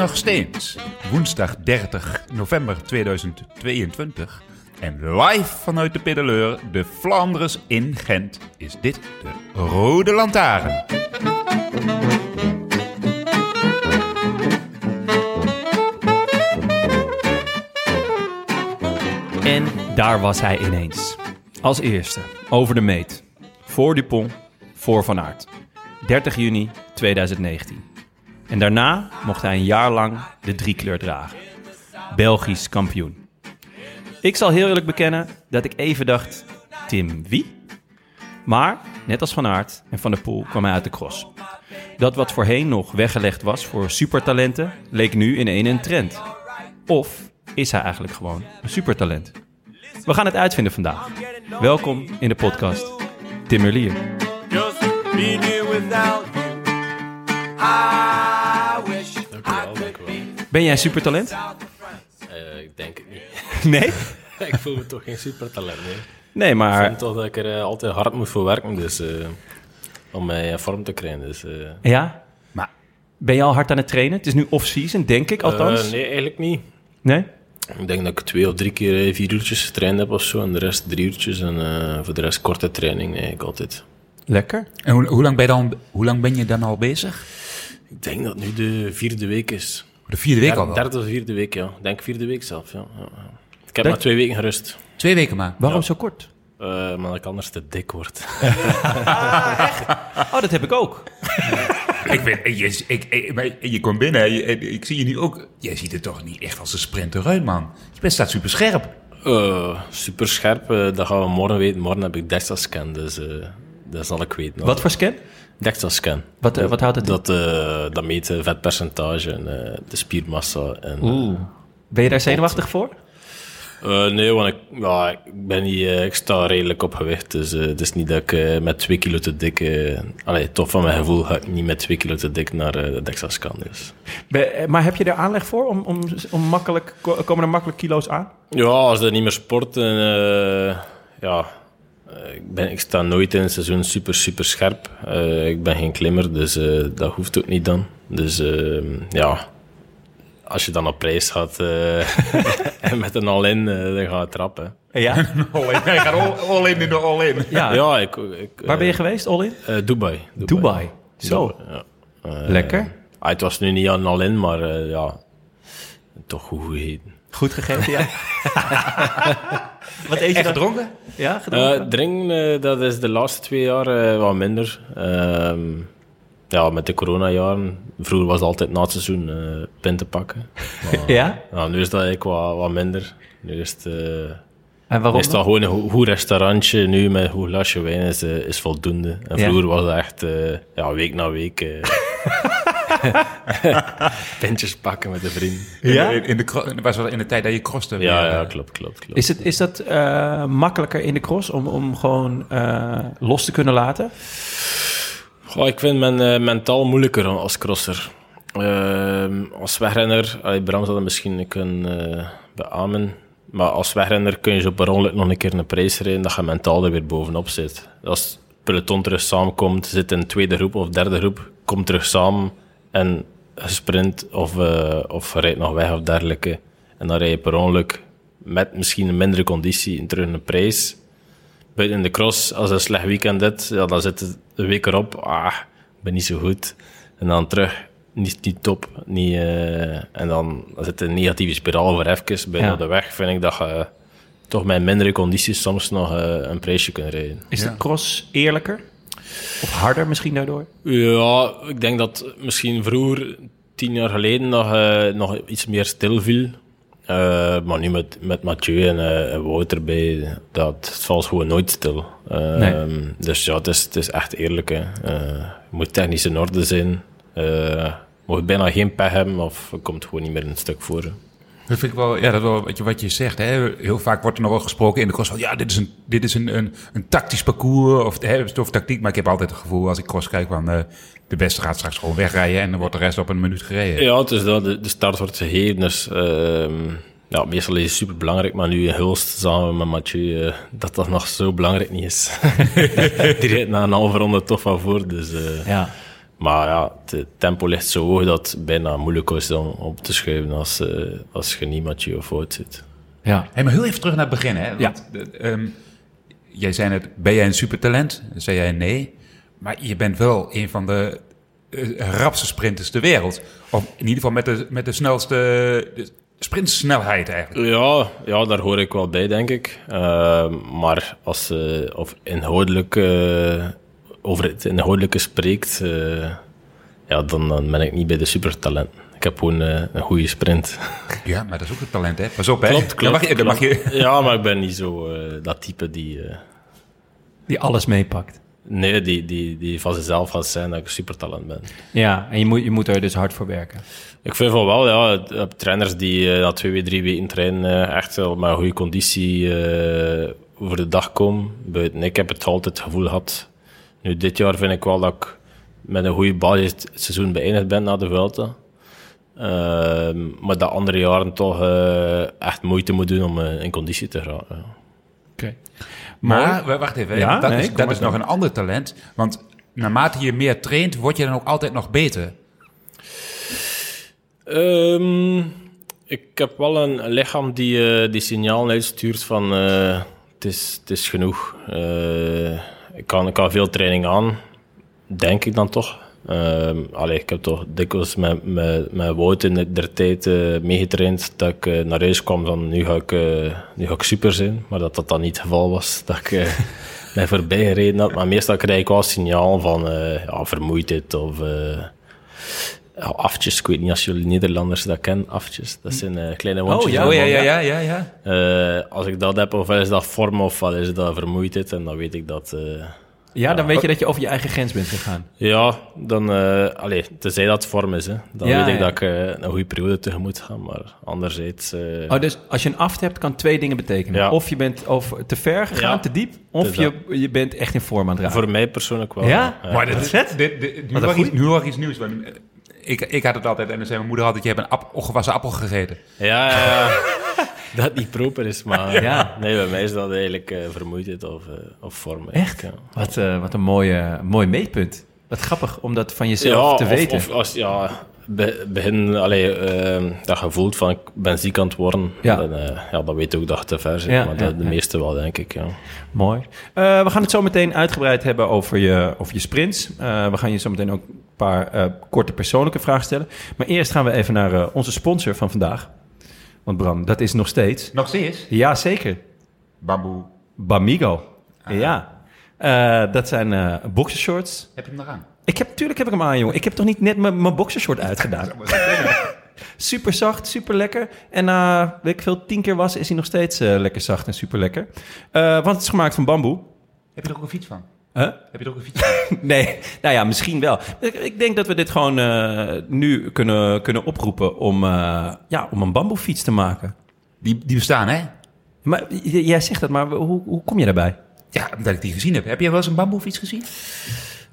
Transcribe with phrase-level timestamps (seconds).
[0.00, 0.76] Nog steeds
[1.10, 4.42] woensdag 30 november 2022.
[4.80, 10.84] En live vanuit de Piddeleur, de Flanders in Gent, is dit de Rode Lantaarn.
[19.44, 19.64] En
[19.94, 21.16] daar was hij ineens.
[21.60, 23.24] Als eerste, over de meet.
[23.60, 24.32] Voor Dupont,
[24.74, 25.46] voor Van Aert.
[26.06, 27.89] 30 juni 2019.
[28.50, 31.38] En daarna mocht hij een jaar lang de driekleur dragen.
[32.16, 33.28] Belgisch kampioen.
[34.20, 36.44] Ik zal heel eerlijk bekennen dat ik even dacht,
[36.86, 37.58] Tim wie?
[38.44, 41.26] Maar, net als Van Aert en Van der Poel kwam hij uit de cross.
[41.96, 46.22] Dat wat voorheen nog weggelegd was voor supertalenten, leek nu in één een trend.
[46.86, 49.32] Of is hij eigenlijk gewoon een supertalent?
[50.04, 51.08] We gaan het uitvinden vandaag.
[51.60, 52.92] Welkom in de podcast
[53.46, 53.70] Tim.
[54.48, 54.88] Just
[60.50, 61.30] Ben jij een supertalent?
[62.28, 63.22] Eh, ik denk het niet.
[63.80, 63.88] Nee?
[64.52, 65.94] ik voel me toch geen supertalent, nee.
[66.32, 69.00] Nee, Ik maar vind toch dat ik er eh, altijd hard moet voor werken, dus...
[69.00, 69.06] eh,
[70.10, 71.44] om mij in vorm te krijgen, dus...
[71.44, 71.50] eh,
[71.82, 72.22] ja?
[72.52, 72.70] Maar
[73.18, 74.18] Ben je al hard aan het trainen?
[74.18, 75.84] Het is nu off-season, denk ik althans.
[75.86, 76.60] eh, nee, eigenlijk niet.
[77.00, 77.24] nee?
[77.78, 80.52] Ik denk dat ik twee of drie keer vier uurtjes getraind heb of zo, en
[80.52, 81.40] de rest drie uurtjes.
[81.40, 83.84] En eh, voor de rest korte training, nee, ik altijd.
[84.26, 84.66] Lekker.
[84.84, 87.24] En hoe, hoe, lang ben je dan, hoe lang ben je dan al bezig?
[87.88, 89.84] Ik denk dat het nu de vierde week is.
[90.10, 90.74] De vierde week al Der- wel.
[90.82, 91.64] Derde of vierde week, ja.
[91.64, 92.84] Ik denk vierde week zelf, ja.
[93.68, 95.54] Ik heb maar twee weken gerust, Twee weken maar.
[95.58, 95.86] Waarom Ja.
[95.86, 96.28] zo kort?
[96.58, 98.24] eh maar ik anders te dik word.
[100.32, 101.02] Oh, dat heb ik ook.
[102.10, 105.48] Ik ben, je, ik, ik, maar je komt binnen je- ik zie je nu ook.
[105.58, 107.70] Jij ziet er toch niet echt als een sprinter uit, man.
[107.94, 108.88] Je bent staat super scherp.
[109.24, 111.80] Eh, super scherp, eh, dat gaan we morgen weten.
[111.80, 113.26] Morgen heb ik DEXA-scan, dus eh,
[113.90, 114.64] dat zal ik weten.
[114.66, 115.14] Wat voor scan?
[115.60, 116.22] DEXA-scan.
[116.40, 117.12] Wat, eh, wat houdt het in?
[117.14, 120.72] Dat, eh, dat meet het vetpercentage en eh, de spiermassa.
[120.80, 121.38] En, Oeh.
[121.88, 122.88] Ben je daar zenuwachtig voor?
[123.82, 127.30] eh, nee, want ik, ja, ik, ben niet, eh, ik sta redelijk op gewicht.
[127.30, 129.60] Dus eh, het is niet dat ik eh, met twee kilo te dik...
[129.60, 132.74] eh allee, toch van mijn gevoel ga ik niet met twee kilo te dik naar
[132.74, 133.56] eh, de DEXA-scan.
[133.68, 133.92] Dus.
[134.30, 135.66] Eh, maar heb je er aanleg voor?
[135.66, 136.00] Om, om,
[136.30, 138.28] om makkelijk, ko- komen er makkelijk kilo's aan?
[138.50, 140.76] Ja, als je niet meer sport en eh,
[141.20, 141.44] ja, eh,
[142.34, 144.90] ik, ben, ik sta nooit in het seizoen super, super scherp.
[145.06, 147.86] Eh, ik ben geen klimmer, dus eh, dat hoeft ook niet dan.
[148.06, 149.48] Dus eh, ja,
[150.44, 151.98] als je dan op prijs gaat eh,
[152.92, 154.74] en met een all-in, eh, dan ga je trappen.
[154.92, 155.14] Ja.
[155.52, 155.80] All in.
[155.82, 157.36] Hij gaat all, all in de all in.
[157.48, 157.72] ja.
[157.72, 159.52] Ja, ik, ik, Waar ben je eh, geweest, all in?
[159.66, 160.18] eh, Dubai.
[160.34, 160.90] Dubai.
[161.16, 161.56] Zo.
[161.68, 161.82] Ja.
[162.22, 162.92] Eh, Lekker.
[163.18, 165.16] ah, het was nu niet aan all-in, maar eh, ja,
[166.26, 167.12] toch goed gegeten.
[167.30, 168.00] Goed gegeten, ja.
[170.08, 170.52] Wat eet je En dan?
[170.52, 170.90] gedronken?
[171.16, 171.80] Ja, gedronken?
[171.80, 174.80] Eh drinken, eh, dat is de laatste twee jaar eh, wat minder.
[174.96, 175.60] Ehm,
[176.48, 177.78] ja, met de coronajaren.
[178.00, 180.46] Vroeger was het altijd na het seizoen eh pinten pakken.
[180.84, 181.38] Maar, ja?
[181.68, 183.14] nu is dat eigenlijk wat, wat minder.
[183.40, 184.30] Nu is het, eh,
[184.88, 185.20] En waarom?
[185.20, 186.86] is dat gewoon een goed, restaurantje.
[186.86, 189.18] Nu met een goed glasje wijn is, is voldoende.
[189.28, 189.42] En Ja.
[189.44, 190.30] vroeger was het echt eh,
[190.74, 191.60] ja, week na week...
[194.40, 195.78] pintjes pakken met een vriend.
[195.80, 196.10] Ja?
[196.10, 197.98] In, in de, was wel in de tijd dat je crosste.
[197.98, 199.16] Ja, ja, eh, klopt, klopt, klopt.
[199.16, 203.52] Is, het, is dat eh, makkelijker in de cross om, om gewoon eh, los te
[203.52, 204.10] kunnen laten?
[205.44, 208.10] Goh, ik vind men eh, mentaal moeilijker als crosser.
[208.52, 213.14] Ehm, als wegrenner, allee, Bram zal dat misschien kunnen eh beamen.
[213.50, 216.34] Maar als wegrenner kun je zo per ongeluk nog een keer een prijs rijden dat
[216.34, 217.88] je mentaal er weer bovenop zit.
[218.04, 222.04] Als het peloton terug samenkomt, zit in een tweede groep of derde groep, komt terug
[222.04, 222.52] samen
[222.90, 226.58] en gesprint of, eh of rijdt nog weg of dergelijke.
[226.98, 228.02] En dan rij je per ongeluk
[228.38, 230.96] met misschien een mindere conditie in terug een prijs
[231.74, 234.86] buiten in de cross, als een slecht weekend dit, ja, dan zit het een week
[234.86, 235.14] erop.
[235.14, 235.54] Ah,
[235.96, 236.74] ik ben niet zo goed.
[237.18, 238.88] En dan terug, niet, niet top.
[239.06, 242.50] Niet, eh, en dan, dan zit een negatieve spiraal voor even.
[242.50, 242.72] Bijna Ja.
[242.72, 243.86] op de weg vind ik dat je
[244.48, 247.42] toch met mindere condities soms nog eh, een prijsje kunt rijden.
[247.48, 247.70] Is Ja.
[247.70, 248.80] de cross eerlijker?
[249.62, 250.66] Of harder misschien daardoor?
[250.82, 253.36] Ja, ik denk dat misschien vroeger
[253.74, 256.48] tien jaar geleden nog, eh, nog iets meer stil viel.
[257.06, 261.46] Eh, maar nu met, met Mathieu en, eh, en Wout erbij, dat het valt gewoon
[261.46, 262.04] nooit stil.
[262.28, 262.98] Eh, Nee.
[263.18, 264.68] Dus ja, het is, het is echt eerlijk.
[264.68, 264.82] Hè.
[265.70, 267.02] Moet technisch in orde zijn.
[267.34, 267.92] Je
[268.24, 271.02] moet bijna geen pech hebben of het komt gewoon niet meer een stuk voor.
[271.02, 271.10] hè.
[271.70, 273.38] Dat vind ik wel, ja, dat wel wat je, wat je zegt.
[273.38, 273.70] Hè.
[273.78, 275.90] Heel vaak wordt er nog wel gesproken in de cross van, ja, dit is een,
[276.06, 279.00] dit is een, een, een tactisch parcours of, hè, of tactiek.
[279.00, 280.80] Maar ik heb altijd het gevoel als ik cross kijk van, eh,
[281.28, 284.02] de beste gaat straks gewoon wegrijden en dan wordt de rest op een minuut gereden.
[284.04, 284.64] Ja, het is dat.
[284.64, 285.80] De, de start wordt gegeven.
[285.80, 286.72] Dus ehm,
[287.28, 288.54] ja, meestal is het super belangrijk.
[288.54, 292.30] Maar nu in Hulst samen met Mathieu, eh, dat dat nog zo belangrijk niet is.
[293.40, 295.08] Die rijdt na een halve ronde toch van voor.
[295.08, 295.90] Dus, eh, Ja.
[296.40, 300.12] Maar ja, het tempo ligt zo hoog dat het bijna moeilijk is om op te
[300.12, 302.84] schuiven als, eh, als je niet of Wout zit.
[303.22, 303.48] Ja.
[303.52, 304.56] Hey, maar heel even terug naar het begin.
[304.56, 304.76] Hè?
[304.76, 305.66] Want, eh, ehm,
[306.48, 308.22] jij zei net, ben jij een supertalent?
[308.30, 309.14] Dan zei jij nee.
[309.58, 311.20] Maar je bent wel een van de
[311.70, 313.40] eh, rapste sprinters ter wereld.
[313.70, 315.34] Of in ieder geval met de, met de snelste
[315.94, 317.66] de sprintsnelheid eigenlijk.
[317.68, 319.78] Ja, ja, daar hoor ik wel bij, denk ik.
[319.88, 323.66] Eh, maar als je of inhoudelijk, eh,
[324.22, 326.30] over het inhoudelijke spreekt, eh,
[327.08, 328.88] ja, dan, dan ben ik niet bij de supertalent.
[329.16, 330.78] Ik heb gewoon eh, een goede sprint.
[331.24, 332.28] Ja, maar dat is ook een talent, hè?
[332.28, 332.68] Pas op, hè?
[332.68, 333.02] Klopt, klopt.
[333.02, 333.96] Dan mag je, dan mag je, klopt.
[333.96, 336.22] Ja, maar ik ben niet zo eh, dat type die...
[336.22, 336.36] eh,
[337.46, 338.40] Die alles meepakt.
[338.62, 341.60] nee, die, die, die van zichzelf gaat zijn dat ik een supertalent ben.
[341.92, 343.80] Ja, en je moet, je moet er dus hard voor werken.
[344.22, 345.46] Ik vind van wel, ja.
[345.56, 350.30] Trainers die eh, na twee, drie weken trainen eh, echt wel met goede conditie eh,
[350.58, 351.50] over de dag komen.
[351.64, 353.48] Buiten ik heb het altijd het gevoel gehad.
[354.02, 355.38] Nu, dit jaar vind ik wel dat ik
[355.80, 358.54] met een goede basis het seizoen beëindigd ben na de Vuelta.
[359.36, 364.08] Ehm, maar dat andere jaren toch eh, echt moeite moet doen om eh, in conditie
[364.08, 364.64] te geraken.
[365.32, 365.54] Oké.
[366.18, 367.18] Maar, wa- wacht even.
[367.18, 368.94] Ja, dat nee, is, dat is nog een ander talent.
[369.14, 372.32] Want naarmate je meer traint, word je dan ook altijd nog beter.
[374.44, 375.38] Ehm,
[376.04, 380.02] ik heb wel een, lichaam die, eh, die signalen uitstuurt van eh,
[380.34, 381.56] het, is, het is genoeg.
[381.66, 382.60] Eh,
[382.94, 384.38] ik, kan, ik kan veel training aan,
[385.06, 385.98] denk ik dan toch.
[386.92, 391.32] Allee, ik heb toch dikwijls met, met, met Wout in de, der tijd eh, meegetraind
[391.36, 394.32] dat ik eh, naar huis kwam van nu ga, ik, eh, nu ga ik super
[394.32, 394.64] zijn.
[394.68, 396.02] Maar dat dat dan niet het geval was.
[396.04, 396.30] Dat ik
[397.14, 398.14] mij voorbij gereden had.
[398.14, 399.84] Maar meestal krijg ik wel signaal van
[400.26, 401.38] ja, vermoeidheid of...
[403.00, 405.78] ja, aftjes, ik weet niet als jullie Nederlanders dat kennen, aftjes.
[405.82, 406.92] Dat zijn eh, kleine wondjes.
[406.92, 408.12] ja, Oh, ja, ja, ja, ja, ja.
[408.22, 411.84] Eh, als ik dat heb, of is dat vorm of wat is dat vermoeidheid, en
[411.84, 412.52] dan weet ik dat...
[412.52, 412.84] eh,
[413.32, 415.26] Ja, dan weet je dat je over je eigen grens bent gegaan.
[415.36, 416.32] ja, dan...
[416.32, 418.14] eh allee, tenzij dat vorm is, hè.
[418.32, 418.90] Dan Ja, weet ik ja.
[418.90, 419.00] dat ik
[419.42, 421.72] een goede periode tegemoet ga, maar anderzijds...
[421.72, 424.20] eh, Oh, dus als je een aft hebt, kan twee dingen betekenen.
[424.20, 424.30] Ja.
[424.30, 425.98] Of je bent over te ver gegaan, Ja.
[425.98, 428.40] te diep, of je, je bent echt in vorm aan het raken.
[428.40, 429.26] voor mij persoonlijk wel.
[429.26, 429.58] Ja?
[429.72, 429.86] Maar
[431.02, 431.32] hoor ik, goeie.
[431.32, 431.98] nu hoor ik iets nieuws.
[432.90, 434.90] Ik, ik had het altijd en dan zei mijn moeder altijd, je hebt een ap-
[434.92, 435.96] ongewassen appel gegeten.
[436.16, 436.98] Ja, ja, ja.
[437.82, 439.02] dat niet proper is, maar...
[439.02, 439.36] Ja.
[439.40, 442.28] Nee, bij mij is dat eigenlijk eh, vermoeidheid of, eh, of vorm.
[442.28, 442.60] Echt?
[442.60, 442.70] ja.
[442.92, 445.06] Wat, eh, wat een mooie, mooi meetpunt.
[445.28, 447.16] Wat grappig om dat van jezelf te of, weten.
[447.16, 447.90] Of als, ja,
[448.66, 452.36] begin, allee, ehm, dat je voelt van ik ben ziek aan het worden, Ja.
[452.36, 454.10] dan, eh, ja, dan weet je ook dat je te ver zit.
[454.10, 454.68] Ja, maar ja, de, de ja.
[454.68, 455.54] meeste wel, denk ik.
[455.54, 455.64] Ja.
[456.10, 456.40] Mooi.
[456.74, 459.90] Eh, we gaan het zo meteen uitgebreid hebben over je, over je sprints.
[459.98, 463.28] Eh, we gaan je zo meteen ook een paar eh, korte persoonlijke vragen stellen.
[463.56, 465.90] Maar eerst gaan we even naar eh, onze sponsor van vandaag.
[466.64, 467.92] Want Bram, dat is nog steeds...
[467.92, 468.46] Nog steeds?
[468.48, 469.16] Ja, zeker.
[469.78, 470.22] Bamboe.
[470.56, 471.22] Bamigo.
[471.68, 472.18] Ja.
[472.56, 474.70] Eh, dat zijn eh boxershorts.
[474.74, 475.26] Heb je hem nog aan?
[475.44, 476.54] Ik heb, tuurlijk heb ik hem aan, jongen.
[476.54, 478.50] Ik heb toch niet net mijn boxershort uitgedaan.
[479.76, 481.08] super zacht, super lekker.
[481.30, 484.26] En na, weet ik veel, tien keer was, is hij nog steeds eh, lekker zacht
[484.26, 484.86] en super lekker.
[485.30, 486.58] Eh, want het is gemaakt van bamboe.
[487.14, 487.82] Heb je er ook een fiets van?
[488.14, 488.22] Huh?
[488.22, 489.38] Heb je er ook een fiets van?
[489.40, 490.78] Nee, nou ja, misschien wel.
[491.00, 495.82] Ik, ik denk dat we dit gewoon eh, nu kunnen, kunnen oproepen om, ja, om
[495.82, 496.94] een bamboefiets te maken.
[497.38, 498.22] Die, die bestaan, hè?
[498.82, 501.16] Maar jij zegt dat, maar hoe, hoe kom je daarbij?
[501.50, 502.44] Ja, omdat ik die gezien heb.
[502.44, 503.64] Heb jij wel eens een bamboefiets gezien?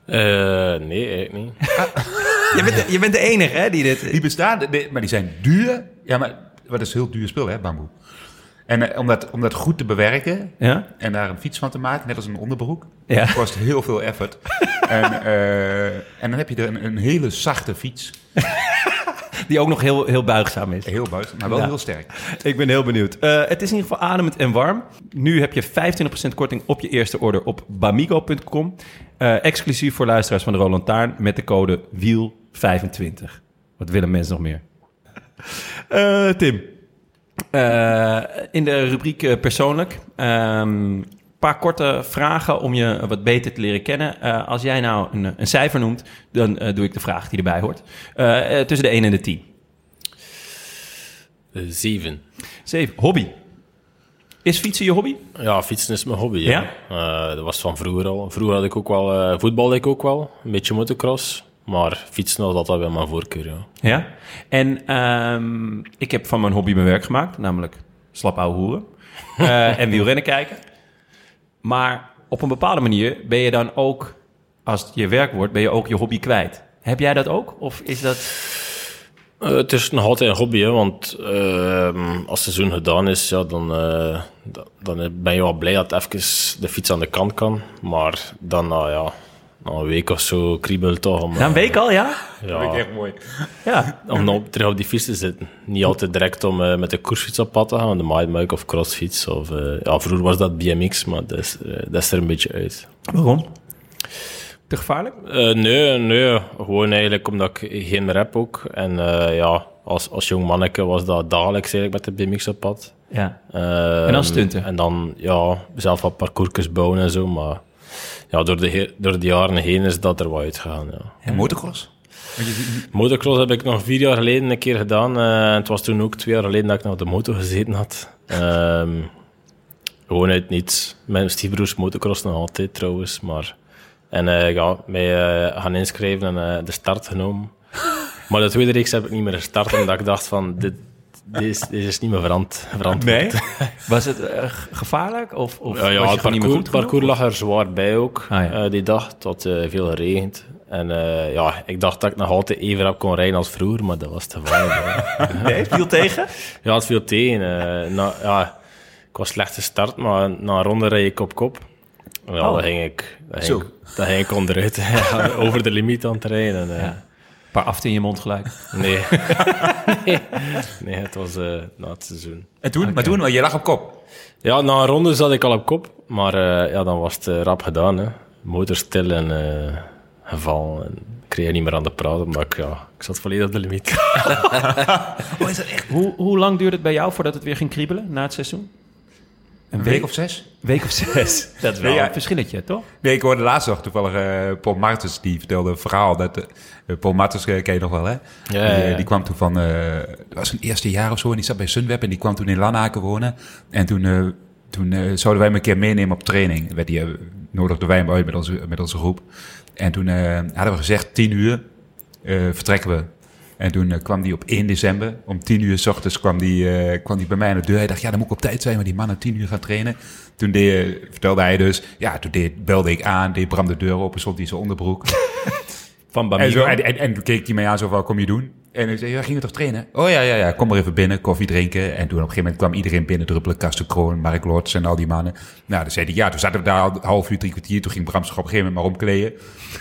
[0.07, 1.53] Eh, nee, eigenlijk niet.
[2.57, 4.11] Je bent, de, je bent de enige hè, die dit...
[4.11, 5.83] Die bestaan, de- maar die zijn duur.
[6.05, 6.35] Ja, maar,
[6.69, 7.87] dat is heel duur spul, hè, bamboe.
[8.65, 10.87] En eh, om, dat, om dat goed te bewerken Ja?
[10.97, 13.25] en daar een fiets van te maken, net als een onderbroek, Ja.
[13.33, 14.37] kost heel veel effort.
[14.89, 18.11] en, eh, en dan heb je er een, een hele zachte fiets.
[19.49, 20.85] Die ook nog heel, heel buigzaam is.
[20.85, 21.65] Heel buis, maar wel Ja.
[21.65, 22.35] heel sterk.
[22.43, 23.15] Ik ben heel benieuwd.
[23.19, 24.83] Eh, het is in ieder geval ademend en warm.
[25.09, 28.75] Nu heb je 25% korting op je eerste order op bamigo.com.
[29.17, 33.41] Eh, exclusief voor luisteraars van de Roland Taarn met de code WIEL25.
[33.77, 34.61] Wat willen mensen nog meer?
[35.87, 36.61] Eh, Tim,
[38.51, 39.99] in de rubriek persoonlijk.
[40.15, 41.01] ehm,
[41.39, 44.21] paar korte vragen om je wat beter te leren kennen.
[44.21, 47.37] Eh, als jij nou een, een cijfer noemt, dan eh, doe ik de vraag die
[47.37, 47.81] erbij hoort.
[48.15, 49.41] Eh, tussen de 1 en de 10.
[51.53, 52.21] Eh, zeven.
[52.63, 52.93] 7.
[52.97, 53.27] Hobby.
[54.41, 55.15] Is fietsen je hobby?
[55.39, 56.39] Ja, fietsen is mijn hobby.
[56.39, 56.69] Ja?
[57.35, 58.29] dat was van vroeger al.
[58.29, 61.43] Vroeger had ik ook wel, voetbalde ik ook wel, een beetje motocross.
[61.65, 63.65] Maar fietsen was altijd wel mijn voorkeur, ja.
[63.73, 64.07] Ja.
[64.49, 67.77] En ehm, ik heb van mijn hobby mijn werk gemaakt, namelijk
[68.11, 68.85] slap ouwe hoeren.
[69.77, 70.57] En wielrennen kijken.
[71.67, 74.13] Maar op een bepaalde manier ben je dan ook,
[74.63, 76.63] als het je werk wordt, ben je ook je hobby kwijt.
[76.81, 77.55] Heb jij dat ook?
[77.59, 78.17] Of is dat...
[79.39, 83.29] Eh, het is nog altijd een hobby, hè, want ehm, als het seizoen gedaan is,
[83.29, 87.05] ja, dan, eh, da- dan ben je wel blij dat even de fiets aan de
[87.07, 87.61] kant kan.
[87.81, 89.13] Maar dan, nou ja,
[89.71, 92.15] na een week of zo kriebelt toch om, Na een week al, ja?
[92.45, 93.13] ja, Echt mooi.
[93.65, 94.01] Ja.
[94.07, 95.49] om nou terug op die fiets te zitten.
[95.65, 98.65] Niet altijd direct om eh, met de koersfiets op pad te gaan, de mountainbike of
[98.65, 99.27] crossfiets.
[99.27, 102.27] Of, eh, ja, vroeger was dat BMX, maar dat is, eh, dat is er een
[102.27, 102.87] beetje uit.
[103.13, 103.45] Waarom?
[104.67, 105.15] Te gevaarlijk?
[105.27, 106.39] Eh, nee, nee.
[106.57, 108.61] Gewoon eigenlijk omdat ik geen rap ook.
[108.73, 112.59] En eh, ja, als, als jong manneke was dat dagelijks eigenlijk met de BMX op
[112.59, 112.93] pad.
[113.09, 113.41] Ja.
[113.51, 114.63] Ehm, En dan stunten?
[114.65, 117.27] En dan, ja, zelf wat parcoursjes bouwen en zo.
[117.27, 117.59] Maar
[118.29, 121.13] ja, door de, door de jaren heen is dat er wat uitgegaan, ja.
[121.21, 121.89] En motocross?
[122.91, 125.19] Motocross heb ik nog vier jaar geleden een keer gedaan.
[125.19, 127.73] en het was toen ook twee jaar geleden dat ik nog op de motor gezeten
[127.73, 128.09] had.
[128.25, 129.01] Ehm,
[130.07, 130.95] gewoon uit niets.
[131.05, 133.19] Mijn stiefbroers motocross nog altijd trouwens.
[133.19, 133.55] Maar,
[134.09, 135.15] en eh, ja, mij
[135.47, 137.51] eh, gaan inschrijven en de start genomen.
[138.29, 139.73] Maar de tweede reeks heb ik niet meer gestart.
[139.73, 140.73] Omdat ik dacht van, dit,
[141.27, 143.15] dit, is, dit is niet meer verant, verantwoord.
[143.15, 143.31] Nee?
[143.87, 145.35] Was het eh, gevaarlijk?
[145.35, 148.25] Of, of Ja, ja het gewoon niet meer parcours, parcours lag er zwaar bij ook
[148.29, 148.63] Ah, ja.
[148.63, 149.07] eh, die dag.
[149.07, 150.45] Het had eh, veel geregend.
[150.69, 150.87] En
[151.33, 154.09] ja, ik dacht dat ik nog altijd even rap kon rijden als vroeger, maar dat
[154.09, 155.17] was te weinig.
[155.43, 156.25] Nee, viel tegen?
[156.63, 157.39] Ja, het viel tegen.
[157.95, 158.57] na, ja,
[159.09, 161.57] ik was slecht gestart, maar na een ronde reed ik op kop.
[162.25, 162.53] Ja, Oh.
[162.53, 163.63] dan ging ik, dan ging,
[163.95, 164.81] dan ging ik onderuit.
[165.37, 166.69] Over de limiet aan het rijden.
[166.71, 167.05] En, Ja.
[167.57, 168.47] Paar aften in je mond gelijk.
[168.71, 168.99] nee.
[170.05, 170.19] nee.
[170.85, 172.45] Nee, het was eh, na het seizoen.
[172.59, 172.93] En toen?
[172.93, 174.03] Maar toen, je lag op kop.
[174.41, 177.27] Ja, na een ronde zat ik al op kop, maar eh, ja, dan was het
[177.27, 177.97] eh, rap gedaan.
[177.97, 178.05] Hè.
[178.41, 179.77] Motor stil en eh
[180.23, 180.85] gevallen.
[180.85, 183.51] En ik kreeg niet meer aan de praten, omdat ik, ja, ik zat volledig op
[183.51, 183.89] de limiet.
[185.41, 185.87] Oh, is dat echt?
[185.89, 188.71] Hoe, hoe lang duurde het bij jou voordat het weer ging kriebelen na het seizoen?
[189.69, 190.47] Een week of zes?
[190.59, 191.47] week of zes.
[191.61, 192.05] Dat is wel ja.
[192.07, 192.83] een verschilletje, toch?
[193.01, 196.17] Nee, ik hoorde laatst nog toevallig eh, Paul Martens, die vertelde een verhaal.
[196.17, 198.11] Dat, eh, Paul Martens eh, ken je nog wel, hè?
[198.11, 201.35] Ja, die, ja, die kwam toen van, dat was zijn eerste jaar of zo, en
[201.35, 203.35] die zat bij Sunweb en die kwam toen in Lanaken wonen.
[203.69, 204.33] En toen,
[204.69, 206.73] toen zouden wij hem een keer meenemen op training.
[206.73, 207.03] Werd die,
[207.51, 209.21] nodigden wij hem uit met onze, met onze groep.
[209.73, 211.61] En toen hadden we gezegd, tien uur
[212.53, 213.03] vertrekken we.
[213.57, 216.69] En toen eh, kwam die op 1 december, om 10 uur s ochtends kwam die,
[216.69, 217.77] eh, kwam die bij mij aan de deur.
[217.77, 219.59] Hij dacht, ja, dan moet ik op tijd zijn, maar die mannen 10 uur gaan
[219.59, 219.95] trainen.
[220.35, 223.93] Toen deed, vertelde hij dus, ja, toen deed, belde ik aan, deed Bram de deur
[223.93, 225.05] open, stond hij zijn onderbroek.
[226.11, 228.51] Van en, zo, en, en, keek hij mij aan, zo van, kom je doen?
[228.77, 229.87] En hij zei, ja, ging je toch trainen?
[229.93, 231.97] Oh ja, ja, ja, kom maar even binnen, koffie drinken.
[231.97, 234.85] En toen op een gegeven moment kwam iedereen binnen, druppelen, Karsten Kroon, Mark Lords en
[234.85, 235.33] al die mannen.
[235.65, 237.81] Nou, dan zei hij, ja, toen zaten we daar half uur, drie kwartier.
[237.81, 239.33] Toen ging Bram op een gegeven moment maar omkleden.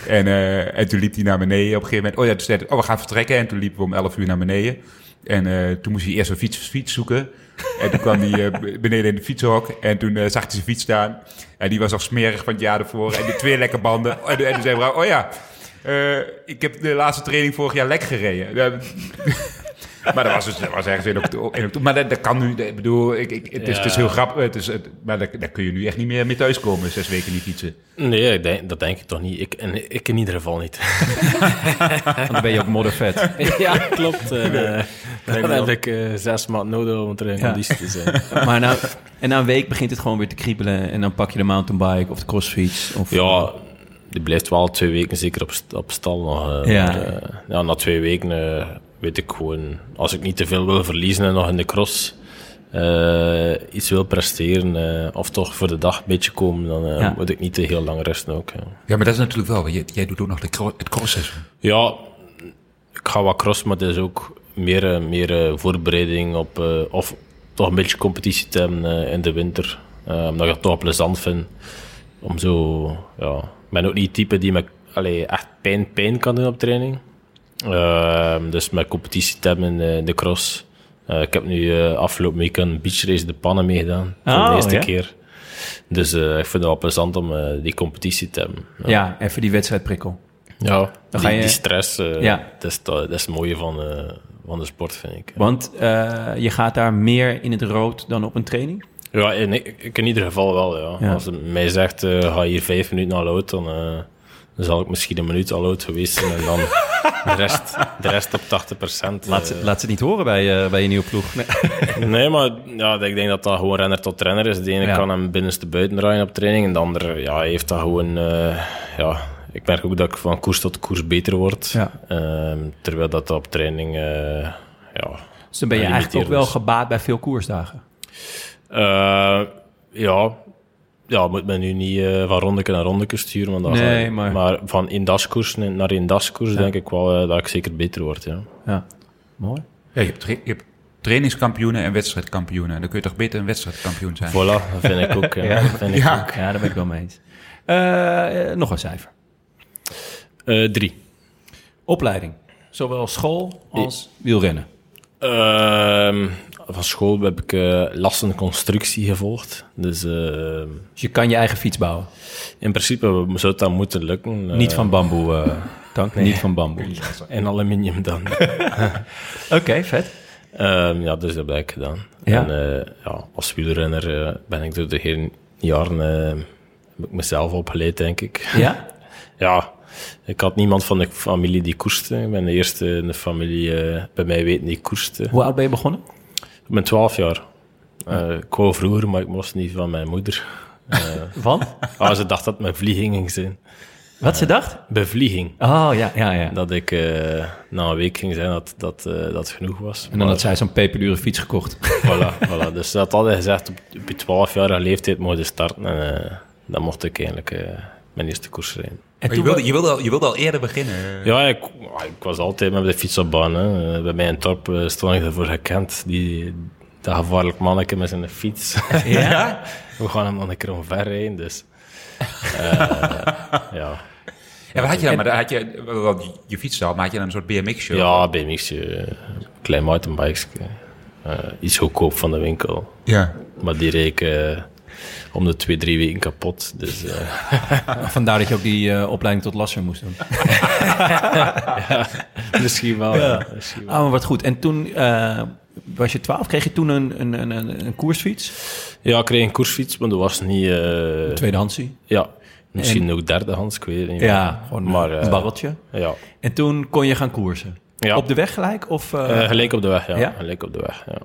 [0.07, 2.17] En, eh, en toen liep hij naar beneden op een gegeven moment.
[2.17, 3.37] Oh ja, toen zei hij, oh, we gaan vertrekken.
[3.37, 4.77] En toen liepen we om elf uur naar beneden.
[5.23, 7.29] En eh, toen moest hij eerst een fiets, fiets zoeken.
[7.81, 9.67] En toen kwam hij eh, beneden in de fietshok.
[9.81, 11.19] En toen zag hij zijn fiets staan.
[11.57, 13.13] En die was al smerig van het jaar ervoor.
[13.13, 14.17] En die twee lekke banden.
[14.25, 15.29] En, en toen zei Bram, oh ja,
[15.87, 18.81] eh, ik heb de laatste training vorig jaar lek gereden.
[20.15, 21.69] Maar dat was, dus, dat was ergens in oktober.
[21.81, 24.43] Maar dat, dat kan nu, ik bedoel, ik, ik, het, is, het is heel grappig.
[24.43, 27.07] Het is, het, maar daar, daar kun je nu echt niet meer mee thuiskomen, zes
[27.07, 27.75] weken niet fietsen.
[27.95, 29.39] Nee, ik denk, dat denk ik toch niet.
[29.39, 30.79] Ik, en ik in ieder geval niet.
[32.17, 33.29] Want dan ben je ook moddervet.
[33.57, 34.31] ja, klopt.
[34.31, 34.81] Eh,
[35.25, 37.45] dan heb ik eh, zes maanden nodig om terug in Ja.
[37.45, 38.21] conditie te zijn.
[38.45, 38.77] maar nou,
[39.19, 40.91] en na een week begint het gewoon weer te kriebelen.
[40.91, 42.93] En dan pak je de mountainbike of de crossfiets.
[42.93, 43.51] Of, Ja,
[44.09, 46.63] die blijft wel twee weken zeker op, op stal nog.
[46.65, 46.85] eh, Ja.
[46.85, 48.67] maar, eh, ja, na twee weken eh,
[48.99, 52.15] weet ik gewoon, als ik niet te veel wil verliezen en nog in de cross
[52.71, 56.99] eh, iets wil presteren, eh, of toch voor de dag een beetje komen, dan eh,
[56.99, 57.13] Ja.
[57.17, 58.49] moet ik niet te heel lang rusten ook.
[58.55, 60.89] Ja, Ja, maar dat is natuurlijk wel, jij, jij doet ook nog de cro- het
[60.89, 61.41] crossseizoen.
[61.59, 61.93] ja
[62.93, 67.15] ik ga wat cross, maar het is ook meer, meer voorbereiding op, eh, of
[67.53, 69.79] toch een beetje competitie te hebben eh, in de winter.
[70.05, 71.45] Omdat ik het toch plezant vind
[72.19, 72.85] om zo,
[73.19, 76.97] ja, ben ook niet type die me allee, echt pijn, pijn kan doen op training.
[77.65, 80.65] Ehm, dus met competitie te hebben in de, in de cross.
[81.05, 84.15] Eh, ik heb nu eh, afgelopen week een beachrace de pannen meegedaan.
[84.25, 84.79] Voor Oh, de eerste ja?
[84.79, 85.13] keer.
[85.89, 88.65] Dus eh, ik vind het wel plezant om eh, die competitie te hebben.
[88.85, 90.19] ja, even die wedstrijdprikkel.
[90.57, 92.47] Ja, Dan die, ga je- die stress, eh, Ja.
[92.59, 94.11] dat, is, dat is het mooie van, eh,
[94.47, 95.31] van de sport, vind ik.
[95.35, 98.85] Want eh, je gaat daar meer in het rood dan op een training?
[99.11, 101.07] Ja, in, ik in ieder geval wel, ja.
[101.07, 101.13] Ja.
[101.13, 103.73] Als het mij zegt, eh, ga hier vijf minuten al oud, dan, eh,
[104.55, 106.31] dan zal ik misschien een minuut al oud geweest zijn.
[106.33, 106.59] En dan
[107.25, 109.25] de rest, de rest op 80 procent.
[109.27, 111.35] Laat, ze, laat ze niet horen bij, eh, bij je nieuwe ploeg.
[111.35, 111.45] Nee.
[112.09, 114.63] Nee, maar ja, ik denk dat dat gewoon renner tot renner is.
[114.63, 114.95] De ene Ja.
[114.95, 116.65] kan hem binnenste buiten draaien op training.
[116.65, 118.17] En de andere ja, heeft dat gewoon...
[118.17, 118.57] eh,
[118.97, 119.17] ja,
[119.51, 121.69] ik merk ook dat ik van koers tot koers beter word.
[121.71, 121.91] Ja.
[122.07, 123.95] Ehm, terwijl dat op training...
[123.95, 124.41] eh,
[124.93, 125.09] ja,
[125.49, 127.81] Dus dan ben je eigenlijk ook wel gebaat bij veel koersdagen.
[128.69, 129.41] Eh,
[129.91, 130.35] ja,
[131.07, 133.61] ja, moet men nu niet eh, van rondeke naar rondeke sturen.
[133.61, 137.37] Want Nee, ga- maar- van in daskoers naar in daskoers denk ik wel eh, dat
[137.37, 138.23] ik zeker beter word.
[138.23, 138.39] Ja.
[138.65, 138.85] Ja,
[139.35, 139.61] mooi.
[139.91, 140.63] Ja, je, hebt tra- je hebt
[141.01, 142.79] trainingskampioenen en wedstrijdkampioenen.
[142.81, 144.31] Dan kun je toch beter een wedstrijdkampioen zijn?
[144.31, 145.33] Voilà, dat vind ik ook.
[145.43, 145.43] ja.
[145.43, 145.61] Ja.
[145.61, 146.19] Dat vind ik Ja.
[146.21, 146.31] ook.
[146.33, 147.19] Ja, daar ben ik wel mee eens.
[147.65, 149.09] Eh, eh, nog een cijfer.
[150.45, 151.01] Eh, drie.
[151.85, 152.33] Opleiding.
[152.69, 154.65] Zowel school als wielrennen.
[156.69, 159.65] Van school heb ik eh lassenconstructie gevolgd.
[159.75, 160.11] Dus eh,
[160.93, 162.05] Dus je kan je eigen fiets bouwen.
[162.59, 164.49] in principe zou het dan moeten lukken.
[164.51, 165.51] Eh, Niet van bamboe, eh
[165.93, 166.15] Tank.
[166.15, 166.85] Niet van bamboe.
[167.27, 168.21] In aluminium dan.
[169.57, 170.11] Oké, vet.
[170.57, 171.97] Ehm, ja, dus dat heb ik gedaan.
[172.23, 172.47] Ja.
[172.47, 176.27] En eh, ja, als wielrenner ben ik door de hele jaren eh,
[176.97, 178.51] heb ik mezelf opgeleid, denk ik.
[178.57, 178.85] Ja?
[179.39, 179.71] Ja,
[180.25, 182.21] ik had niemand van de familie die koerste.
[182.21, 183.71] Ik ben de eerste in de familie
[184.13, 185.27] bij mij weten die koerste.
[185.31, 185.99] Hoe oud ben je begonnen?
[186.67, 187.43] Ik ben 12 jaar.
[188.05, 190.45] Eh, ik wou vroeger, maar ik moest niet van mijn moeder.
[191.39, 191.61] Van?
[191.97, 193.57] Ah, ze dacht dat het mijn vlieging ging zijn.
[194.19, 194.77] Wat ze dacht?
[194.89, 195.51] Bevlieging.
[195.59, 196.49] Oh, ja, ja, ja.
[196.49, 200.09] Dat ik eh, na een week ging zijn dat dat, eh, dat genoeg was.
[200.11, 201.77] En dan had zij zo'n peperdure fiets gekocht.
[202.05, 202.73] Voilà, voilà.
[202.73, 205.85] Dus ze had altijd gezegd, op, op je 12-jarige leeftijd mocht je starten.
[205.85, 206.31] En eh,
[206.65, 207.79] dan mocht ik eigenlijk eh,
[208.13, 208.99] mijn eerste koers rijden.
[209.19, 210.95] En Maar je, wilde, je, wilde al, je wilde al eerder beginnen.
[211.25, 211.57] Ja, ik,
[212.03, 213.55] ik was altijd met de fiets op baan.
[213.55, 213.95] Hè.
[213.97, 216.03] Eh, Bij mij in Torp eh, stond ik ervoor gekend.
[216.05, 216.53] Die,
[217.01, 218.75] dat gevaarlijk manneke met zijn fiets.
[219.05, 219.61] Ja?
[219.97, 221.63] We gaan hem dan een keer omver rijden, dus...
[222.57, 222.69] eh,
[223.79, 224.01] ja.
[224.73, 225.15] Ja, wat had je dan?
[225.15, 227.97] Maar had je, wel, je, fiets al, maar had je dan een soort BMX-show?
[227.97, 229.07] ja, BMX, eh,
[229.61, 230.47] klein mountainbikes.
[231.59, 232.93] iets goedkoop van de winkel.
[233.03, 233.35] Ja.
[233.61, 234.61] Maar die eh,
[235.33, 236.73] om de twee, drie weken kapot.
[236.79, 237.17] Dus eh,
[238.15, 240.15] Vandaar dat je ook die eh, opleiding tot lasser moest doen.
[242.61, 243.15] misschien wel.
[243.15, 243.95] ja, misschien wel.
[243.95, 244.41] Oh, maar wat goed.
[244.41, 245.41] En toen eh,
[245.95, 248.51] was je 12, kreeg je toen een, een, een, een, koersfiets?
[249.01, 250.69] Ja, ik kreeg een koersfiets, maar dat was niet...
[250.69, 251.95] eh, Tweedehandsie?
[252.05, 252.29] ja,
[252.71, 254.21] misschien ook derdehands, ik weet het niet.
[254.21, 254.59] Ja, meer.
[254.67, 255.75] gewoon maar, een eh, barreltje.
[255.91, 257.77] Ja, En toen kon je gaan koersen?
[257.97, 258.17] Ja.
[258.17, 258.89] Op de weg gelijk?
[258.89, 260.17] Of gelijk op de weg, ja.
[260.17, 260.33] Ja?
[260.37, 261.19] Gelijk op de weg, ja.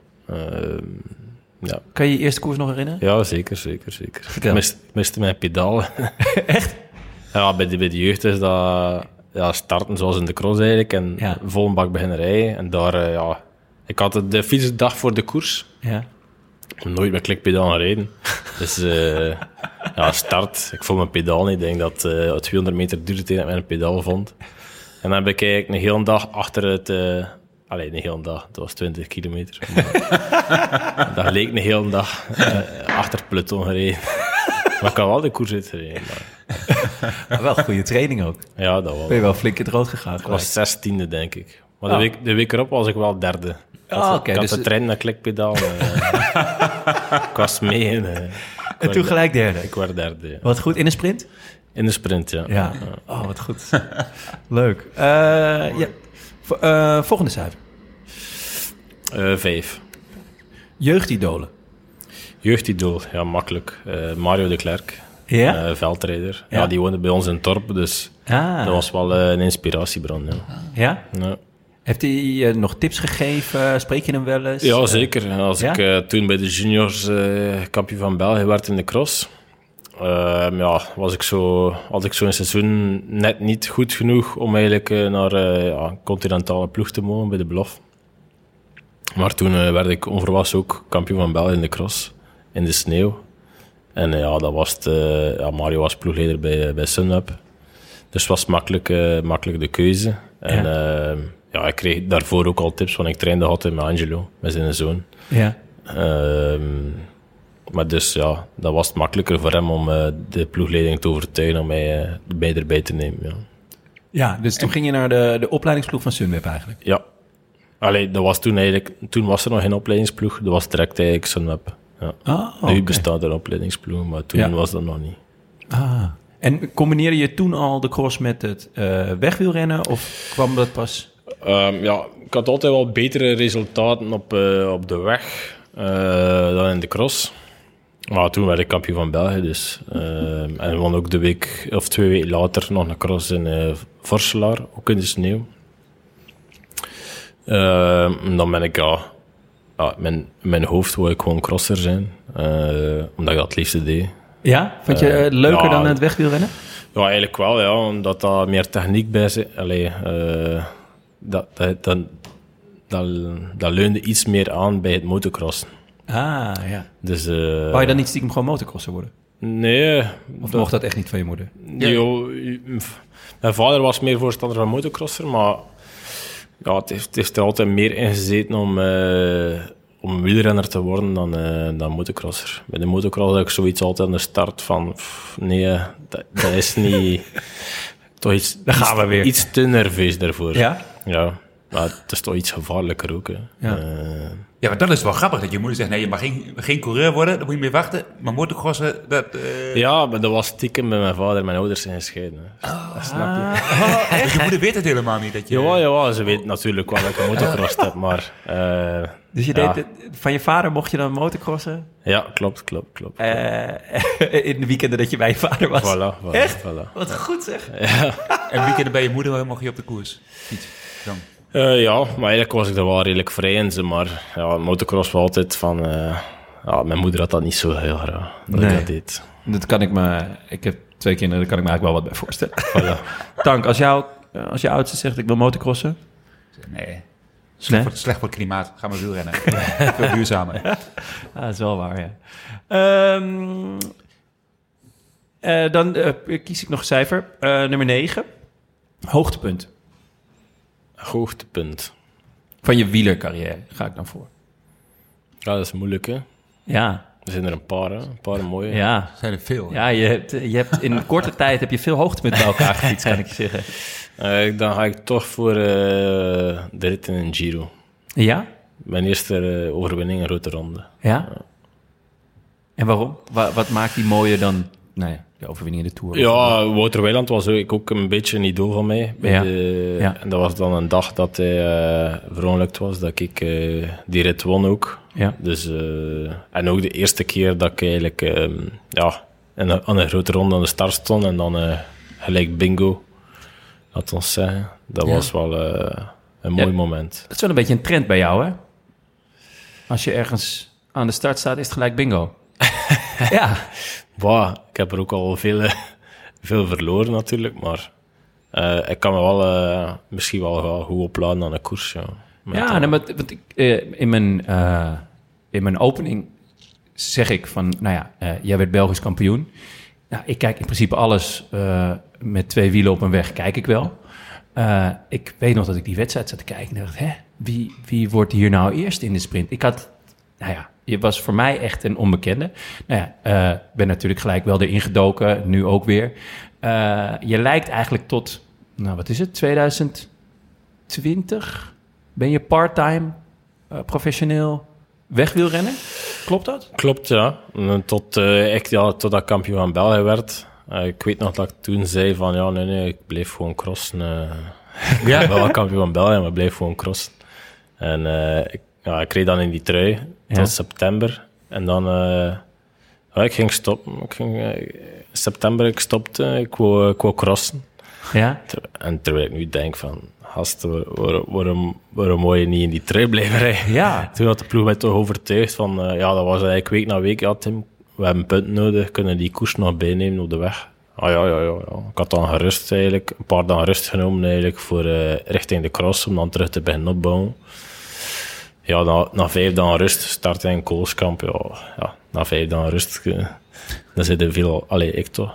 [1.62, 1.78] Ja.
[1.92, 2.98] kan je je eerste koers nog herinneren?
[3.00, 4.24] ja, zeker, zeker, zeker.
[4.24, 4.48] Vertel.
[4.50, 5.82] Ik mist, miste mijn pedaal.
[6.46, 6.74] Echt?
[7.32, 10.92] Ja, bij de, bij de jeugd is dat ja, starten zoals in de cross eigenlijk.
[10.92, 11.38] En Ja.
[11.44, 12.56] vol een bak beginnen rijden.
[12.56, 13.40] En daar, eh, ja...
[13.86, 15.66] Ik had de- fiets de dag voor de koers.
[15.80, 16.04] Ja.
[16.84, 18.10] Nooit met klikpedaal gereden.
[18.58, 19.28] Dus eh,
[19.96, 20.70] ja, start.
[20.74, 21.54] Ik vond mijn pedaal niet.
[21.54, 24.34] Ik denk dat eh 200 meter duurde tegen dat ik mijn pedaal vond.
[25.02, 26.88] En dan heb ik eigenlijk een hele dag achter het...
[27.72, 28.46] eh Allee, een hele dag.
[28.46, 29.58] Het was 20 kilometer.
[29.74, 33.98] Maar dat leek een hele dag eh, achter het peloton gereden.
[34.82, 36.02] Maar ik had wel de koers uitgereden.
[36.08, 38.36] Maar, Maar wel goede training ook.
[38.56, 39.06] ja, dat wel.
[39.06, 40.14] Ben je wel flink in het rood gegaan?
[40.18, 41.62] Ik was zestiende, denk ik.
[41.78, 41.96] Maar Oh.
[41.96, 43.48] de, week, de week erop was ik wel derde.
[43.48, 43.54] Ik
[43.88, 45.54] had, Ah, oké, ik had dus- de trein naar klikpedaal.
[45.56, 47.88] eh, ik was mee.
[47.96, 48.22] En, eh,
[48.78, 49.62] En toen de- gelijk derde.
[49.62, 50.38] Ik werd derde, ja.
[50.42, 51.26] Wat goed, in een sprint?
[51.72, 52.44] In de sprint, ja.
[52.46, 52.72] Ja.
[53.06, 53.70] Oh, wat goed.
[54.48, 54.86] Leuk.
[54.96, 55.86] Ja.
[56.60, 57.58] Eh, volgende cijfer.
[59.12, 59.80] Eh, vijf.
[60.76, 61.48] Jeugdidolen.
[62.38, 63.78] Jeugdidool, ja, makkelijk.
[63.86, 65.76] Eh, Mario de Klerk, Ja?
[65.76, 66.46] veldrijder.
[66.50, 66.58] Ja.
[66.58, 66.66] Ja.
[66.66, 68.64] die woonde bij ons in Torp, dus ah.
[68.64, 70.28] dat was wel een inspiratiebron.
[70.74, 71.04] Ja.
[71.18, 71.38] Ja?
[71.82, 73.80] Heeft hij nog tips gegeven?
[73.80, 74.62] Spreek je hem wel eens?
[74.62, 75.30] Ja, zeker.
[75.32, 77.08] Als ik toen bij de juniors
[77.70, 79.28] kampioen van België werd in de cross,
[80.04, 84.90] ehm, ja, was ik zo, had ik zo'n seizoen net niet goed genoeg om eigenlijk
[84.90, 87.80] eh, naar eh, ja, continentale ploeg te mogen bij de belofte.
[89.16, 92.12] Maar toen eh, werd ik onverwachts ook kampioen van België in de cross,
[92.52, 93.20] in de sneeuw.
[93.92, 94.84] En ja, dat was het,
[95.38, 97.26] ja, Mario was ploegleider bij, bij Sunweb.
[98.10, 98.88] Dus het was makkelijk,
[99.22, 100.14] makkelijk de keuze.
[100.38, 101.16] En ja.
[101.52, 104.74] ja, ik kreeg daarvoor ook al tips, want ik trainde altijd met Angelo, met zijn
[104.74, 105.02] zoon.
[105.28, 105.56] Ja.
[105.84, 106.60] Ehm,
[107.72, 111.60] maar dus ja, dat was het makkelijker voor hem om eh, de ploegleiding te overtuigen
[111.60, 113.18] om mij, eh, mij erbij te nemen.
[113.22, 113.32] Ja.
[114.10, 116.80] ja, dus toen ging je naar de, de opleidingsploeg van Sunweb eigenlijk.
[116.84, 117.02] ja.
[117.78, 121.28] Allee, dat was toen eigenlijk, toen was er nog geen opleidingsploeg, dat was direct eigenlijk
[121.28, 121.76] Sunweb.
[122.00, 122.14] Ja.
[122.22, 124.50] Ah, Nu bestaat er een opleidingsploeg, maar toen Ja.
[124.50, 125.14] was dat nog niet.
[125.68, 126.04] Ah.
[126.38, 129.88] En combineerde je toen al de cross met het eh, wegwielrennen?
[129.88, 131.10] Of kwam dat pas...
[131.44, 136.68] Ehm, ja, ik had altijd wel betere resultaten op, eh, op de weg eh, dan
[136.70, 137.32] in de cross.
[138.10, 139.80] Maar toen werd ik kampioen van België, dus.
[139.92, 143.72] ehm, en won ook de week, of twee weken later, nog een cross in eh
[144.00, 145.46] Vorselaar, ook in de sneeuw.
[147.44, 148.98] En dan ben ik, ja,
[149.78, 153.82] ja mijn, mijn hoofd wou ik gewoon crosser zijn, eh, omdat ik dat het liefste
[153.82, 154.08] deed.
[154.40, 154.78] Ja?
[154.82, 155.70] Vond je Eh, het leuker ja.
[155.70, 156.48] dan het wegwielrennen?
[156.94, 159.48] Ja, eigenlijk wel, ja, omdat daar meer techniek bij zit.
[159.56, 160.64] Allee, eh,
[161.18, 161.98] dat, dat, dat,
[162.88, 163.06] dat,
[163.56, 165.68] dat leunde iets meer aan bij het motocrossen.
[166.06, 166.86] Ah, ja.
[167.00, 167.34] Dus, eh,
[167.70, 169.10] Wou je dan niet stiekem gewoon motocrosser worden?
[169.38, 170.02] Nee,
[170.40, 171.50] Of mocht dat echt niet van je moeder?
[171.78, 172.26] Jo,
[173.40, 175.56] mijn vader was meer voorstander van motocrosser, maar
[176.64, 179.60] ja, het, heeft, het heeft er altijd meer in gezeten om, eh,
[180.00, 182.62] om wielrenner te worden dan, eh, dan motocrosser.
[182.66, 186.52] Bij de motocross had ik zoiets altijd aan de start van, pff, nee, dat, dat
[186.52, 187.22] is niet...
[188.18, 189.24] toch iets, Daar gaan we weer.
[189.24, 190.56] iets te nerveus daarvoor.
[190.56, 190.84] Ja?
[191.04, 191.38] Ja,
[191.70, 193.28] maar het is toch iets gevaarlijker ook.
[193.28, 193.68] Hè.
[193.68, 193.76] Ja.
[193.78, 194.30] Eh,
[194.62, 196.80] Ja, maar dat is wel grappig dat je moeder zegt, nee, je mag geen, geen
[196.80, 198.04] coureur worden, daar moet je mee wachten.
[198.18, 199.24] Maar motocrossen, dat...
[199.34, 202.38] eh, ja, maar dat was stiekem bij mijn vader en mijn ouders zijn gescheiden.
[202.60, 202.68] Hè.
[202.94, 204.20] Dat snap je.
[204.22, 205.60] dus je moeder weet het helemaal niet dat je...
[205.60, 208.32] Ja, ja, ze weet natuurlijk wel dat ik een motocross heb, maar...
[208.46, 209.72] eh, Dus je Ja.
[209.72, 211.86] deed, van je vader mocht je dan motocrossen?
[212.04, 213.18] ja, klopt, klopt, klopt.
[213.18, 213.64] Eh,
[214.50, 215.82] in de weekenden dat je bij je vader was?
[215.96, 216.56] Voilà, voilà, Echt?
[216.58, 216.92] voilà.
[216.94, 217.70] Wat goed zeg.
[218.50, 220.20] En weekenden bij je moeder mocht je op de koers.
[220.30, 220.66] Fiets.
[221.04, 221.16] Dan.
[221.52, 225.10] Eh, ja, maar eigenlijk was ik er wel redelijk vrij in, ze, maar ja, motocross
[225.10, 225.86] was altijd van...
[225.86, 226.18] eh,
[226.66, 228.70] ja, mijn moeder had dat niet zo heel graag, dat Nee.
[228.70, 229.22] ik dat deed.
[229.44, 230.20] Dat kan ik me...
[230.48, 232.54] Ik heb twee kinderen, daar kan ik me eigenlijk wel wat bij voorstellen.
[232.96, 233.00] Voilà.
[233.42, 234.04] Tank, als, jou,
[234.50, 235.96] als je oudste zegt ik wil motocrossen...
[236.68, 236.86] Nee.
[236.86, 237.00] Nee?
[237.56, 238.72] Slecht, voor, slecht voor het klimaat.
[238.76, 239.34] Ga maar wielrennen.
[239.96, 240.60] Veel duurzamer.
[241.34, 242.10] Ah, dat is wel waar, ja.
[242.68, 243.78] Ehm,
[245.40, 247.24] eh, dan eh, kies ik nog een cijfer.
[247.40, 248.24] Eh, nummer 9.
[249.06, 249.68] Hoogtepunt
[251.02, 251.92] Hoogtepunt.
[252.62, 254.26] van je wielercarrière ga ik dan voor.
[255.38, 256.20] Ja, dat is moeilijk, hè.
[256.64, 257.96] Ja, Er zijn er een paar, hè.
[257.96, 258.74] Een paar mooie.
[258.74, 259.10] ja.
[259.16, 259.72] Zijn er veel.
[259.72, 263.04] Ja, je hebt, je hebt in korte tijd heb je veel hoogtepunten bij elkaar gefietst,
[263.04, 263.62] kan ik je zeggen.
[264.16, 265.56] Eh, dan ga ik toch voor eh,
[266.72, 267.70] de rit in een Giro.
[268.14, 268.46] Ja?
[268.76, 270.84] Mijn eerste eh, overwinning in Grote Ronde.
[271.00, 271.28] Ja?
[272.74, 273.18] En waarom?
[273.32, 276.18] Wa- wat maakt die mooier dan nou ja, de overwinning in de Tour?
[276.18, 279.14] Ja, Wouter Weiland was ook ook een beetje een idool van mij.
[279.18, 279.42] Bij Ja.
[279.42, 280.16] de- Ja.
[280.20, 284.42] En dat was dan een dag dat hij verongelukt was, dat ik eh, die rit
[284.42, 284.98] won ook.
[285.14, 285.34] Ja.
[285.38, 288.52] Dus, eh, en ook de eerste keer dat ik eigenlijk ehm,
[288.88, 289.24] ja,
[289.54, 291.76] een- aan een grote ronde aan de start stond en dan
[292.18, 293.02] gelijk bingo,
[293.92, 294.68] laat ons zeggen.
[294.86, 295.12] Dat Ja.
[295.14, 295.52] was wel
[296.40, 296.72] een mooi Ja.
[296.72, 297.20] moment.
[297.22, 298.52] Dat is wel een beetje een trend bij jou, hè?
[299.88, 302.34] Als je ergens aan de start staat, is het gelijk bingo.
[303.30, 303.56] ja.
[304.22, 305.68] Wow, ik heb er ook al veel,
[306.42, 307.90] veel verloren natuurlijk, maar
[308.50, 311.92] eh, ik kan me wel eh, misschien wel, wel goed opladen aan een koers.
[311.92, 312.04] Ja,
[312.42, 314.44] Met, Ja, nee, maar, want ik, eh, in, mijn,
[315.50, 316.24] in mijn opening
[316.94, 319.50] zeg ik van, nou ja, jij werd Belgisch kampioen.
[320.08, 321.44] Nou, ik kijk in principe alles
[322.18, 323.98] met twee wielen op een weg, kijk ik wel.
[325.08, 328.10] Ik weet nog dat ik die wedstrijd zat te kijken en dacht, hè, wie, wie
[328.10, 329.50] wordt hier nou eerst in de sprint?
[329.50, 329.90] Ik had,
[330.38, 332.50] nou ja, je was voor mij echt een onbekende.
[332.86, 336.12] Nou ja, eh, ben natuurlijk gelijk wel erin gedoken, nu ook weer.
[336.60, 341.74] Eh, je lijkt eigenlijk tot, nou wat is het, 2020?
[342.12, 343.10] Ben je part-time
[343.68, 344.66] eh, professioneel
[345.06, 345.72] wegwielrennen?
[346.26, 346.70] Klopt dat?
[346.74, 347.38] Klopt, ja.
[347.84, 350.46] Tot, ik, ja, totdat kampioen van België werd.
[350.70, 354.00] Ik weet nog dat ik toen zei van, ja, nee, nee, ik bleef gewoon crossen.
[355.00, 357.12] ik ben wel kampioen van België, maar ik bleef gewoon crossen.
[357.76, 358.06] En
[358.50, 359.98] ik, ja, ik reed dan in die trui
[360.32, 360.42] Ja.
[360.42, 361.24] tot september.
[361.48, 362.36] En dan, eh,
[363.14, 363.92] ja, ik ging stoppen.
[364.02, 364.68] Ik ging, eh,
[365.12, 367.64] september, ik stopte, ik wou, ik wou crossen.
[368.12, 368.40] Ja.
[368.78, 372.70] En terwijl ik nu denk van, gast, waar- waar- waarom, waarom moet je niet in
[372.70, 373.72] die trui blijven rijden?
[373.72, 374.10] Ja.
[374.14, 377.00] Toen had de ploeg mij toch overtuigd van, eh, ja, dat was eigenlijk week na
[377.00, 377.64] week, ja Tim,
[377.94, 380.70] we hebben punten nodig, kunnen die koers nog bijnemen op de weg.
[380.94, 381.76] Ah ja, ja, ja, ja.
[381.90, 385.70] Ik had dan gerust eigenlijk, een paar dagen rust genomen eigenlijk voor eh, richting de
[385.70, 387.34] cross, om dan terug te beginnen opbouwen.
[388.62, 391.40] Ja, na, na vijf dagen rust start in Koolskamp, ja,
[391.78, 393.26] ja, na vijf dagen rust, eh,
[393.94, 395.34] dan zit er veel, allee, ik toch,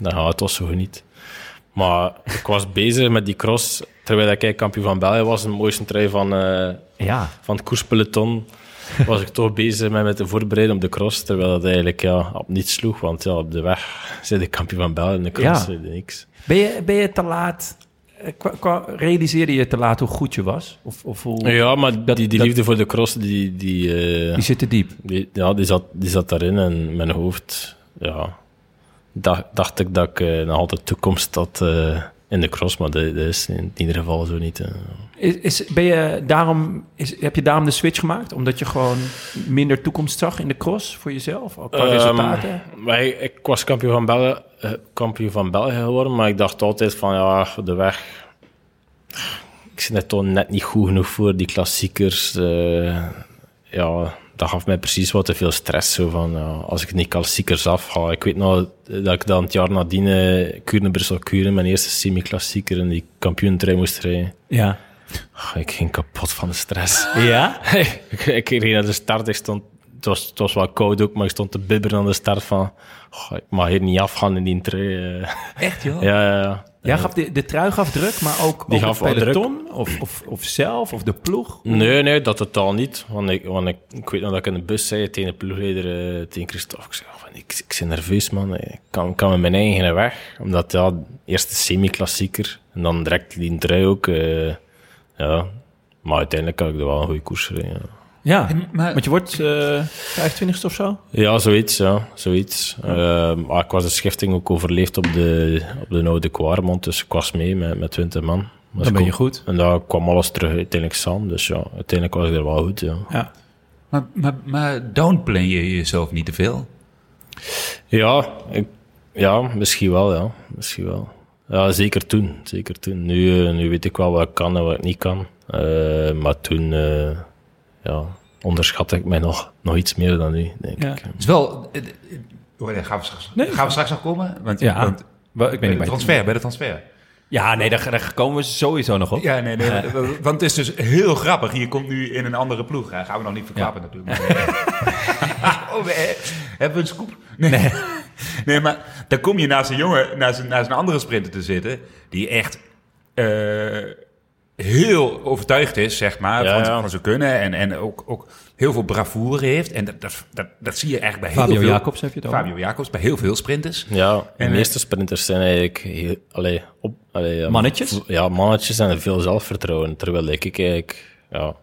[0.00, 1.04] dan gaat het toch zo niet.
[1.72, 5.84] Maar ik was bezig met die cross, terwijl ik kampioen van België was, een mooiste
[5.84, 6.34] trui van...
[6.34, 6.70] eh,
[7.06, 7.28] Ja.
[7.40, 8.46] van het koerspeloton
[9.06, 12.30] was ik toch bezig met, met de voorbereiding op de cross, terwijl dat eigenlijk ja,
[12.32, 15.30] op niets sloeg, want ja, op de weg zit ik kampioen van België en de
[15.32, 15.72] cross Ja.
[15.80, 16.26] niks.
[16.44, 17.76] Ben je, ben je te laat...
[18.24, 20.78] eh, Qua, qua- realiseerde je te laat hoe goed je was?
[20.82, 23.94] Of, of hoe, Ja, maar Dat- die, die dat- liefde voor de cross, die, die,
[24.28, 24.90] eh, Die zit te diep.
[25.02, 28.36] die, ja, die, zat, die zat daarin en in mijn hoofd, ja,
[29.12, 31.64] dacht, dacht ik dat ik eh, nog altijd toekomst had
[32.28, 34.60] in de cross, maar dat, dat is in ieder geval zo niet.
[35.16, 38.32] Is, is, ben je daarom, is, heb je daarom de switch gemaakt?
[38.32, 38.96] Omdat je gewoon
[39.46, 41.58] minder toekomst zag in de cross voor jezelf?
[41.58, 42.62] Ook qua Ehm, resultaten?
[42.76, 44.38] maar ik, was kampioen van, België, eh,
[44.92, 48.24] kampioen van België geworden, maar ik dacht altijd van ja, de weg.
[49.74, 52.34] Ik zit er toch net niet goed genoeg voor die klassiekers.
[52.34, 53.06] eh,
[53.62, 55.94] ja, dat gaf mij precies wat te veel stress.
[55.94, 58.10] Zo van, ja, als ik niet klassiekers afga.
[58.10, 62.78] Ik weet nog dat ik dan het jaar nadien uh, Brussel Kuren, mijn eerste semi-klassieker
[62.78, 64.34] in die kampioentrui moest rijden.
[64.48, 64.78] Ja.
[65.54, 67.06] Ik ging kapot van de stress.
[67.16, 67.60] Ja?
[68.10, 69.28] ik, ik reed naar de start.
[69.28, 69.62] Ik stond,
[70.04, 72.42] het, was, het was wel koud ook, maar ik stond te bibberen aan de start
[72.44, 72.72] van...
[73.10, 75.20] "Goh, ik mag hier niet afgaan in die trui.
[75.20, 76.02] eh." Echt, joh?
[76.10, 76.64] ja, ja, ja.
[76.82, 79.32] Ja, gaf de, de trui gaf druk, maar ook, Die ook gaf het wel druk.
[79.32, 79.72] peloton?
[79.72, 81.60] Of, of, of zelf, of de ploeg?
[81.62, 83.04] Nee, nee, dat totaal niet.
[83.08, 85.36] Want ik, want ik, ik weet nog dat ik in de bus zei tegen de
[85.36, 85.84] ploegleider,
[86.20, 86.84] eh, tegen Christophe.
[86.86, 88.56] Ik zei, "Oh, van, ik, ik ben nerveus, man.
[88.56, 90.36] Ik kan, kan met mijn eigen weg.
[90.40, 90.92] Omdat, ja,
[91.24, 92.58] eerst de semi-klassieker.
[92.74, 94.06] En dan direct die trui ook.
[94.06, 94.54] eh,
[95.16, 95.46] ja.
[96.02, 97.70] Maar uiteindelijk had ik er wel een goede koers gereden.
[97.70, 98.02] Ja.
[98.24, 100.98] Ja, maar- want je wordt eh 25 of zo?
[101.10, 102.08] Ja, zoiets, ja.
[102.14, 102.76] Zoiets.
[102.84, 107.02] Ehm, maar ik was de schifting ook overleefd op de, op de Oude Kwaremond, dus
[107.04, 108.48] ik was mee met, met 20 man.
[108.72, 109.42] Dus Dan ben ik je goed.
[109.46, 112.80] En daar kwam alles terug uiteindelijk samen, dus ja, uiteindelijk was ik er wel goed,
[112.80, 112.96] ja.
[113.10, 113.30] Ja.
[113.88, 116.66] Maar, maar, maar downplay je jezelf niet te veel?
[117.86, 118.66] Ja, ik,
[119.12, 120.30] ja, misschien wel, ja.
[120.46, 121.08] Misschien wel.
[121.48, 123.06] Ja, zeker toen, zeker toen.
[123.06, 125.26] Nu, eh, nu weet ik wel wat ik kan en wat ik niet kan.
[125.46, 127.10] Eh, maar toen, eh,
[127.84, 128.04] ja,
[128.42, 130.92] onderschatte ik mij nog, nog iets meer dan nu, denk Ja.
[130.92, 131.02] ik.
[131.02, 131.68] Het is wel...
[131.72, 131.88] eh, eh,
[132.58, 134.36] oh, gaan we straks, gaan we straks nog komen?
[134.42, 134.80] Want, Ja.
[134.80, 136.82] want Wel, ik de niet bij transfer, bij de transfer.
[137.28, 139.22] Ja, nee, daar, daar komen we sowieso nog op.
[139.22, 139.82] Ja, nee, nee.
[140.22, 141.54] Want het is dus heel grappig.
[141.54, 142.90] Je komt nu in een andere ploeg.
[142.90, 143.04] Hè.
[143.04, 144.18] Gaan we nog niet verklappen natuurlijk.
[145.40, 146.16] Maar, oh, we,
[146.58, 147.16] hebben we een scoop?
[147.36, 147.70] Nee.
[148.46, 148.60] nee.
[148.60, 151.80] maar dan kom je naast een jongen, naast een, naast een andere sprinter te zitten...
[152.08, 152.58] die echt
[153.14, 153.24] eh,
[154.56, 156.80] heel overtuigd is, zeg maar, Ja, van, ja.
[156.80, 157.40] van zijn kunnen.
[157.40, 159.72] En, en ook, ook heel veel bravoure heeft.
[159.72, 161.68] En dat, dat, dat, dat zie je eigenlijk bij heel Fabio veel...
[161.76, 162.38] Jacobs heb je het over.
[162.40, 163.86] Fabio Jacobs, bij heel veel sprinters.
[163.88, 168.00] Ja, de En, eh, meeste sprinters zijn eigenlijk heel, allee, op, allee, ja, Mannetjes?
[168.06, 169.96] Ja, mannetjes en veel zelfvertrouwen.
[169.96, 171.54] Terwijl ik, ik eigenlijk ja,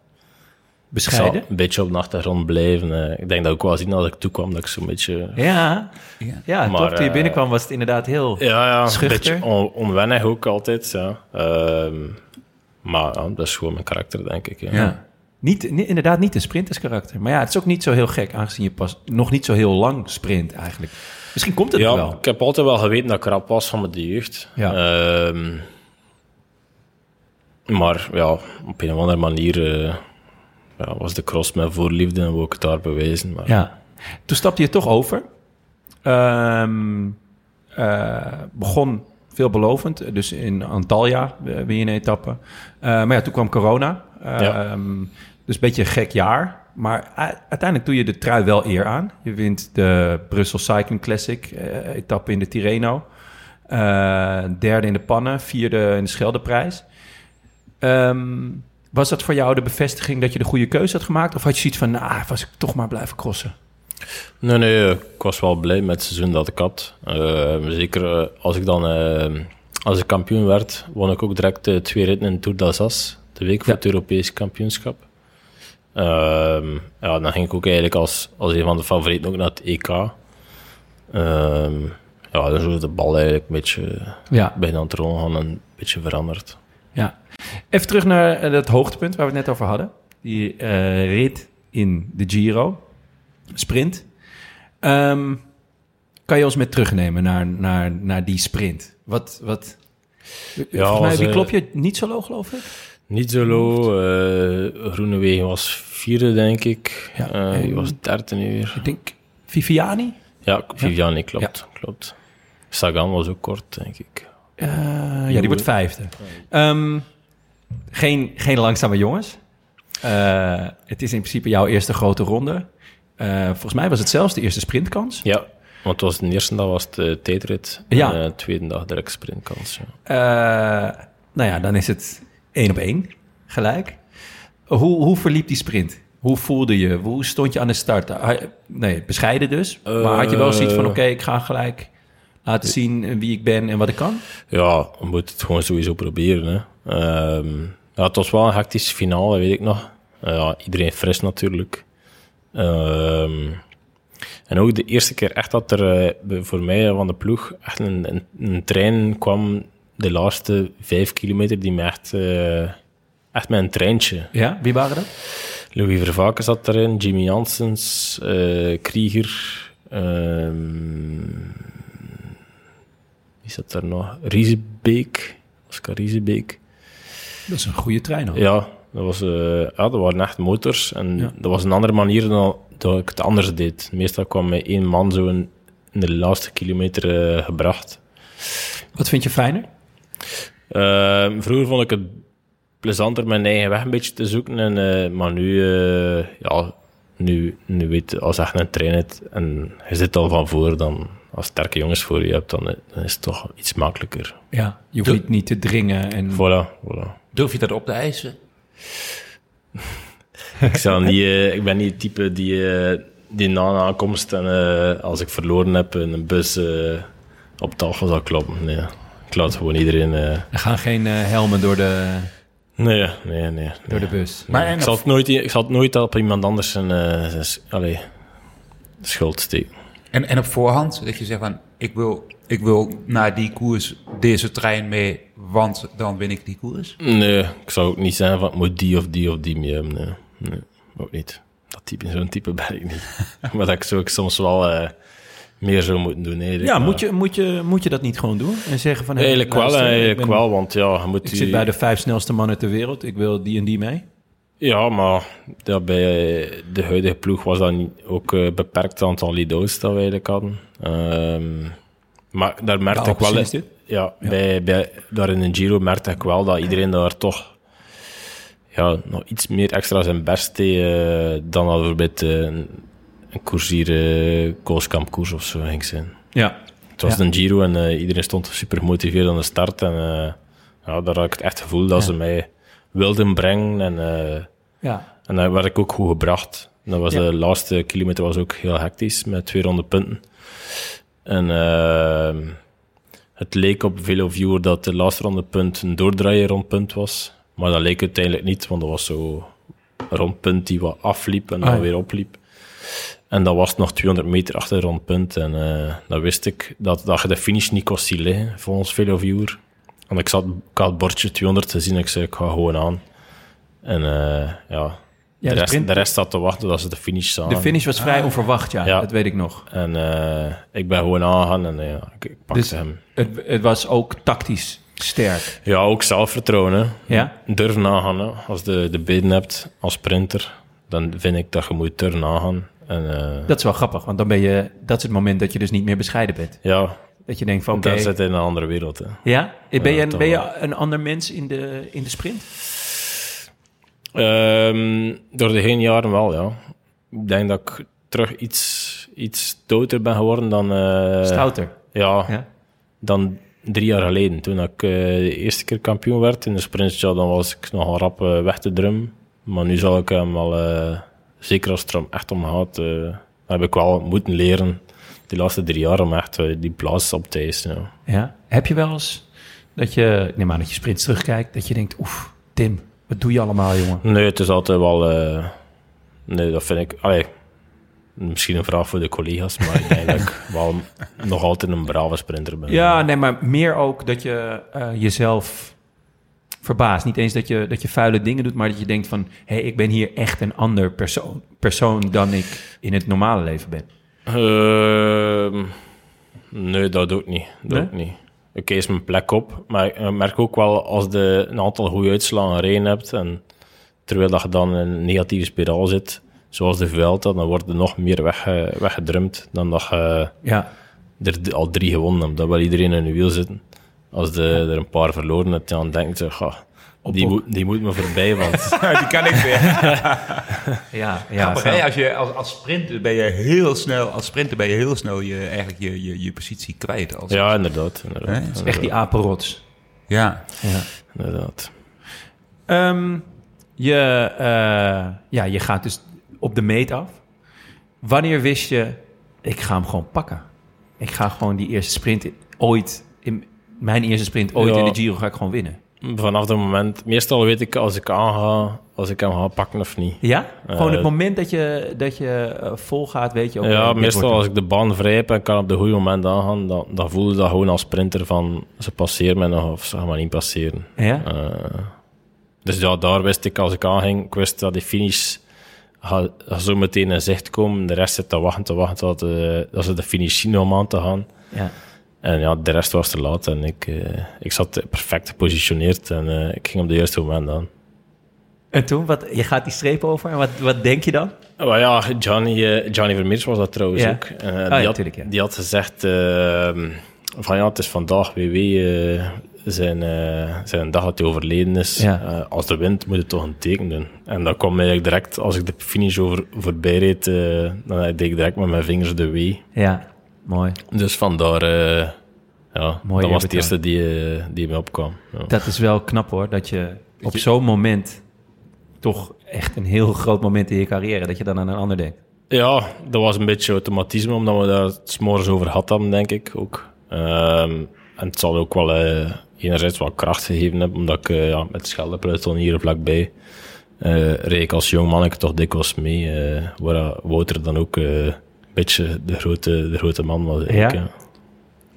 [0.90, 1.44] Bescheiden.
[1.50, 3.10] een beetje op de achtergrond blijven.
[3.12, 3.20] eh.
[3.20, 5.32] Ik denk dat ik wel zien als ik toekwam dat ik zo'n beetje...
[5.36, 5.90] Ja,
[6.46, 6.90] ja, Maar, toch?
[6.90, 8.36] Toen je eh, binnenkwam was het inderdaad heel...
[8.40, 9.18] Ja, ja een Schuchter?
[9.34, 10.92] beetje on- onwennig ook altijd.
[10.92, 11.20] Ja.
[11.34, 11.96] Ehm,
[12.82, 14.60] maar ja, dat is gewoon mijn karakter, denk ik.
[14.60, 14.72] Ja.
[14.72, 15.06] Ja.
[15.40, 17.22] Niet, ni- inderdaad niet een sprinterskarakter.
[17.22, 19.54] Maar ja, het is ook niet zo heel gek, aangezien je pas nog niet zo
[19.54, 20.92] heel lang sprint eigenlijk.
[21.34, 22.14] Misschien komt het Ja, wel.
[22.14, 24.50] ik heb altijd wel geweten dat ik rap was van mijn jeugd.
[24.56, 24.74] Ja.
[24.74, 25.56] Ehm,
[27.66, 28.32] maar ja,
[28.68, 29.96] op een of andere manier eh,
[30.78, 33.34] ja, was de cross mijn voorliefde en wou ik het daar bewijzen.
[33.34, 33.80] Maar Ja.
[34.26, 35.24] Toen stapte je toch over.
[36.02, 37.08] Ehm,
[37.76, 42.30] eh, begon veelbelovend, dus in Antalya eh, win je een etappe.
[42.80, 44.04] Eh, maar ja, toen kwam corona.
[44.24, 45.00] Ehm,
[45.46, 46.60] Dus een beetje een gek jaar.
[46.74, 47.12] Maar
[47.50, 49.12] uiteindelijk doe je de trui wel eer aan.
[49.24, 53.06] Je wint de Brussel Cycling Classic, eh, etappe in de Tirreno.
[54.60, 56.84] Derde in de pannen, vierde in de Scheldeprijs.
[57.80, 58.50] Ehm,
[58.90, 61.36] was dat voor jou de bevestiging dat je de goede keuze had gemaakt?
[61.36, 63.54] Of had je zoiets van, nou, was ik toch maar blijven crossen?
[64.40, 66.94] Nee, nee, ik was wel blij met het seizoen dat ik had.
[67.04, 69.40] Eh, zeker eh, als ik dan eh,
[69.84, 73.60] als ik kampioen werd, won ik ook direct twee ritten in Tour d'Alsace, de week
[73.60, 73.76] voor Ja.
[73.76, 74.96] het Europese kampioenschap.
[75.94, 76.68] Ehm,
[77.02, 79.62] ja, dan ging ik ook eigenlijk als, als een van de favorieten ook naar het
[79.64, 79.88] EK.
[79.88, 81.82] Ehm,
[82.32, 84.54] ja, dan is de bal eigenlijk een beetje Ja.
[84.58, 86.58] bijna aan het rollen gaan en een beetje veranderd.
[86.92, 87.20] Ja.
[87.70, 89.92] Even terug naar het hoogtepunt waar we het net over hadden.
[90.22, 90.56] Die
[91.06, 92.82] rit in de Giro.
[93.54, 94.06] Sprint.
[94.80, 95.34] Ehm,
[96.26, 98.96] kan je ons met terugnemen naar, naar, naar die sprint?
[99.04, 99.78] Wat, wat...
[100.72, 101.70] Ja, mij, wie eh, klop je?
[101.74, 102.60] Niet zo low, geloof ik?
[103.08, 103.80] Niet zo low.
[103.84, 107.12] eh Groenewegen was vierde, denk ik.
[107.18, 108.74] Ja, Eh, die en- was derde nu weer.
[108.76, 109.14] Ik denk
[109.46, 110.14] Viviani?
[110.40, 111.68] Ja, Viviani, klopt.
[111.74, 112.16] klopt.
[112.70, 114.28] Sagan was ook kort, denk ik.
[114.56, 114.68] Eh,
[115.30, 116.04] ja, die wordt vijfde.
[116.50, 117.00] Ehm,
[117.92, 119.38] geen, geen langzame jongens.
[120.02, 122.66] Eh, het is in principe jouw eerste grote ronde.
[123.22, 125.20] Eh, volgens mij was het zelfs de eerste sprintkans.
[125.24, 125.46] Ja,
[125.84, 127.84] want het was de eerste dag was het eh, tijdrit.
[127.90, 128.14] Ja.
[128.14, 129.80] En de tweede dag direct sprintkans.
[130.06, 130.94] Ja.
[130.94, 131.04] Eh,
[131.34, 133.10] nou ja, dan is het één op één
[133.46, 133.96] gelijk.
[134.66, 136.00] Hoe, hoe verliep die sprint?
[136.20, 136.94] Hoe voelde je?
[136.96, 138.12] Hoe stond je aan de start?
[138.12, 139.80] Ah, Nee, bescheiden dus.
[139.84, 140.90] maar had je wel zoiets van, Eh.
[140.90, 141.90] oké, ik ga gelijk
[142.44, 144.20] laten zien wie ik ben en wat ik kan?
[144.48, 146.46] ja, we moeten het gewoon sowieso proberen.
[146.46, 146.60] Hè.
[146.96, 147.62] Ehm,
[147.96, 149.90] ja, het was wel een hectische finale, weet ik nog.
[150.20, 151.84] Eh, ja, iedereen fris natuurlijk.
[152.54, 153.48] Ehm,
[154.48, 157.80] en ook de eerste keer echt dat er eh, voor mij van de ploeg echt
[157.80, 159.64] een, een, een trein kwam
[159.96, 162.62] de laatste vijf kilometer die me echt, eh,
[163.32, 164.28] echt met een treintje.
[164.32, 165.06] Ja, wie waren dat?
[165.74, 169.70] Louis Vervaken zat erin, Jimmy Janssens, eh, Krieger.
[169.90, 171.20] ehm,
[173.42, 174.18] wie zat daar nog?
[174.22, 175.36] Riesebeek.
[175.70, 176.60] Oscar Riesebeek.
[177.48, 178.38] Dat is een goede trein al.
[178.38, 180.94] Ja, dat, was, eh, ja, dat waren echt motors.
[180.94, 181.32] En Ja.
[181.38, 183.90] dat was een andere manier dan dat ik het anders deed.
[183.94, 185.50] Meestal kwam mij één man zo in,
[185.92, 188.00] in de laatste kilometer eh, gebracht.
[188.94, 189.66] Wat vind je fijner?
[190.70, 192.00] Ehm, vroeger vond ik het
[192.80, 194.60] plezanter mijn eigen weg een beetje te zoeken.
[194.60, 196.74] En, eh, maar nu, eh, ja,
[197.18, 200.48] nu, nu weet je, als je echt een trein hebt en je zit al van
[200.48, 204.36] voor, dan als sterke jongens voor je hebt, dan, dan is het toch iets makkelijker.
[204.50, 206.12] Ja, je hoeft niet, niet te dringen.
[206.12, 206.32] En...
[206.32, 207.08] Voilà, voilà.
[207.34, 208.36] Durf je dat op te eisen?
[210.60, 214.34] Ik, zal niet, eh, ik ben niet het type die, eh, die na een aankomst
[214.34, 216.94] en eh, als ik verloren heb in een bus eh,
[217.60, 218.66] op tafel zal kloppen.
[218.66, 218.78] Nee,
[219.28, 220.14] ik laat gewoon iedereen...
[220.14, 222.18] Er gaan geen eh, helmen door de,
[222.76, 223.72] nee, nee, nee.
[223.88, 224.10] door nee.
[224.10, 224.44] de bus.
[224.48, 226.90] Maar Ik zal, het nooit, ik zal het nooit op iemand anders zijn,
[227.32, 228.00] zijn s- allee,
[229.02, 229.72] schuld steken.
[230.12, 233.96] En, en op voorhand, dat je zegt van, ik wil, ik wil naar die koers
[234.20, 236.96] deze trein mee, want dan win ik die koers.
[236.98, 239.74] Nee, ik zou ook niet zeggen van het moet die of die of die mee
[239.74, 239.94] hebben.
[239.94, 240.60] Nee, nee
[240.98, 241.42] ook niet.
[241.68, 243.28] Dat type, zo'n type ben ik niet.
[243.54, 244.90] maar dat ik zou ik soms wel eh,
[245.58, 246.38] meer zou moeten doen.
[246.38, 248.56] Nee, Ja, maar- moet je, moet, je, moet je dat niet gewoon doen?
[248.70, 249.16] En zeggen van...
[249.16, 252.00] hey, Eigenlijk wel, eigenlijk wel, want ja, je moet Ik die- zit bij de vijf
[252.00, 253.04] snelste mannen ter wereld.
[253.04, 254.04] Ik wil die en die mee.
[254.58, 255.28] Ja, maar
[255.64, 255.96] ja, bij
[256.74, 260.60] de huidige ploeg was dat niet, ook een beperkt aantal lido's dat we eigenlijk hadden.
[260.82, 261.64] Ehm,
[262.32, 263.34] maar daar merkte ik wel...
[263.34, 263.64] dit?
[263.86, 267.52] Ja, Bij, bij, daar in een Giro merkte ik wel dat iedereen daar toch
[268.76, 272.68] ja, nog iets meer extra zijn best deed eh, dan dat bijvoorbeeld eh, een,
[273.44, 274.54] koersier uh,
[275.34, 276.14] of zo ging zijn.
[276.30, 276.58] Ja.
[276.92, 277.26] Het was Ja.
[277.26, 279.82] een Giro en iedereen stond super gemotiveerd aan de start.
[279.82, 279.94] En
[280.86, 282.50] ja, daar had ik het echt gevoel dat ze mij
[282.92, 283.82] wilden brengen.
[283.82, 284.48] En,
[284.80, 285.18] Ja.
[285.26, 286.70] en daar werd ik ook goed gebracht.
[286.86, 287.20] Dat was Ja.
[287.20, 290.20] De laatste kilometer was ook heel hectisch, met 200 punten.
[291.24, 292.36] En eh,
[293.34, 297.34] het leek op Veloviewer dat de laatste ronde punt een doordraaier rondpunt was.
[297.54, 299.48] Maar dat leek uiteindelijk niet, want dat was zo
[299.98, 301.82] een rondpunt die wat afliep en dan Ah, ja.
[301.82, 302.38] weer opliep.
[303.28, 305.38] En dat was nog 200 meter achter het rondpunt.
[305.38, 308.94] En eh dan wist ik dat, dat je de finish niet kon zien liggen, volgens
[308.94, 309.60] Veloviewer.
[310.08, 313.02] Want ik, zat, ik had het bordje 200 gezien ik zei, ik ga gewoon aan.
[313.82, 315.00] En eh, ja,
[315.42, 317.54] Ja, de, de rest, sprint- de rest zat te wachten dat ze de finish zagen.
[317.56, 318.86] De finish was vrij onverwacht, ja.
[318.86, 319.00] Ja.
[319.00, 319.64] Dat weet ik nog.
[319.72, 323.00] En eh, ik ben gewoon aangegaan en eh, ja, ik, ik pakte Dus hem.
[323.14, 325.62] het, het was ook tactisch sterk.
[325.64, 326.74] Ja, ook zelfvertrouwen.
[326.74, 326.86] Hè.
[327.16, 327.32] Ja?
[327.46, 328.20] Durf nagaan.
[328.20, 328.30] Hè.
[328.48, 330.54] Als je de benen hebt als sprinter,
[330.90, 332.68] dan vind ik dat je moet durf nagaan.
[332.88, 334.70] En eh, Dat is wel grappig, want dan ben je...
[334.86, 336.60] Dat is het moment dat je dus niet meer bescheiden bent.
[336.62, 337.90] ja, Dat je denkt van, oké...
[337.90, 338.98] dan zit je in een andere wereld.
[338.98, 339.06] Hè.
[339.24, 339.54] Ja?
[339.70, 342.42] Ben, Ja, je, ben je een ander mens in de, in de sprint?
[344.14, 346.48] Ehm, door de heen jaren wel, ja.
[347.12, 350.72] Ik denk dat ik terug iets, iets stouter ben geworden dan...
[350.72, 351.70] eh, Stouter.
[351.92, 352.48] Ja, Ja?
[353.00, 354.42] dan drie jaar geleden.
[354.42, 357.72] Toen ik eh, de eerste keer kampioen werd in de sprint, ja, dan was ik
[357.72, 359.14] nogal rap weg te drummen.
[359.44, 361.00] Maar nu zal ik hem wel, eh,
[361.40, 362.76] zeker als het er echt om gaat,
[363.46, 364.82] heb ik wel moeten leren,
[365.28, 367.76] die laatste drie jaar, om echt die plaats op te eisen.
[367.76, 367.92] Ja.
[368.14, 368.36] Ja.
[368.48, 369.30] Heb je wel eens
[369.74, 372.80] dat je, neem aan dat je sprints terugkijkt, dat je denkt, oef, Tim,
[373.12, 374.00] wat doe je allemaal, jongen?
[374.04, 375.10] Nee, het is altijd wel...
[375.12, 375.46] eh,
[376.26, 376.98] nee, dat vind ik...
[377.02, 377.26] Allee,
[378.14, 380.76] misschien een vraag voor de collega's, maar ik denk dat ik wel
[381.24, 382.72] nog altijd een brave sprinter ben.
[382.72, 385.76] Ja, nee, maar meer ook dat je eh, jezelf
[386.62, 387.06] verbaast.
[387.06, 389.28] Niet eens dat je, dat je vuile dingen doet, maar dat je denkt van...
[389.46, 393.44] hé, hey, ik ben hier echt een ander persoon, persoon dan ik in het normale
[393.44, 393.84] leven ben.
[394.24, 395.64] Ehm,
[396.50, 397.46] nee, dat doe ik niet.
[397.62, 397.80] Dat Nee?
[397.80, 398.14] doe ik niet.
[398.54, 401.90] Ik kies mijn plek op, maar ik eh, merk ook wel als je een aantal
[401.90, 403.42] goede uitslagen gereden hebt, en
[404.04, 407.76] terwijl dat je dan in een negatieve spiraal zit, zoals de Vuelta, dan wordt er
[407.76, 410.72] nog meer wegge, weggedrumd dan dat je Ja,
[411.24, 412.38] er al drie gewonnen hebt.
[412.38, 413.62] Dat wil iedereen in je wiel zitten.
[414.10, 416.30] Als je er een paar verloren hebt, dan denkt je,
[417.04, 417.30] "Ga, die, op.
[417.30, 419.62] moet, die moet me voorbij, want Die kan ik weer.
[421.02, 421.42] ja, ja.
[421.42, 421.70] Grappig, zo.
[421.70, 421.84] hè?
[421.84, 425.20] Als, je, als, als sprinter ben je heel snel, als sprinter ben je heel snel
[425.20, 427.16] je, eigenlijk je, je, je positie kwijt.
[427.18, 428.02] Als, ja, inderdaad.
[428.08, 428.44] inderdaad?
[428.46, 429.66] Het is Echt die apenrots.
[430.08, 430.44] ja.
[430.62, 430.80] Ja.
[431.18, 431.72] inderdaad.
[432.66, 433.18] Ehm,
[433.76, 436.02] je, eh, ja, je gaat dus
[436.40, 437.10] op de meet af.
[438.00, 438.88] Wanneer wist je,
[439.42, 440.42] ik ga hem gewoon pakken?
[440.98, 442.28] Ik ga gewoon die eerste sprint
[442.58, 443.44] ooit, in
[443.80, 444.80] mijn eerste sprint ooit Ja.
[444.80, 445.80] in de Giro ga ik gewoon winnen.
[446.16, 447.06] Vanaf dat moment...
[447.06, 450.16] Meestal weet ik als ik aanga, als ik hem ga pakken of niet.
[450.20, 450.46] Ja?
[450.68, 452.28] Gewoon het Eh, moment dat je, dat je
[452.62, 453.66] eh, vol gaat, weet je ook.
[453.66, 456.26] ja, eh, meestal als ik de baan vrij heb en kan op de goede moment
[456.26, 459.86] aangaan, dan, dan voel je dat gewoon als sprinter van ze passeren mij nog of
[459.86, 460.86] ze gaan maar niet passeren.
[460.96, 461.22] Ja?
[461.26, 461.80] Eh,
[462.64, 465.38] dus ja, daar wist ik als ik aanging, ik wist dat die finish
[466.58, 467.86] zo meteen in zicht komen.
[467.86, 470.74] De rest zit te wachten, te wachten tot, eh, dat ze de finish zien om
[470.74, 471.26] aan te gaan.
[471.50, 471.72] ja.
[472.22, 476.30] En ja, de rest was te laat en ik, eh, ik zat perfect gepositioneerd en
[476.30, 477.68] eh, ik ging op de juiste moment aan.
[478.70, 481.32] En toen, wat, je gaat die streep over en wat, wat denk je dan?
[481.58, 484.10] Maar ja, Johnny, eh, Johnny Vermeers was dat trouwens Ja.
[484.10, 484.28] ook.
[484.42, 485.24] Ja, die, had, tuurlijk, ja.
[485.30, 486.70] die had gezegd eh,
[487.40, 488.58] van ja, het is vandaag WW
[489.66, 490.00] zijn,
[490.68, 492.06] zijn dag dat hij overleden is.
[492.50, 494.08] Als de wint moet je toch een teken doen.
[494.26, 497.26] En dat kwam eigenlijk direct, als ik de finish over, voorbij reed,
[497.86, 499.54] dan deed ik direct met mijn vingers de W.
[499.74, 500.11] Ja,
[500.44, 500.72] mooi.
[500.90, 502.10] Dus vandaar, eh
[502.74, 505.14] ja, Mooi dat was het eerste die, eh, die me opkwam.
[505.32, 505.44] Ja.
[505.48, 508.22] Dat is wel knap hoor, dat je op zo'n moment
[509.00, 511.98] toch echt een heel groot moment in je carrière, dat je dan aan een ander
[511.98, 512.18] denkt.
[512.48, 516.52] Ja, dat was een beetje automatisme, omdat we daar morgens over had hadden, denk ik
[516.56, 516.90] ook.
[517.10, 517.72] Ehm,
[518.16, 521.88] en het zal ook wel eh, enerzijds wat kracht gegeven hebben, omdat ik ja, met
[521.88, 523.32] Scheldepeloton hier vlakbij
[524.02, 527.98] eh reed ik als jong manneke toch dikwijls mee, eh, waar Wouter dan ook
[528.86, 530.64] beetje de grote, de grote man was.
[530.68, 530.92] Ja?
[530.92, 531.12] ja.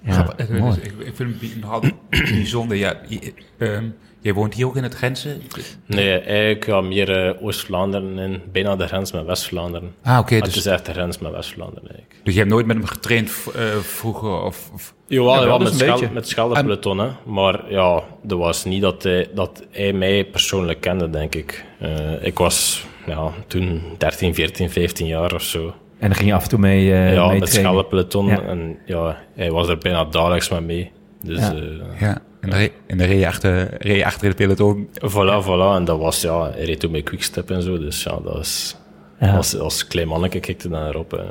[0.07, 0.33] Ja.
[0.37, 2.77] Eh, dus ik, ik vind het bi- nog altijd bijzonder.
[2.77, 3.85] Ja, je- ehm,
[4.21, 5.43] jij woont hier ook in het grenzen?
[5.87, 9.95] Nee, eigenlijk ja, meer eh, Oost-Vlaanderen en bijna de grens met West-Vlaanderen.
[10.03, 10.35] Ah, oké.
[10.35, 12.21] Het is dus, echt de grens met West-Vlaanderen eigenlijk.
[12.25, 14.43] dus je hebt nooit met hem getraind eh, vroeger?
[14.43, 15.77] Of, of, Jawel, Ja, wel ja, dus met, een
[16.25, 16.95] schel, beetje.
[16.95, 17.13] met.
[17.25, 21.65] Maar ja, dat was niet dat hij, dat hij mij persoonlijk kende, denk ik.
[21.79, 25.75] Eh, ik was ja, toen 13, 14, 15 jaar of zo.
[26.05, 27.73] En dan ging je af en toe mee, eh ja, mee met trainen.
[27.73, 28.27] Scheldepeloton.
[28.27, 28.43] Ja.
[28.43, 30.93] En ja, hij was er bijna dagelijks met mee.
[31.23, 31.55] Dus Ja.
[31.55, 34.89] eh, ja, en dan reed, en dan reed je achter, reed je achter de peloton.
[35.01, 35.77] voilà, voilà.
[35.77, 37.79] En dat was, ja, hij reed toen met Quickstep en zo.
[37.79, 38.77] Dus ja, dat was...
[39.21, 39.37] Ja.
[39.37, 41.11] Als, als klein manneke kikte dan erop.
[41.11, 41.23] hè.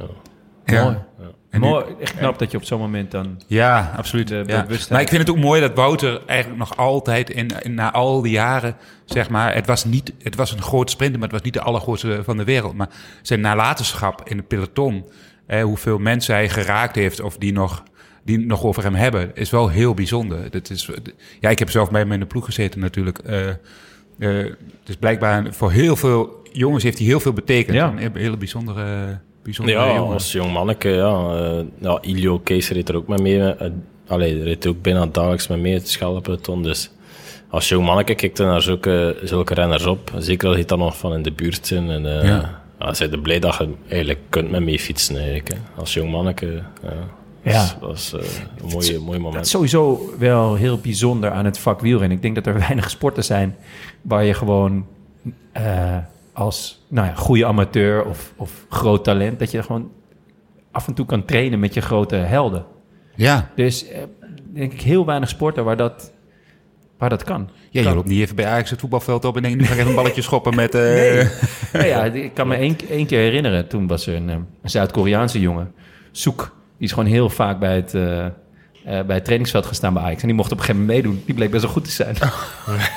[0.76, 0.84] Ja.
[0.84, 0.96] Mooi.
[1.54, 3.42] En nu- Mooi, echt knap dat je op zo'n moment dan...
[3.48, 4.28] Ja, absoluut.
[4.28, 4.62] De ja.
[4.62, 4.90] bewustheid.
[4.90, 8.22] Maar ik vind het ook mooi dat Wouter eigenlijk nog altijd, in, in, na al
[8.22, 8.76] die jaren,
[9.06, 11.62] zeg maar, het was, niet, het was een groot sprinter, maar het was niet de
[11.62, 12.74] allergrootste van de wereld.
[12.74, 12.90] Maar
[13.22, 15.06] zijn nalatenschap in het peloton,
[15.48, 17.84] hè, hoeveel mensen hij geraakt heeft of die nog,
[18.24, 20.52] die nog over hem hebben, is wel heel bijzonder.
[20.52, 20.90] Dat is,
[21.40, 23.18] ja, ik heb zelf bij hem in de ploeg gezeten natuurlijk.
[23.18, 23.56] Eh, eh,
[24.84, 27.78] dus blijkbaar voor heel veel jongens heeft hij heel veel betekend.
[27.78, 27.94] Ja.
[27.98, 30.14] Een hele bijzondere, bijzondere Ja, jongen.
[30.14, 31.36] als jong manneke, ja.
[31.36, 33.38] Eh, ja Ilio Kees reed er ook mee mee.
[33.38, 33.52] Uh,
[34.08, 36.64] allee, reed ook bijna dagelijks mee mee, het.
[36.64, 36.92] Dus
[37.50, 40.12] als jong manneke kijkt er naar zulke, zulke renners op.
[40.18, 41.90] Zeker als je dan nog van in de buurt zijn.
[41.90, 42.62] En, eh Ja.
[42.80, 42.94] ja.
[42.94, 45.48] zijn blij dat je eigenlijk kunt met mee fietsen eigenlijk.
[45.48, 45.56] Hè.
[45.76, 46.94] Als jong manneke, ja.
[47.44, 47.78] Ja.
[47.80, 49.46] Dat is, dat is, eh, een mooie, mooi Dat moment.
[49.46, 52.16] is sowieso wel heel bijzonder aan het vak wielrennen.
[52.18, 53.56] Ik denk dat er weinig sporten zijn
[54.02, 54.86] waar je gewoon
[56.34, 59.40] als nou ja, goede amateur of, of groot talent...
[59.40, 59.92] dat je gewoon
[60.72, 62.66] af en toe kan trainen met je grote helden.
[63.16, 64.02] Ja, Dus eh,
[64.54, 66.12] denk ik heel weinig sporten waar dat,
[66.98, 67.50] waar dat kan.
[67.70, 69.78] ja je loopt niet even bij Ajax het voetbalveld op en denk nu ga ik
[69.78, 70.76] even een balletje schoppen met...
[70.76, 71.28] eh, Nee.
[71.74, 73.68] Nou ja, ik kan me één, één keer herinneren.
[73.68, 75.74] Toen was er een, eh, een Zuid-Koreaanse jongen,
[76.12, 76.56] Soek.
[76.78, 77.94] Die is gewoon heel vaak bij het,
[78.84, 80.22] bij het trainingsveld gestaan bij Ajax.
[80.22, 81.24] En die mocht op een gegeven moment meedoen.
[81.26, 82.14] Die bleek best wel goed te zijn.
[82.14, 82.24] Die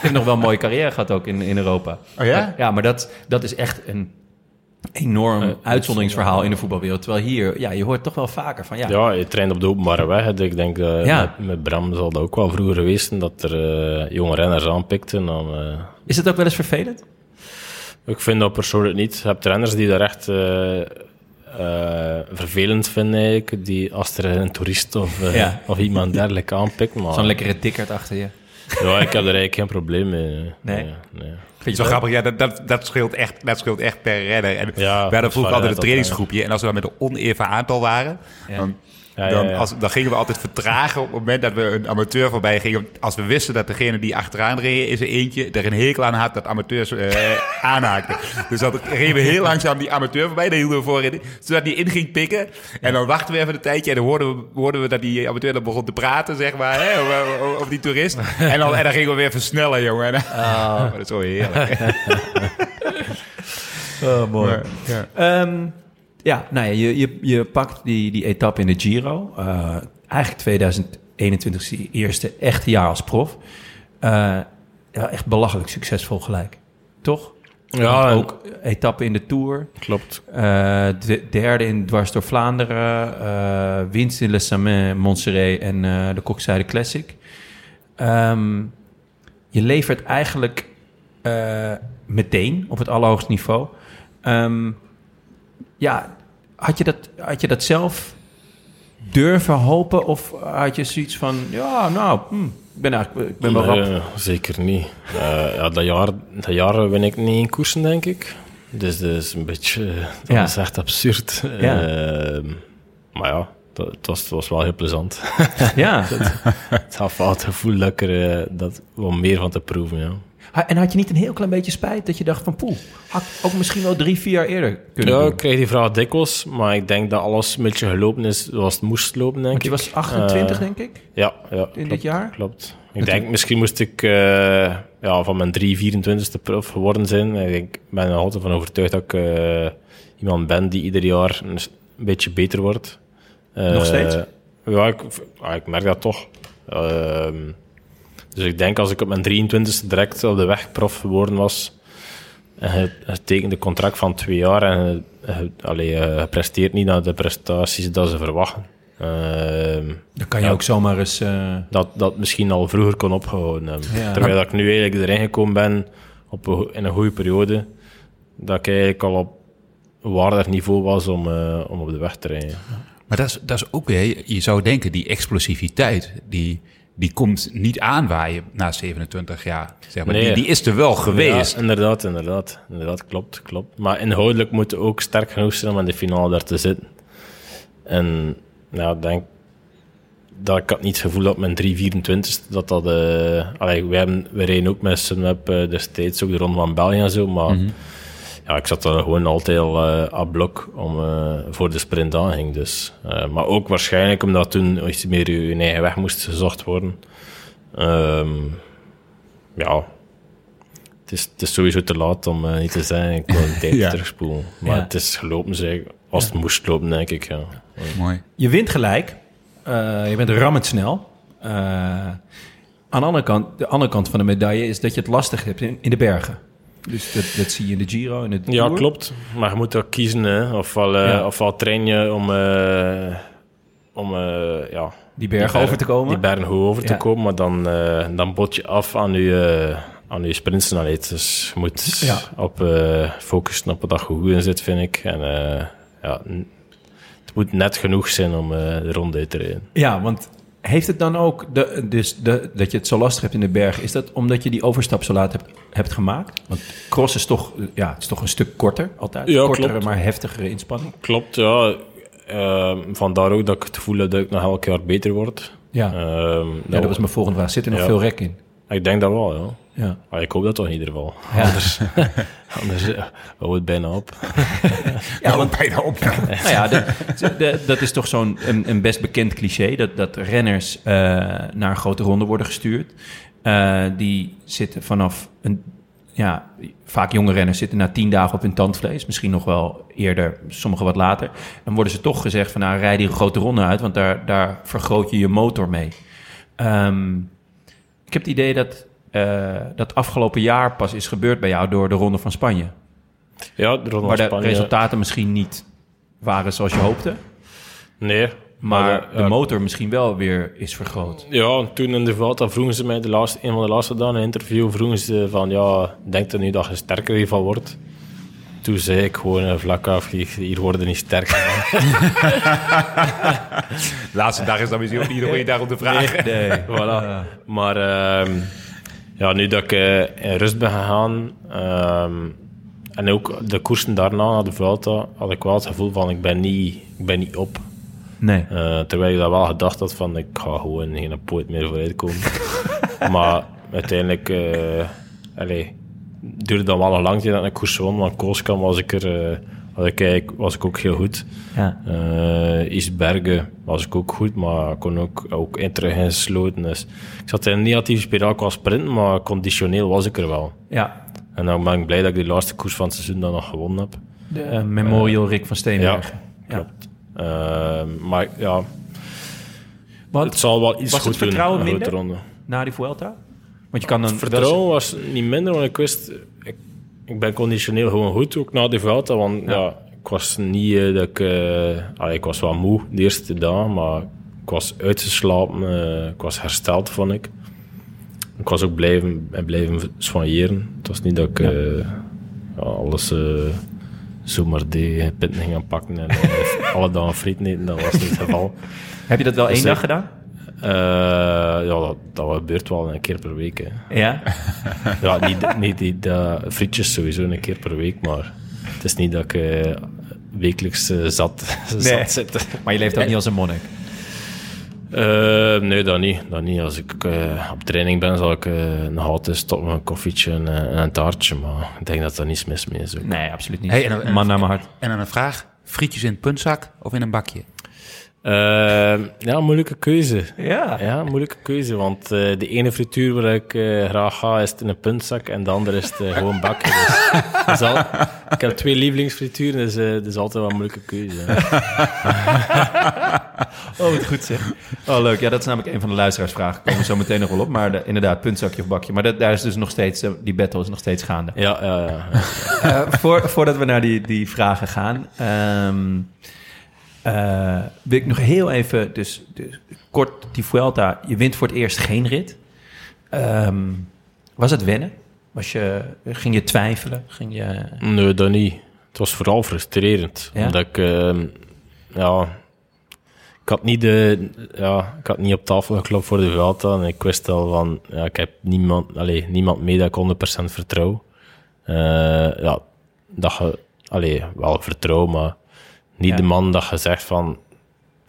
[0.01, 1.99] heeft nog wel een mooie carrière gehad ook in, in Europa.
[2.19, 2.39] Oh ja?
[2.39, 4.11] Maar- ja, maar dat, dat is echt een
[4.93, 7.03] enorm uitzonderingsverhaal in de voetbalwereld.
[7.03, 8.79] Terwijl hier, ja, je hoort toch wel vaker van...
[8.79, 10.25] Ja, Ja, je traint op de openbare weg.
[10.25, 10.43] hè.
[10.43, 11.35] Ik denk dat Ja.
[11.39, 13.53] met, met Bram zal dat ook wel vroeger geweest zijn, dat er
[14.05, 15.27] eh, jonge renners aanpikten.
[15.27, 17.05] Dan, eh, Is het ook wel eens vervelend?
[18.05, 19.19] Ik vind dat persoonlijk niet.
[19.23, 20.29] Je hebt renners die daar echt
[21.59, 25.61] eh, vervelend vinden, eigenlijk, die als er een toerist of, eh, Ja.
[25.67, 26.95] of iemand dergelijke aanpikt.
[26.95, 28.27] Maar Zo'n lekkere dikkerd achter je.
[28.83, 30.53] ja, ik heb er eigenlijk geen probleem mee.
[30.61, 30.85] Nee?
[31.13, 31.33] nee.
[31.59, 34.57] Vind Zo grappig, ja, dat, dat, dat, scheelt echt, dat scheelt echt per renner.
[34.57, 36.45] En Ja, we hadden vroeger altijd een trainingsgroepje.
[36.45, 38.57] En als we dan met een oneven aantal waren, Ja.
[38.57, 38.77] dan,
[39.17, 39.55] Ja, dan.
[39.55, 42.89] Als, dan gingen we altijd vertragen op het moment dat we een amateur voorbij gingen.
[43.01, 46.15] Als we wisten dat degene die achteraan reed, is er eentje, er een hekel aan
[46.15, 47.33] had dat amateurs eh
[47.73, 48.17] aanhaakten.
[48.49, 51.65] Dus dan reden we heel langzaam die amateur voorbij, daar hielden we voor in, zodat
[51.65, 52.49] die in ging pikken.
[52.81, 55.29] En dan wachten we even een tijdje en dan hoorden we, hoorden we dat die
[55.29, 58.19] amateur dan begon te praten, zeg maar, hè, over, die toerist.
[58.39, 60.15] En dan, en dan gingen we weer versnellen, jongen.
[60.15, 60.93] En, oh.
[60.93, 61.79] dat is zo heerlijk.
[64.03, 64.51] Oh, mooi.
[64.51, 65.07] Maar, ja.
[65.15, 65.67] Ehm,
[66.27, 69.33] ja, nou ja, je, je, je pakt die, die etappe in de Giro.
[69.37, 73.37] Eh, eigenlijk 2021 is je eerste echte jaar als prof.
[73.99, 74.11] Eh,
[74.93, 76.59] ja, echt belachelijk succesvol gelijk.
[77.01, 77.33] Toch?
[77.67, 79.67] Ja, Want ook etappe in de Tour.
[79.79, 80.23] klopt.
[80.33, 83.91] Eh, de, derde in dwars door Vlaanderen.
[83.91, 85.83] winst in Le Samin, Montserrat en
[86.15, 87.17] de Kokzijde Classic.
[87.97, 88.59] Ehm,
[89.51, 90.69] je levert eigenlijk
[92.07, 93.67] meteen op het allerhoogste niveau.
[94.21, 94.71] Ehm,
[95.77, 96.17] ja,
[96.57, 98.15] had je, dat, had je dat zelf
[99.11, 100.05] durven hopen?
[100.05, 102.51] Of had je zoiets van, ja, nou, hm, ik
[102.83, 104.03] ben eigenlijk ik ben wel Nee, rap.
[104.15, 104.87] zeker niet.
[105.19, 108.37] Eh, ja, dat, jaar, dat jaar win ik niet in koersen, denk ik.
[108.71, 109.85] Dus dat is een beetje...
[109.91, 110.43] eh, Dat Ja.
[110.45, 111.43] is echt absurd.
[111.61, 111.81] Ja.
[111.81, 112.45] Ehm,
[113.13, 115.21] maar ja, dat, het, was, het was wel heel plezant.
[115.77, 116.05] Ja.
[116.69, 120.11] het gaf het gevoel dat ik er eh, dat, wat meer van te proeven, ja.
[120.57, 122.77] Ha- En had je niet een heel klein beetje spijt dat je dacht van, poeh,
[123.09, 125.31] had ik ook misschien wel drie, vier jaar eerder kunnen Ja, doen?
[125.31, 128.75] ik krijg die vraag dikwijls, maar ik denk dat alles een beetje gelopen is zoals
[128.75, 129.95] het moest lopen, denk Want je ik.
[129.95, 132.31] was 28, Eh, denk ik, Ja, ja in klopt, dit jaar.
[132.31, 132.77] Klopt.
[132.93, 134.11] Ik denk, misschien moest ik eh,
[135.01, 137.35] ja, van mijn 3, 24ste prof geworden zijn.
[137.37, 139.67] Ik ben er altijd van overtuigd dat ik eh,
[140.21, 141.59] iemand ben die ieder jaar een,
[141.97, 142.99] beetje beter wordt.
[143.55, 144.17] Nog steeds?
[144.67, 145.01] Ja, ik,
[145.43, 146.27] ja, ik merk dat toch.
[146.69, 147.35] Ehm,
[148.37, 151.77] dus ik denk als ik op mijn 23ste direct op de weg prof geworden was,
[152.59, 156.73] en je, je tekent een contract van twee jaar en je, je, allee, je presteert
[156.73, 158.67] niet naar de prestaties dat ze verwachten.
[158.99, 160.53] Ehm, Dan kan je Ja.
[160.53, 161.21] ook zomaar eens...
[161.21, 163.89] eh, dat dat misschien al vroeger kon opgehouden hebben.
[163.95, 164.13] Ja.
[164.13, 165.87] Terwijl dat ik nu eigenlijk erin gekomen ben
[166.29, 167.65] op een, in een goede periode,
[168.37, 169.33] dat ik eigenlijk al op
[170.01, 172.59] waardig niveau was om, eh, om op de weg te rijden.
[173.07, 176.61] Maar dat is, dat is ook weer, je zou denken, die explosiviteit, die,
[176.99, 179.75] die komt niet aanwaaien na 27 jaar.
[179.89, 180.15] Zeg maar.
[180.15, 180.25] Nee.
[180.25, 181.53] die, die is er wel geweest.
[181.53, 183.79] Ja, inderdaad, inderdaad, inderdaad, klopt, klopt.
[183.79, 186.87] Maar inhoudelijk moet je ook sterk genoeg zijn om in de finale daar te zitten.
[187.85, 188.37] En
[188.69, 189.23] nou, ik denk
[190.39, 192.87] dat ik had niet het gevoel dat mijn 324 dat dat...
[192.87, 196.75] eh allee, we, hebben, we rijden ook met Sunweb eh destijds ook de Ronde van
[196.75, 197.57] België en zo, maar
[198.47, 202.15] ja, ik zat er gewoon altijd al eh aan blok om, eh, voor de sprint
[202.15, 202.55] aanging.
[202.55, 202.93] Dus.
[203.03, 206.95] Eh, maar ook waarschijnlijk omdat toen iets meer je eigen weg moest gezocht worden.
[207.75, 208.29] Ehm,
[209.55, 209.85] ja,
[211.03, 213.13] het is, het is sowieso te laat om niet te zijn.
[213.13, 213.91] Ik wil een tijd Ja.
[213.91, 214.45] terugspoelen.
[214.59, 214.83] Maar Ja.
[214.83, 215.81] het is gelopen, zeg,
[216.11, 217.29] als het moest lopen, denk ik.
[217.29, 217.39] Ja.
[217.99, 218.23] Mooi.
[218.37, 219.17] Je wint gelijk.
[219.63, 221.11] Eh, je bent rammend snel.
[221.41, 221.51] Eh,
[222.89, 225.45] aan de andere kant, de andere kant van de medaille is dat je het lastig
[225.45, 226.39] hebt in, in de bergen.
[226.89, 228.79] Dus dat, dat zie je in de Giro, in de Ja, Tour.
[228.79, 229.13] klopt.
[229.37, 230.23] Maar je moet ook kiezen.
[230.23, 230.57] Hè.
[230.57, 231.27] Ofwel, eh, Ja.
[231.27, 233.17] ofwel train je om, eh,
[233.93, 236.09] om eh, ja, Die bergen ber- over te komen.
[236.09, 236.89] Die bergen hoog over Ja.
[236.89, 241.09] te komen, maar dan, eh, dan bot je af aan je, eh, aan je sprintsnelheid.
[241.09, 242.19] Dus je moet Ja.
[242.37, 245.01] op, eh, focussen op wat dat je goed in zit, vind ik.
[245.05, 245.19] En
[246.03, 246.21] ja,
[247.25, 249.63] het moet net genoeg zijn om de ronde te rijden.
[249.73, 250.29] Ja, want
[250.69, 253.49] heeft het dan ook, de, dus de, dat je het zo lastig hebt in de
[253.49, 256.43] bergen, is dat omdat je die overstap zo laat hebt, hebt gemaakt?
[256.49, 256.61] Want
[256.91, 259.29] cross is toch, ja, het is toch een stuk korter altijd.
[259.29, 259.85] Ja, Kortere, klopt.
[259.85, 260.93] maar heftigere inspanning.
[261.01, 261.75] Klopt, ja.
[262.27, 265.53] Eh, vandaar ook dat ik het gevoel heb dat ik nog elk jaar beter word.
[265.71, 267.51] Ja, Ehm, ja dat was mijn volgende vraag.
[267.51, 267.87] Zit er nog Ja.
[267.87, 268.37] veel rek in?
[268.69, 269.55] Ik denk dat wel, ja.
[269.77, 269.97] Ja.
[270.11, 271.15] Maar ik hoop dat toch in ieder geval.
[271.35, 271.43] Ja.
[271.43, 271.81] Anders,
[272.61, 273.05] anders eh,
[273.39, 274.11] houdt het bijna op.
[275.23, 276.01] Ja, want bijna op.
[276.01, 276.85] nou ja, de-
[277.39, 279.77] de- dat is toch zo'n een, een best bekend cliché...
[279.77, 280.95] dat, dat renners eh,
[281.55, 282.93] naar een grote ronde worden gestuurd.
[283.43, 285.29] Eh, die zitten vanaf...
[285.43, 285.63] Een,
[286.13, 286.51] ja,
[286.85, 289.07] vaak jonge renners zitten na tien dagen op hun tandvlees.
[289.07, 291.31] Misschien nog wel eerder, sommigen wat later.
[291.65, 292.61] Dan worden ze toch gezegd van...
[292.61, 293.81] nou, rijd die grote ronde uit...
[293.81, 295.89] want daar, daar vergroot je je motor mee.
[296.57, 297.17] Ehm,
[298.07, 298.86] ik heb het idee dat...
[299.23, 302.65] eh, dat afgelopen jaar pas is gebeurd bij jou door de Ronde van Spanje.
[303.55, 304.47] Ja, de Ronde Waar van de Spanje.
[304.49, 305.65] resultaten misschien niet
[306.21, 307.15] waren zoals je hoopte.
[307.99, 308.29] Nee.
[308.59, 311.27] Maar de- de motor misschien wel weer is vergroot.
[311.31, 314.15] Ja, toen in de Vuelta vroegen ze mij de laatste, een van de laatste dagen
[314.15, 317.79] in een interview vroegen ze van ja, denkt er nu dat je sterker hiervan wordt?
[318.61, 321.37] Toen zei ik gewoon eh, vlak af, hier, worden niet sterker.
[324.13, 326.25] De laatste dag is dan misschien ook niet de goede dag om te vragen.
[326.25, 326.51] Nee.
[326.81, 327.27] voilà.
[327.47, 328.31] Maar ehm,
[329.17, 332.15] ja, nu dat ik eh, in rust ben gegaan ehm,
[332.93, 336.21] en ook de koersen daarna naar de Vuelta, had ik wel het gevoel van ik
[336.21, 337.59] ben niet, ik ben niet op.
[338.19, 338.45] Nee.
[338.51, 341.95] Eh, terwijl ik dat wel gedacht had van ik ga gewoon geen poot meer vooruit
[341.95, 342.17] komen.
[343.13, 344.85] maar uiteindelijk uh,
[345.37, 345.77] allee,
[346.21, 347.97] duurde dat wel nog lang dat ik een koers won.
[347.97, 349.37] Want Koolskam was ik er uh,
[349.77, 351.25] was ik, eigenlijk- was ik ook heel goed.
[351.57, 351.81] Ja.
[351.89, 356.63] Uh, Isbergen was ik ook goed, maar ik kon ook, ook in terug insloten.
[356.63, 356.83] Dus
[357.23, 360.53] ik zat in een negatieve spiraal qua sprinten, maar conditioneel was ik er wel.
[360.69, 361.05] Ja.
[361.35, 363.49] En dan ben ik blij dat ik die laatste koers van het seizoen dan nog
[363.49, 363.99] gewonnen heb.
[364.29, 366.21] De eh, Memorial Rick van Steenbergen.
[366.49, 366.55] Ja.
[366.55, 366.89] Klopt.
[367.17, 368.63] Uh, maar ja,
[370.11, 371.89] Want het zal wel iets was goed het vertrouwen doen, een minder?
[371.93, 372.21] grote ronde.
[372.47, 373.15] na die Vuelta?
[373.71, 374.11] Want je kan dan...
[374.11, 376.13] Het vertrouwen was niet minder, want ik wist...
[377.07, 379.17] Ik, ben conditioneel gewoon goed, ook na de Vuelta.
[379.17, 379.77] Want ja.
[380.03, 381.21] ik was niet eh, dat ik...
[381.97, 384.03] allee, ik was wel moe de eerste dag, maar
[384.43, 385.69] ik was uitgeslapen.
[385.69, 387.29] eh, ik was hersteld, vond ik.
[388.39, 390.75] ik was ook blijven, en blijven soigneren.
[390.79, 393.13] Het was niet dat ik ja, alles
[394.25, 396.09] zomaar deed, pinten ging gaan pakken en
[396.75, 397.65] alle dagen friet eten.
[397.67, 398.55] Dat was niet het geval.
[399.07, 400.09] Heb je dat wel één Dus dag ik- gedaan?
[400.61, 403.59] Eh, ja, dat, dat gebeurt wel een keer per week.
[403.59, 403.99] Hè.
[404.01, 404.23] Ja.
[405.03, 405.99] Ja, niet, niet die
[406.49, 408.33] frietjes sowieso een keer per week, maar
[408.63, 409.73] het is niet dat ik eh,
[410.39, 412.47] wekelijks eh, zat, zat zit.
[412.65, 413.61] Maar je leeft ook niet als een monnik.
[414.91, 416.21] Eh, nee, dat niet.
[416.31, 416.61] Dat niet.
[416.61, 418.53] Als ik eh, op training ben, zal ik eh
[418.91, 421.35] nog altijd stoppen met een koffietje en, en een taartje.
[421.35, 422.99] Maar ik denk dat er niets mis mee is.
[422.99, 423.05] ook.
[423.05, 423.71] Nee, absoluut niet.
[423.71, 424.69] Hey, en, en- Man naar mijn hart.
[424.79, 425.47] En dan een vraag.
[425.65, 427.43] Frietjes in een puntzak of in een bakje?
[428.27, 430.23] Eh, ja, moeilijke keuze.
[430.37, 430.77] Ja.
[430.81, 431.77] Ja, moeilijke keuze.
[431.77, 435.29] Want eh, de ene frituur waar ik eh, graag ga, is het in een puntzak.
[435.29, 436.71] En de andere is het eh, gewoon bakken.
[436.73, 437.13] Dus,
[437.47, 437.79] dus al-
[438.31, 441.25] ik heb twee lievelingsfrituren, dus eh, het is altijd wel een moeilijke keuze.
[443.79, 444.53] Oh, wat goed zeg.
[444.87, 445.21] Oh, leuk.
[445.21, 446.63] Ja, dat is namelijk een van de luisteraarsvragen.
[446.63, 447.49] Komen we zo meteen nog wel op.
[447.49, 448.93] Maar de- inderdaad, puntzakje of bakje.
[448.93, 451.33] Maar dat, daar is dus nog steeds, die battle is nog steeds gaande.
[451.35, 452.09] Ja, ja, ja.
[452.63, 455.99] Eh, voor, voordat we naar die, die vragen gaan, ehm,
[457.07, 461.57] eh, wil ik nog heel even, dus, dus kort, die Vuelta, je wint voor het
[461.57, 462.37] eerst geen rit.
[463.11, 463.73] Ehm,
[464.35, 464.93] was het wennen?
[465.31, 467.05] Was je, ging je twijfelen?
[467.07, 467.63] Ging je...
[467.81, 468.55] Nee, dat niet.
[468.89, 470.31] Het was vooral frustrerend.
[470.35, 470.45] Ja?
[470.45, 471.27] Omdat ik, ehm,
[471.95, 472.23] ja,
[473.43, 476.83] ik had niet de, ja, ik had niet op tafel geklopt voor de Vuelta en
[476.83, 481.03] ik wist al van, ja, ik heb niemand, allee, niemand mee dat ik 100% vertrouw.
[481.63, 482.59] Eh, ja,
[483.09, 485.37] dat je, allee, wel vertrouw, maar
[485.97, 486.17] niet Ja.
[486.17, 487.39] de man dat je zegt van,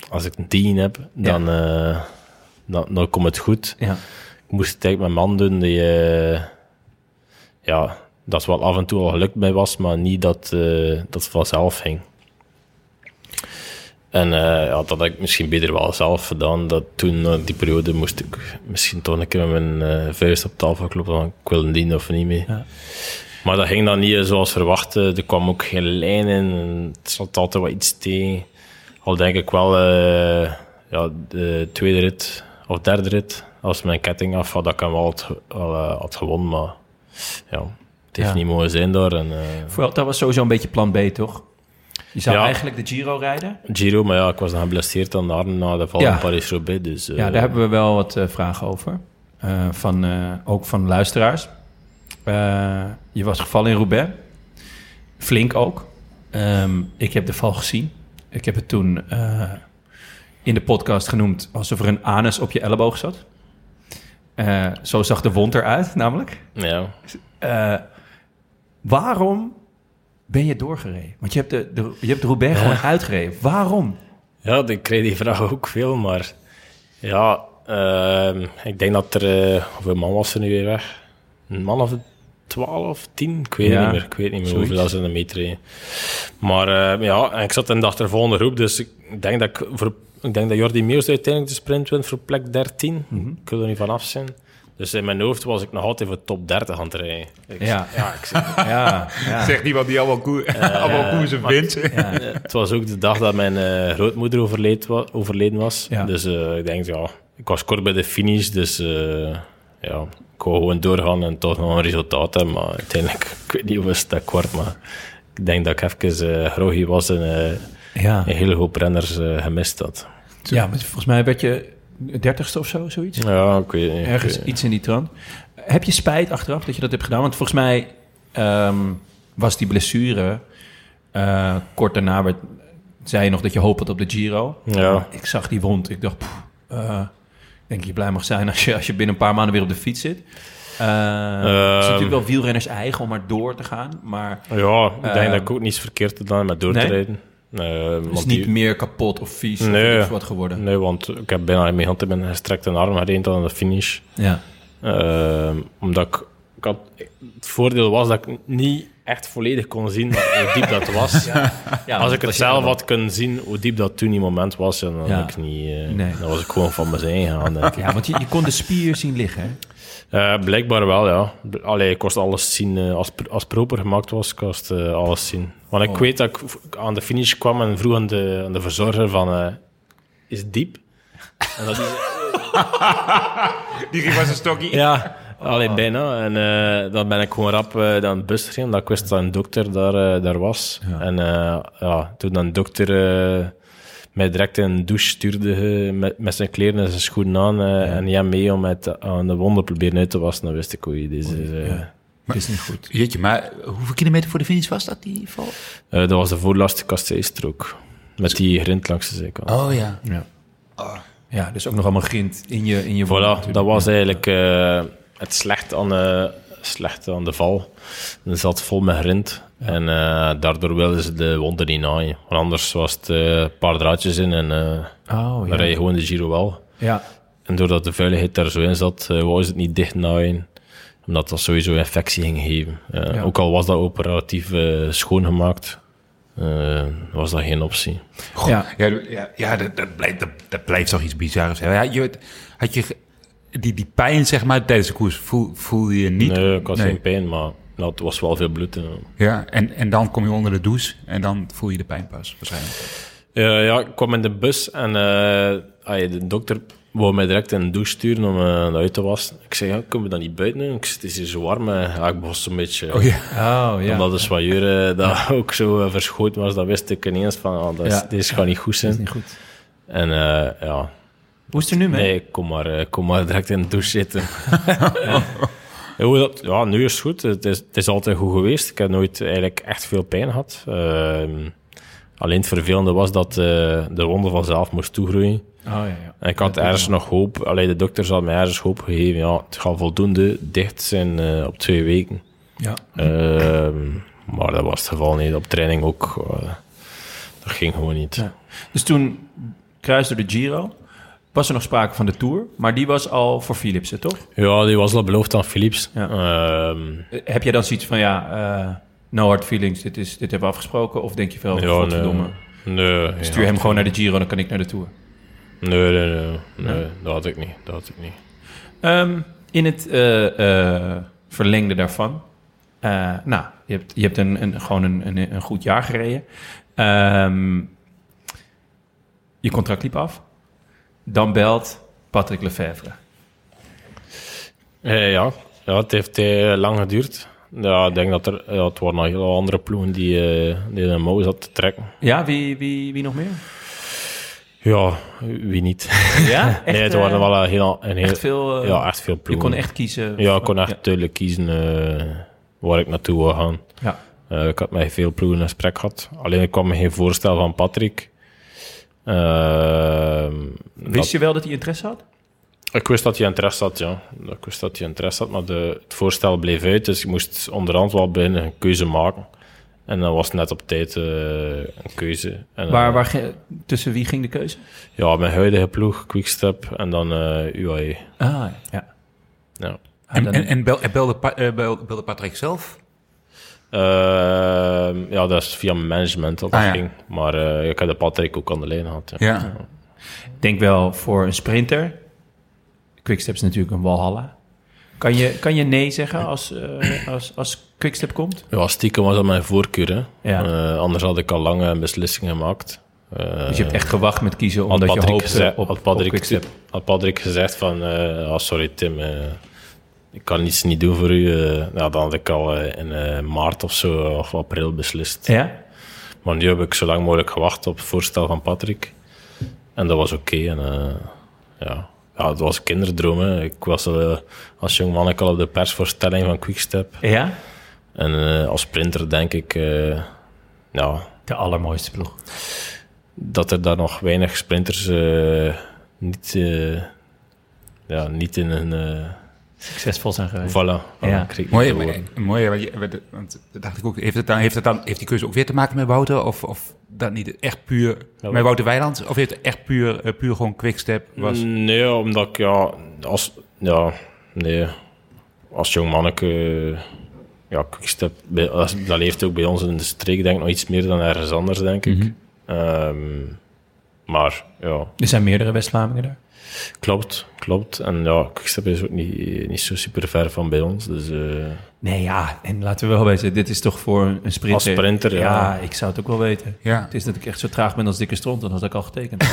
[0.09, 2.01] als ik een 10 heb, dan, eh,
[2.65, 3.91] dan, dan komt het goed Ja.
[4.45, 6.41] ik moest het eigenlijk met man doen die, eh,
[7.61, 11.21] ja, dat wel af en toe al gelukt bij was, maar niet dat, eh, dat
[11.23, 11.99] het vanzelf ging.
[14.09, 16.67] En ja, dat had ik misschien beter wel zelf gedaan.
[16.67, 20.88] Dat toen, die periode, moest ik misschien toch een keer met mijn vuist op tafel
[20.88, 22.45] kloppen van ik wil die of niet mee.
[22.47, 22.65] Ja.
[23.47, 24.95] Maar dat ging dan niet eh, zoals verwacht.
[24.95, 26.45] Eh, Er kwam ook geen lijn in.
[27.01, 28.43] Het zat altijd wat iets tegen.
[29.03, 30.51] Al denk ik wel, eh,
[30.91, 34.91] ja, de tweede rit of derde rit, als mijn ketting af had, dat ik hem
[34.91, 36.49] wel had, ge- al, had gewonnen.
[36.49, 36.73] Maar
[37.51, 37.59] ja,
[38.07, 38.33] het heeft Ja.
[38.33, 39.11] niet mogen zijn daar.
[39.11, 39.37] En, eh,
[39.67, 41.43] Vuelta was sowieso een beetje plan B, toch?
[42.11, 42.43] Je zou Ja.
[42.43, 43.59] eigenlijk de Giro rijden.
[43.73, 46.11] Giro, maar ja, ik was dan geblesseerd aan de arm na de val Ja.
[46.11, 46.81] van Paris-Roubaix.
[46.83, 48.99] Dus, Ja, daar hebben we wel wat vragen over.
[49.71, 50.05] Van,
[50.45, 51.47] ook van luisteraars.
[52.28, 54.09] Eh, je was gevallen in Roubaix.
[55.17, 55.88] Flink ook.
[56.30, 57.91] Ehm, ik heb de val gezien.
[58.30, 59.51] Ik heb het toen eh,
[60.43, 63.25] in de podcast genoemd alsof er een anus op je elleboog zat.
[64.36, 66.41] Eh, zo zag de wond eruit, namelijk.
[66.53, 66.89] ja.
[68.82, 69.53] Waarom
[70.25, 71.15] ben je doorgereden?
[71.19, 73.34] Want je hebt de, de, je hebt de Roubaix gewoon uitgereden.
[73.41, 73.97] Waarom?
[74.39, 76.34] Ja, ik kreeg die vraag ook veel, maar
[76.99, 81.01] ja, ehm, ik denk dat er, hoeveel man was er nu weer weg?
[81.49, 81.93] Een man of
[82.47, 83.39] 12, 10?
[83.45, 84.03] Ik weet Ja, het niet meer.
[84.05, 84.67] Ik weet niet meer zoiets.
[84.69, 85.57] hoeveel dat ze in de meter reden.
[86.39, 86.67] Maar
[86.99, 88.89] eh, ja, en ik zat in de achtervolgende groep, dus ik
[89.19, 92.53] denk dat, ik voor, ik denk dat Jordi Meus uiteindelijk de sprint wint voor plek
[92.53, 93.05] 13.
[93.07, 93.27] Mhm.
[93.29, 94.27] Ik wil er niet van af zijn.
[94.77, 97.27] Dus in mijn hoofd was ik nog altijd voor top 30 aan het rijden.
[97.47, 97.87] Ik- Ja.
[97.95, 99.45] ja ik zeg, Ja, ja.
[99.45, 101.73] Zegt iemand die allemaal, koe allemaal koersen wint.
[101.73, 101.89] ja.
[102.21, 105.87] Eh, het was ook de dag dat mijn eh, grootmoeder overleed wa- overleden was.
[105.89, 106.03] Ja.
[106.05, 109.35] Dus eh, ik denk, ja, ik was kort bij de finish, dus eh,
[109.81, 110.07] ja,
[110.47, 112.53] wou gewoon doorgaan en toch nog een resultaat hebben.
[112.53, 114.75] Maar uiteindelijk, ik weet niet hoe het dat kwart, maar
[115.35, 118.23] ik denk dat ik even uh, was en eh, ja.
[118.27, 120.07] een hele hoop renners eh, gemist had.
[120.43, 121.69] Ja, maar volgens mij werd je
[122.19, 123.17] dertigste of zo, zoiets.
[123.17, 124.05] Ja, ik weet niet.
[124.05, 125.09] Ergens iets in die trant.
[125.55, 127.21] Heb je spijt achteraf dat je dat hebt gedaan?
[127.21, 127.87] Want volgens mij
[128.31, 128.75] ehm,
[129.33, 130.39] was die blessure
[131.73, 132.35] kort daarna, werd,
[133.03, 134.61] zei je nog dat je hoopt had op de Giro.
[134.65, 135.07] Ja.
[135.11, 135.89] Ik zag die wond.
[135.89, 136.25] Ik dacht,
[137.68, 139.70] denk je blij mag zijn als je, als je binnen een paar maanden weer op
[139.70, 140.18] de fiets zit.
[140.78, 140.86] Eh,
[141.36, 143.99] het is natuurlijk wel wielrenners eigen om maar door te gaan.
[144.03, 146.86] Maar Ja, ik denk Eh, dat ik ook niets verkeerd gedaan met door nee?
[146.86, 147.20] te rijden.
[147.49, 150.03] Nee, het is niet die- meer kapot of vies of Nee.
[150.03, 150.63] wat geworden.
[150.63, 153.99] Nee, want ik heb bijna mijn hand in mijn gestrekte arm gereden aan de finish.
[154.13, 154.39] Ja.
[154.82, 156.24] Ehm, omdat ik,
[156.58, 156.78] ik had,
[157.36, 161.26] het voordeel was dat ik niet echt volledig kon zien hoe diep dat was.
[161.86, 164.80] Ja, Als ik het zelf had kunnen zien hoe diep dat toen die moment was,
[164.80, 165.16] dan, Ja.
[165.20, 166.14] had ik niet, eh, Nee.
[166.20, 167.53] dan was ik gewoon van mijn zijn gegaan.
[167.53, 167.76] denk ik.
[167.78, 169.49] Ja, want je, je kon de spier zien liggen, hè?
[170.10, 171.34] Eh, blijkbaar wel, ja.
[171.64, 172.78] Allee, ik kost alles zien.
[172.78, 175.51] eh, als, als proper gemaakt was, kost alles zien.
[175.70, 175.97] Want ik Oh.
[175.97, 179.58] weet dat ik aan de finish kwam en vroeg aan de, aan de verzorger van...
[180.28, 180.78] is het diep?
[181.58, 181.86] En dat is,
[183.91, 184.72] Die ging was een stokje.
[184.72, 186.23] Ja, alleen bijna.
[186.23, 189.09] En eh, dan ben ik gewoon rap uh, dan de bus gegaan, omdat ik wist
[189.09, 190.81] dat een dokter daar, uh, daar was.
[190.89, 190.99] Ja.
[190.99, 192.89] En uh, ja, toen een dokter
[193.39, 193.45] uh,
[194.11, 197.61] mij direct in een douche stuurde eh, met, met zijn kleren en zijn schoenen aan
[197.61, 200.73] eh, en ja mee om het aan de wonden proberen uit te wassen, dan wist
[200.73, 201.79] ik oei, deze, is, eh,
[202.25, 202.88] Het is niet goed.
[202.91, 205.47] Jeetje, maar hoeveel kilometer voor de finish was dat, die val?
[205.89, 207.75] eh, dat was de voorlaatste kasseistrook.
[208.15, 209.51] Met die grind langs de zijkant.
[209.51, 209.99] Oh ja.
[210.03, 210.25] Ja.
[211.29, 214.81] ja, dus ook nog allemaal grind in je, in je Voilà, dat was eigenlijk eh,
[215.18, 217.74] het slecht aan, de, slecht aan de val.
[218.24, 219.41] Het zat vol met grind.
[219.59, 222.18] En eh, daardoor wilden ze de wonden niet naaien.
[222.30, 224.86] Want anders was het eh, een paar draadjes in en eh,
[225.18, 225.55] Oh, dan ja.
[225.55, 226.63] rij je gewoon de Giro wel.
[226.78, 227.03] Ja,
[227.43, 230.47] En doordat de vuiligheid daar zo in zat, uh, wou ze het niet dicht naaien.
[231.07, 232.80] Omdat dat sowieso infectie ging geven.
[232.91, 233.22] Eh, Ja.
[233.22, 235.80] Ook al was dat operatief eh, schoongemaakt,
[236.36, 237.99] eh, was dat geen optie.
[238.45, 238.65] ja.
[238.78, 241.34] Ja, ja, ja dat, dat, blijft, dat, dat blijft toch iets?
[241.34, 242.11] Ja, je,
[242.57, 242.95] had je
[243.60, 246.32] die, die pijn, zeg maar, tijdens de koers, voel, voelde je niet?
[246.32, 246.86] Nee, ik had Nee.
[246.88, 248.76] geen pijn, maar nou, het was wel veel bloed.
[248.76, 248.84] eh.
[249.16, 252.08] Ja, en, en dan kom je onder de douche en dan voel je de pijn
[252.08, 253.05] pas, waarschijnlijk.
[253.34, 256.58] Ja, ja, ik kwam in de bus en eh, ah, de dokter
[256.91, 259.38] wou mij direct in de douche sturen om uh, uit te wassen.
[259.45, 260.76] Ik zei, ja, kunnen we dan niet buiten doen?
[260.76, 261.70] Ik zei, het is hier zo warm.
[261.70, 261.95] eh.
[261.95, 262.93] Ja, ik was zo'n beetje...
[262.95, 263.16] Oh ja.
[263.76, 263.91] Oh, ja.
[263.91, 267.58] Omdat de soigneur eh, dat ook zo eh, verschoten was, dan wist ik ineens van,
[267.60, 268.05] ah, dat is, Ja.
[268.10, 268.99] deze gaat niet goed Dat is zijn.
[268.99, 269.38] niet goed.
[269.86, 270.89] En eh, ja,
[271.49, 272.01] Hoe is het er nu mee?
[272.01, 274.23] nee, kom maar, eh, kom maar direct in de douche zitten.
[275.05, 275.23] ja.
[276.05, 277.21] Hoe dat, ja, nu is het goed.
[277.21, 278.69] Het is, het is altijd goed geweest.
[278.69, 280.63] Ik heb nooit eigenlijk echt veel pijn gehad.
[280.67, 281.49] Ehm,
[282.17, 285.41] alleen het vervelende was dat eh, de wonde vanzelf moest toegroeien.
[285.65, 286.15] Oh, ja, ja.
[286.19, 287.41] En ik had ergens nog hoop.
[287.41, 289.19] Alleen de dokter had mij ergens hoop gegeven.
[289.19, 292.21] Ja, het gaat voldoende dicht zijn eh, op twee weken.
[292.57, 292.73] Ja.
[292.95, 293.89] Ehm,
[294.35, 295.35] maar dat was het geval niet.
[295.35, 296.25] Op training ook.
[297.43, 298.15] dat ging gewoon niet.
[298.15, 298.33] Ja.
[298.71, 299.27] Dus toen
[299.79, 300.73] kruiste de Giro.
[301.38, 304.17] Was er nog sprake van de Tour, maar die was al voor Philipsen, toch?
[304.35, 305.91] Ja, die was al beloofd aan Philips.
[305.93, 306.09] Ja.
[306.09, 306.77] Ehm,
[307.09, 308.75] Eh, Heb jij dan zoiets van, ja, eh,
[309.09, 311.01] no hard feelings, dit, is, dit hebben we afgesproken?
[311.01, 312.29] Of denk je veel, ja, godverdomme,
[312.65, 313.11] nee.
[313.11, 314.88] Nee, stuur hem gewoon naar de Giro, dan kan ik naar de Tour.
[315.59, 316.38] Nee, nee, nee.
[316.55, 317.55] nee, dat had ik niet.
[317.63, 318.13] Dat had ik niet.
[318.79, 319.19] Ehm,
[319.51, 322.21] in het eh, eh, verlengde daarvan.
[323.23, 326.23] nou, je hebt, je hebt een, een, gewoon een, een, een goed jaar gereden.
[326.75, 327.57] Ehm,
[329.39, 330.21] je contract liep af.
[331.10, 331.80] Dan belt
[332.10, 332.89] Patrick Lefevre.
[334.82, 335.32] Eh, ja.
[335.66, 337.28] ja, het heeft eh, lang geduurd.
[337.62, 338.43] Ja, ik denk dat er...
[338.47, 341.84] Ja, het waren nog heel andere ploegen die, eh die de mouw zat te trekken.
[341.99, 343.28] Ja, wie, wie, wie nog meer?
[344.62, 345.89] Ja, wie niet?
[346.28, 347.78] Ja, echt, nee, het waren eh, wel een heel...
[347.82, 348.66] Een heel Echt veel...
[348.66, 349.49] ja, echt veel je ploegen.
[349.49, 350.14] kon echt kiezen.
[350.18, 351.45] Ja, ik kon echt duidelijk kiezen
[352.60, 353.60] waar ik naartoe wil gaan.
[353.82, 353.99] Ja.
[354.47, 356.10] Ik had met veel ploegen in gesprek gehad.
[356.22, 358.10] Alleen ik kwam met geen voorstel van Patrick.
[359.08, 360.36] Ehm,
[360.74, 362.03] Wist dat- je wel dat hij interesse had?
[362.72, 364.01] Ik wist dat hij interesse had, ja.
[364.30, 366.86] Ik wist dat hij interesse had, maar de, het voorstel bleef uit.
[366.86, 369.28] Dus ik moest onderhand wel binnen een keuze maken.
[369.86, 371.03] En dan was het net op tijd eh,
[371.58, 372.43] een keuze.
[372.53, 373.34] En, Waar, eh, waar, ge-
[373.66, 374.58] tussen wie ging de keuze?
[374.93, 377.97] Ja, mijn huidige ploeg, Quickstep en dan eh UAE.
[378.18, 378.93] Ah, ja.
[379.53, 379.78] Ja.
[380.05, 381.53] Ah, En, en, en bel, en belde, eh,
[381.88, 382.78] belde Patrick zelf?
[383.70, 386.72] Ehm, ja, dat is via mijn management dat dat Ah, ja.
[386.72, 386.89] ging.
[387.07, 389.13] Maar eh, ik heb de Patrick ook aan de lijn gehad.
[389.18, 389.26] Ja.
[389.28, 389.53] Ja.
[390.26, 391.93] Ik denk wel voor een sprinter.
[393.03, 394.36] Quickstep is natuurlijk een walhalla.
[394.97, 398.45] Kan je, kan je nee zeggen als, eh, als, als Quickstep komt?
[398.49, 399.93] Ja, stiekem was dat mijn voorkeur.
[400.22, 400.30] Hè.
[400.32, 400.43] Ja.
[400.43, 402.80] Eh, anders had ik al lang een beslissing gemaakt.
[403.18, 405.84] Eh, Dus je hebt echt gewacht met kiezen omdat je hoopte gezegd, op, had, op
[405.84, 406.45] Patrick, Quickstep.
[406.70, 407.84] had Patrick gezegd van...
[407.84, 409.09] eh ah, sorry Tim, eh,
[410.12, 411.32] ik kan iets niet doen voor u.
[411.32, 415.28] eh nou, dan had ik al eh, in eh, maart of zo, of april beslist.
[415.28, 415.55] Ja?
[416.22, 418.93] Maar nu heb ik zo lang mogelijk gewacht op het voorstel van Patrick.
[419.74, 420.36] En dat was oké.
[420.36, 420.60] en
[421.60, 421.89] ja.
[422.18, 423.20] ja, het was een kinderdroom.
[423.20, 423.43] Hè.
[423.43, 423.89] Ik was
[424.60, 426.95] als jong man al op de persvoorstelling van Quickstep.
[427.01, 427.34] Ja?
[427.93, 429.53] En als sprinter denk ik...
[430.72, 432.16] ja, De allermooiste ploeg.
[433.14, 434.88] dat er daar nog weinig sprinters
[435.97, 436.34] niet,
[437.88, 439.05] ja, niet in een...
[439.58, 440.53] Succesvol zijn geweest.
[440.53, 440.99] voilà.
[441.10, 441.26] Ja.
[441.49, 441.74] Mooi,
[442.16, 443.99] mooi want, je- dacht ik ook.
[443.99, 446.24] Heeft, het dan, heeft, het dan, heeft die keuze ook weer te maken met Wouter?
[446.24, 447.97] Of, of dat niet echt puur
[448.32, 449.05] met Wouter Weiland?
[449.08, 451.39] Of heeft het echt puur, eh, puur gewoon quickstep was?
[451.39, 453.91] Nee, omdat ik, ja, als, ja,
[454.34, 454.66] nee,
[455.51, 456.26] als jong manneke,
[456.76, 456.80] eh,
[457.49, 460.88] ja, quickstep, dat leeft ook bij ons in de streek, denk ik, nog iets meer
[460.88, 462.12] dan ergens anders, denk ik.
[462.45, 462.95] Ehm,
[464.05, 466.18] maar, ja, Er zijn meerdere West-Vlamingen daar.
[466.79, 467.79] Klopt, klopt.
[467.79, 471.09] En ja, quickstep is ook niet, niet zo super ver van bij ons, dus...
[471.09, 471.17] eh,
[471.79, 472.39] Nee, ja.
[472.43, 474.53] En laten we wel weten, dit is toch voor een sprinter...
[474.53, 475.55] Als sprinter, ja.
[475.61, 476.57] ik zou het ook wel weten.
[476.61, 476.81] Ja.
[476.81, 478.81] Het is dat ik echt zo traag ben als dikke stront, dan had ik al
[478.81, 479.23] getekend.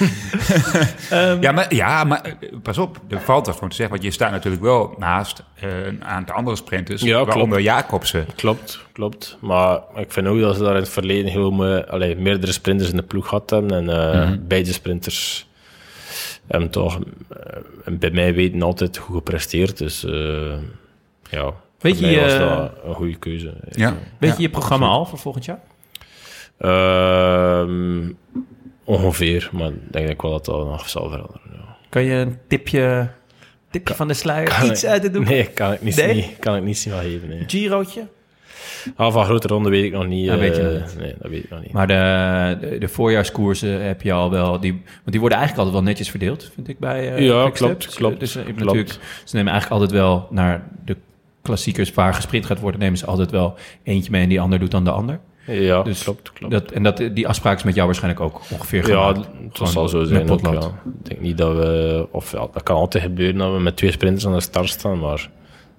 [1.40, 3.94] ja, maar, ja, maar eh, pas op, er valt wat van te zeggen.
[3.94, 7.02] Want je staat natuurlijk wel naast eh, een aantal andere sprinters.
[7.02, 7.26] Ja, klopt.
[7.28, 8.26] waaronder Jacobsen.
[8.36, 9.36] Klopt, klopt.
[9.40, 12.96] Maar ik vind ook dat ze daar in het verleden heel allee, meerdere sprinters in
[12.96, 13.70] de ploeg gehad hebben.
[13.88, 14.38] En eh, Mhm.
[14.48, 15.48] beide sprinters
[16.50, 16.98] hebben toch,
[17.28, 19.78] eh, bij mij weten, altijd goed gepresteerd.
[19.78, 20.56] Dus eh,
[21.30, 23.54] ja, Weet voor je, mij was eh, dat een goede keuze.
[23.70, 23.94] Ja.
[24.18, 24.36] Weet Ja.
[24.36, 25.60] je je programma al voor volgend jaar?
[26.58, 28.12] Ehm,
[28.84, 31.40] ongeveer, maar ik denk ik wel dat dat nog zal veranderen.
[31.52, 31.76] Ja.
[31.88, 33.08] Kan je een tipje,
[33.70, 35.24] tipje van de sluier, iets ik- uit de doek?
[35.24, 36.14] Nee, kan ik niet, Nee?
[36.14, 37.28] niet, kan ik niet zien wat geven.
[37.28, 37.44] Nee.
[37.46, 38.06] Girootje?
[38.96, 40.26] Ah, van grote ronde weet ik nog niet.
[40.28, 40.98] Dat weet je eh, niet.
[40.98, 41.72] Nee, dat weet ik nog niet.
[41.72, 44.60] Maar de, de, de voorjaarskoersen heb je al wel...
[44.60, 47.94] Die, want die worden eigenlijk altijd wel netjes verdeeld, vind ik, bij eh, Ja, klopt,
[47.94, 48.58] klopt, Dus, eh, klopt.
[48.58, 50.96] natuurlijk, ze nemen eigenlijk altijd wel naar de
[51.42, 52.80] klassiekers waar gesprint gaat worden...
[52.80, 55.20] nemen ze altijd wel eentje mee en die ander doet dan de ander.
[55.46, 56.52] ja, dus klopt, klopt.
[56.52, 59.16] Dat, en dat, die afspraak is met jou waarschijnlijk ook ongeveer ja, gemaakt.
[59.16, 60.30] dat Gewoon zal zo zijn.
[60.30, 60.52] Ook, ja.
[60.52, 60.70] Ik
[61.02, 62.06] denk niet dat we...
[62.10, 64.98] Of ja, dat kan altijd gebeuren dat we met twee sprinters aan de start staan,
[64.98, 65.30] maar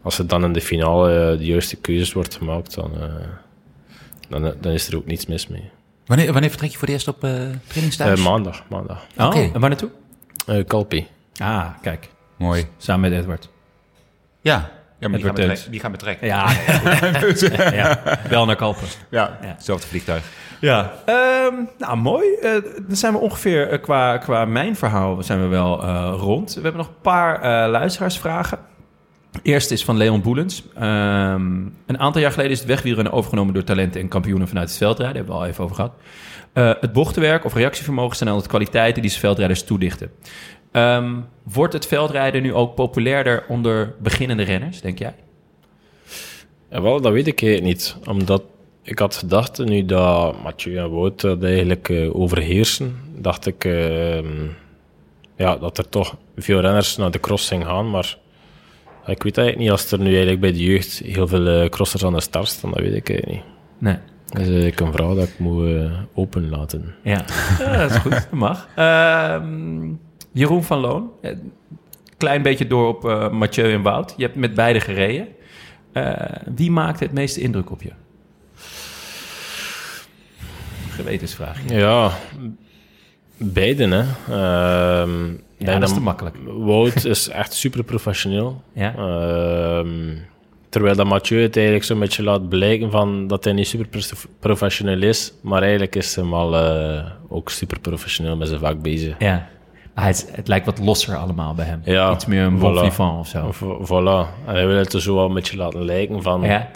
[0.01, 3.13] als het dan in de finale eh, de juiste keuzes wordt gemaakt, dan, eh,
[4.29, 5.69] dan, dan is er ook niets mis mee.
[6.05, 8.11] Wanneer, wanneer vertrek je voor het eerst op eh?
[8.11, 9.05] Eh, maandag, maandag.
[9.17, 9.39] Oh, Oké.
[9.53, 9.89] en waar naartoe?
[10.45, 11.07] Eh Calpi.
[11.37, 12.09] Ah, kijk.
[12.37, 12.65] Mooi.
[12.77, 13.49] Samen met Edward.
[14.41, 15.69] Ja, ja maar die, gaan betrek- Teuns.
[15.69, 16.27] die gaan betrekken.
[16.27, 16.49] Ja,
[17.73, 18.87] ja, wel naar Kalpen.
[19.09, 19.47] Ja, Ja.
[19.47, 20.23] hetzelfde vliegtuig.
[20.61, 22.25] Ja, ehm, nou mooi.
[22.41, 22.51] Eh,
[22.87, 26.53] dan zijn we ongeveer eh, qua, qua mijn verhaal zijn we wel eh, rond.
[26.53, 28.59] We hebben nog een paar eh, luisteraarsvragen.
[29.43, 30.63] Eerst is van Leon Boelens.
[30.75, 34.77] Ehm, een aantal jaar geleden is het wegwielrennen overgenomen door talenten en kampioenen vanuit het
[34.77, 35.15] veldrijden.
[35.15, 35.93] Daar hebben we al even over gehad.
[36.53, 40.11] Eh, het bochtenwerk of reactievermogen zijn altijd kwaliteiten die ze veldrijders toedichten.
[40.71, 45.15] Ehm, wordt het veldrijden nu ook populairder onder beginnende renners, denk jij?
[46.69, 47.95] Ja, wel, dat weet ik niet.
[48.07, 48.43] Omdat
[48.83, 54.47] ik had gedacht, nu dat Mathieu en Wout eigenlijk eh, overheersen, dacht ik ehm,
[55.37, 57.89] ja, dat er toch veel renners naar de cross zijn gaan.
[57.89, 58.17] Maar
[59.05, 62.05] ik weet eigenlijk niet als er nu eigenlijk bij de jeugd heel veel eh, crossers
[62.05, 62.71] aan de start staan.
[62.71, 63.53] Dat weet ik eigenlijk niet.
[63.77, 63.95] Nee.
[64.25, 66.95] Dat is eigenlijk een vraag dat ik moet eh, open laten.
[67.03, 67.25] Ja,
[67.59, 68.11] ja dat is goed.
[68.11, 68.67] Dat mag.
[68.75, 69.89] Ehm,
[70.31, 71.09] Jeroen van Loon.
[71.21, 71.35] eh,
[72.17, 74.13] Klein beetje door op eh, Mathieu en Wout.
[74.17, 75.27] Je hebt met beide gereden.
[75.91, 76.13] Eh,
[76.55, 77.91] wie maakte het meeste indruk op je?
[80.89, 81.57] Gewetensvraag.
[81.67, 82.11] Ja,
[83.37, 84.03] beiden hè.
[85.65, 86.35] Ja, dat is te makkelijk.
[86.57, 88.61] Wout is echt super professioneel.
[88.73, 88.93] Ja.
[88.95, 89.89] Ehm,
[90.69, 94.27] terwijl dat Mathieu het eigenlijk zo'n beetje laat blijken van dat hij niet super prof-
[94.39, 99.15] professioneel is, maar eigenlijk is hij al eh, ook super professioneel met zijn vak bezig.
[99.19, 99.47] Ja.
[99.93, 101.81] Ah, het, het lijkt wat losser allemaal bij hem.
[101.83, 102.79] Ja, Iets meer een bon voilà.
[102.83, 103.51] vivant of zo.
[103.51, 104.45] Vo- Voilà.
[104.47, 106.69] En hij wil het er zo wel een beetje laten lijken van Ja,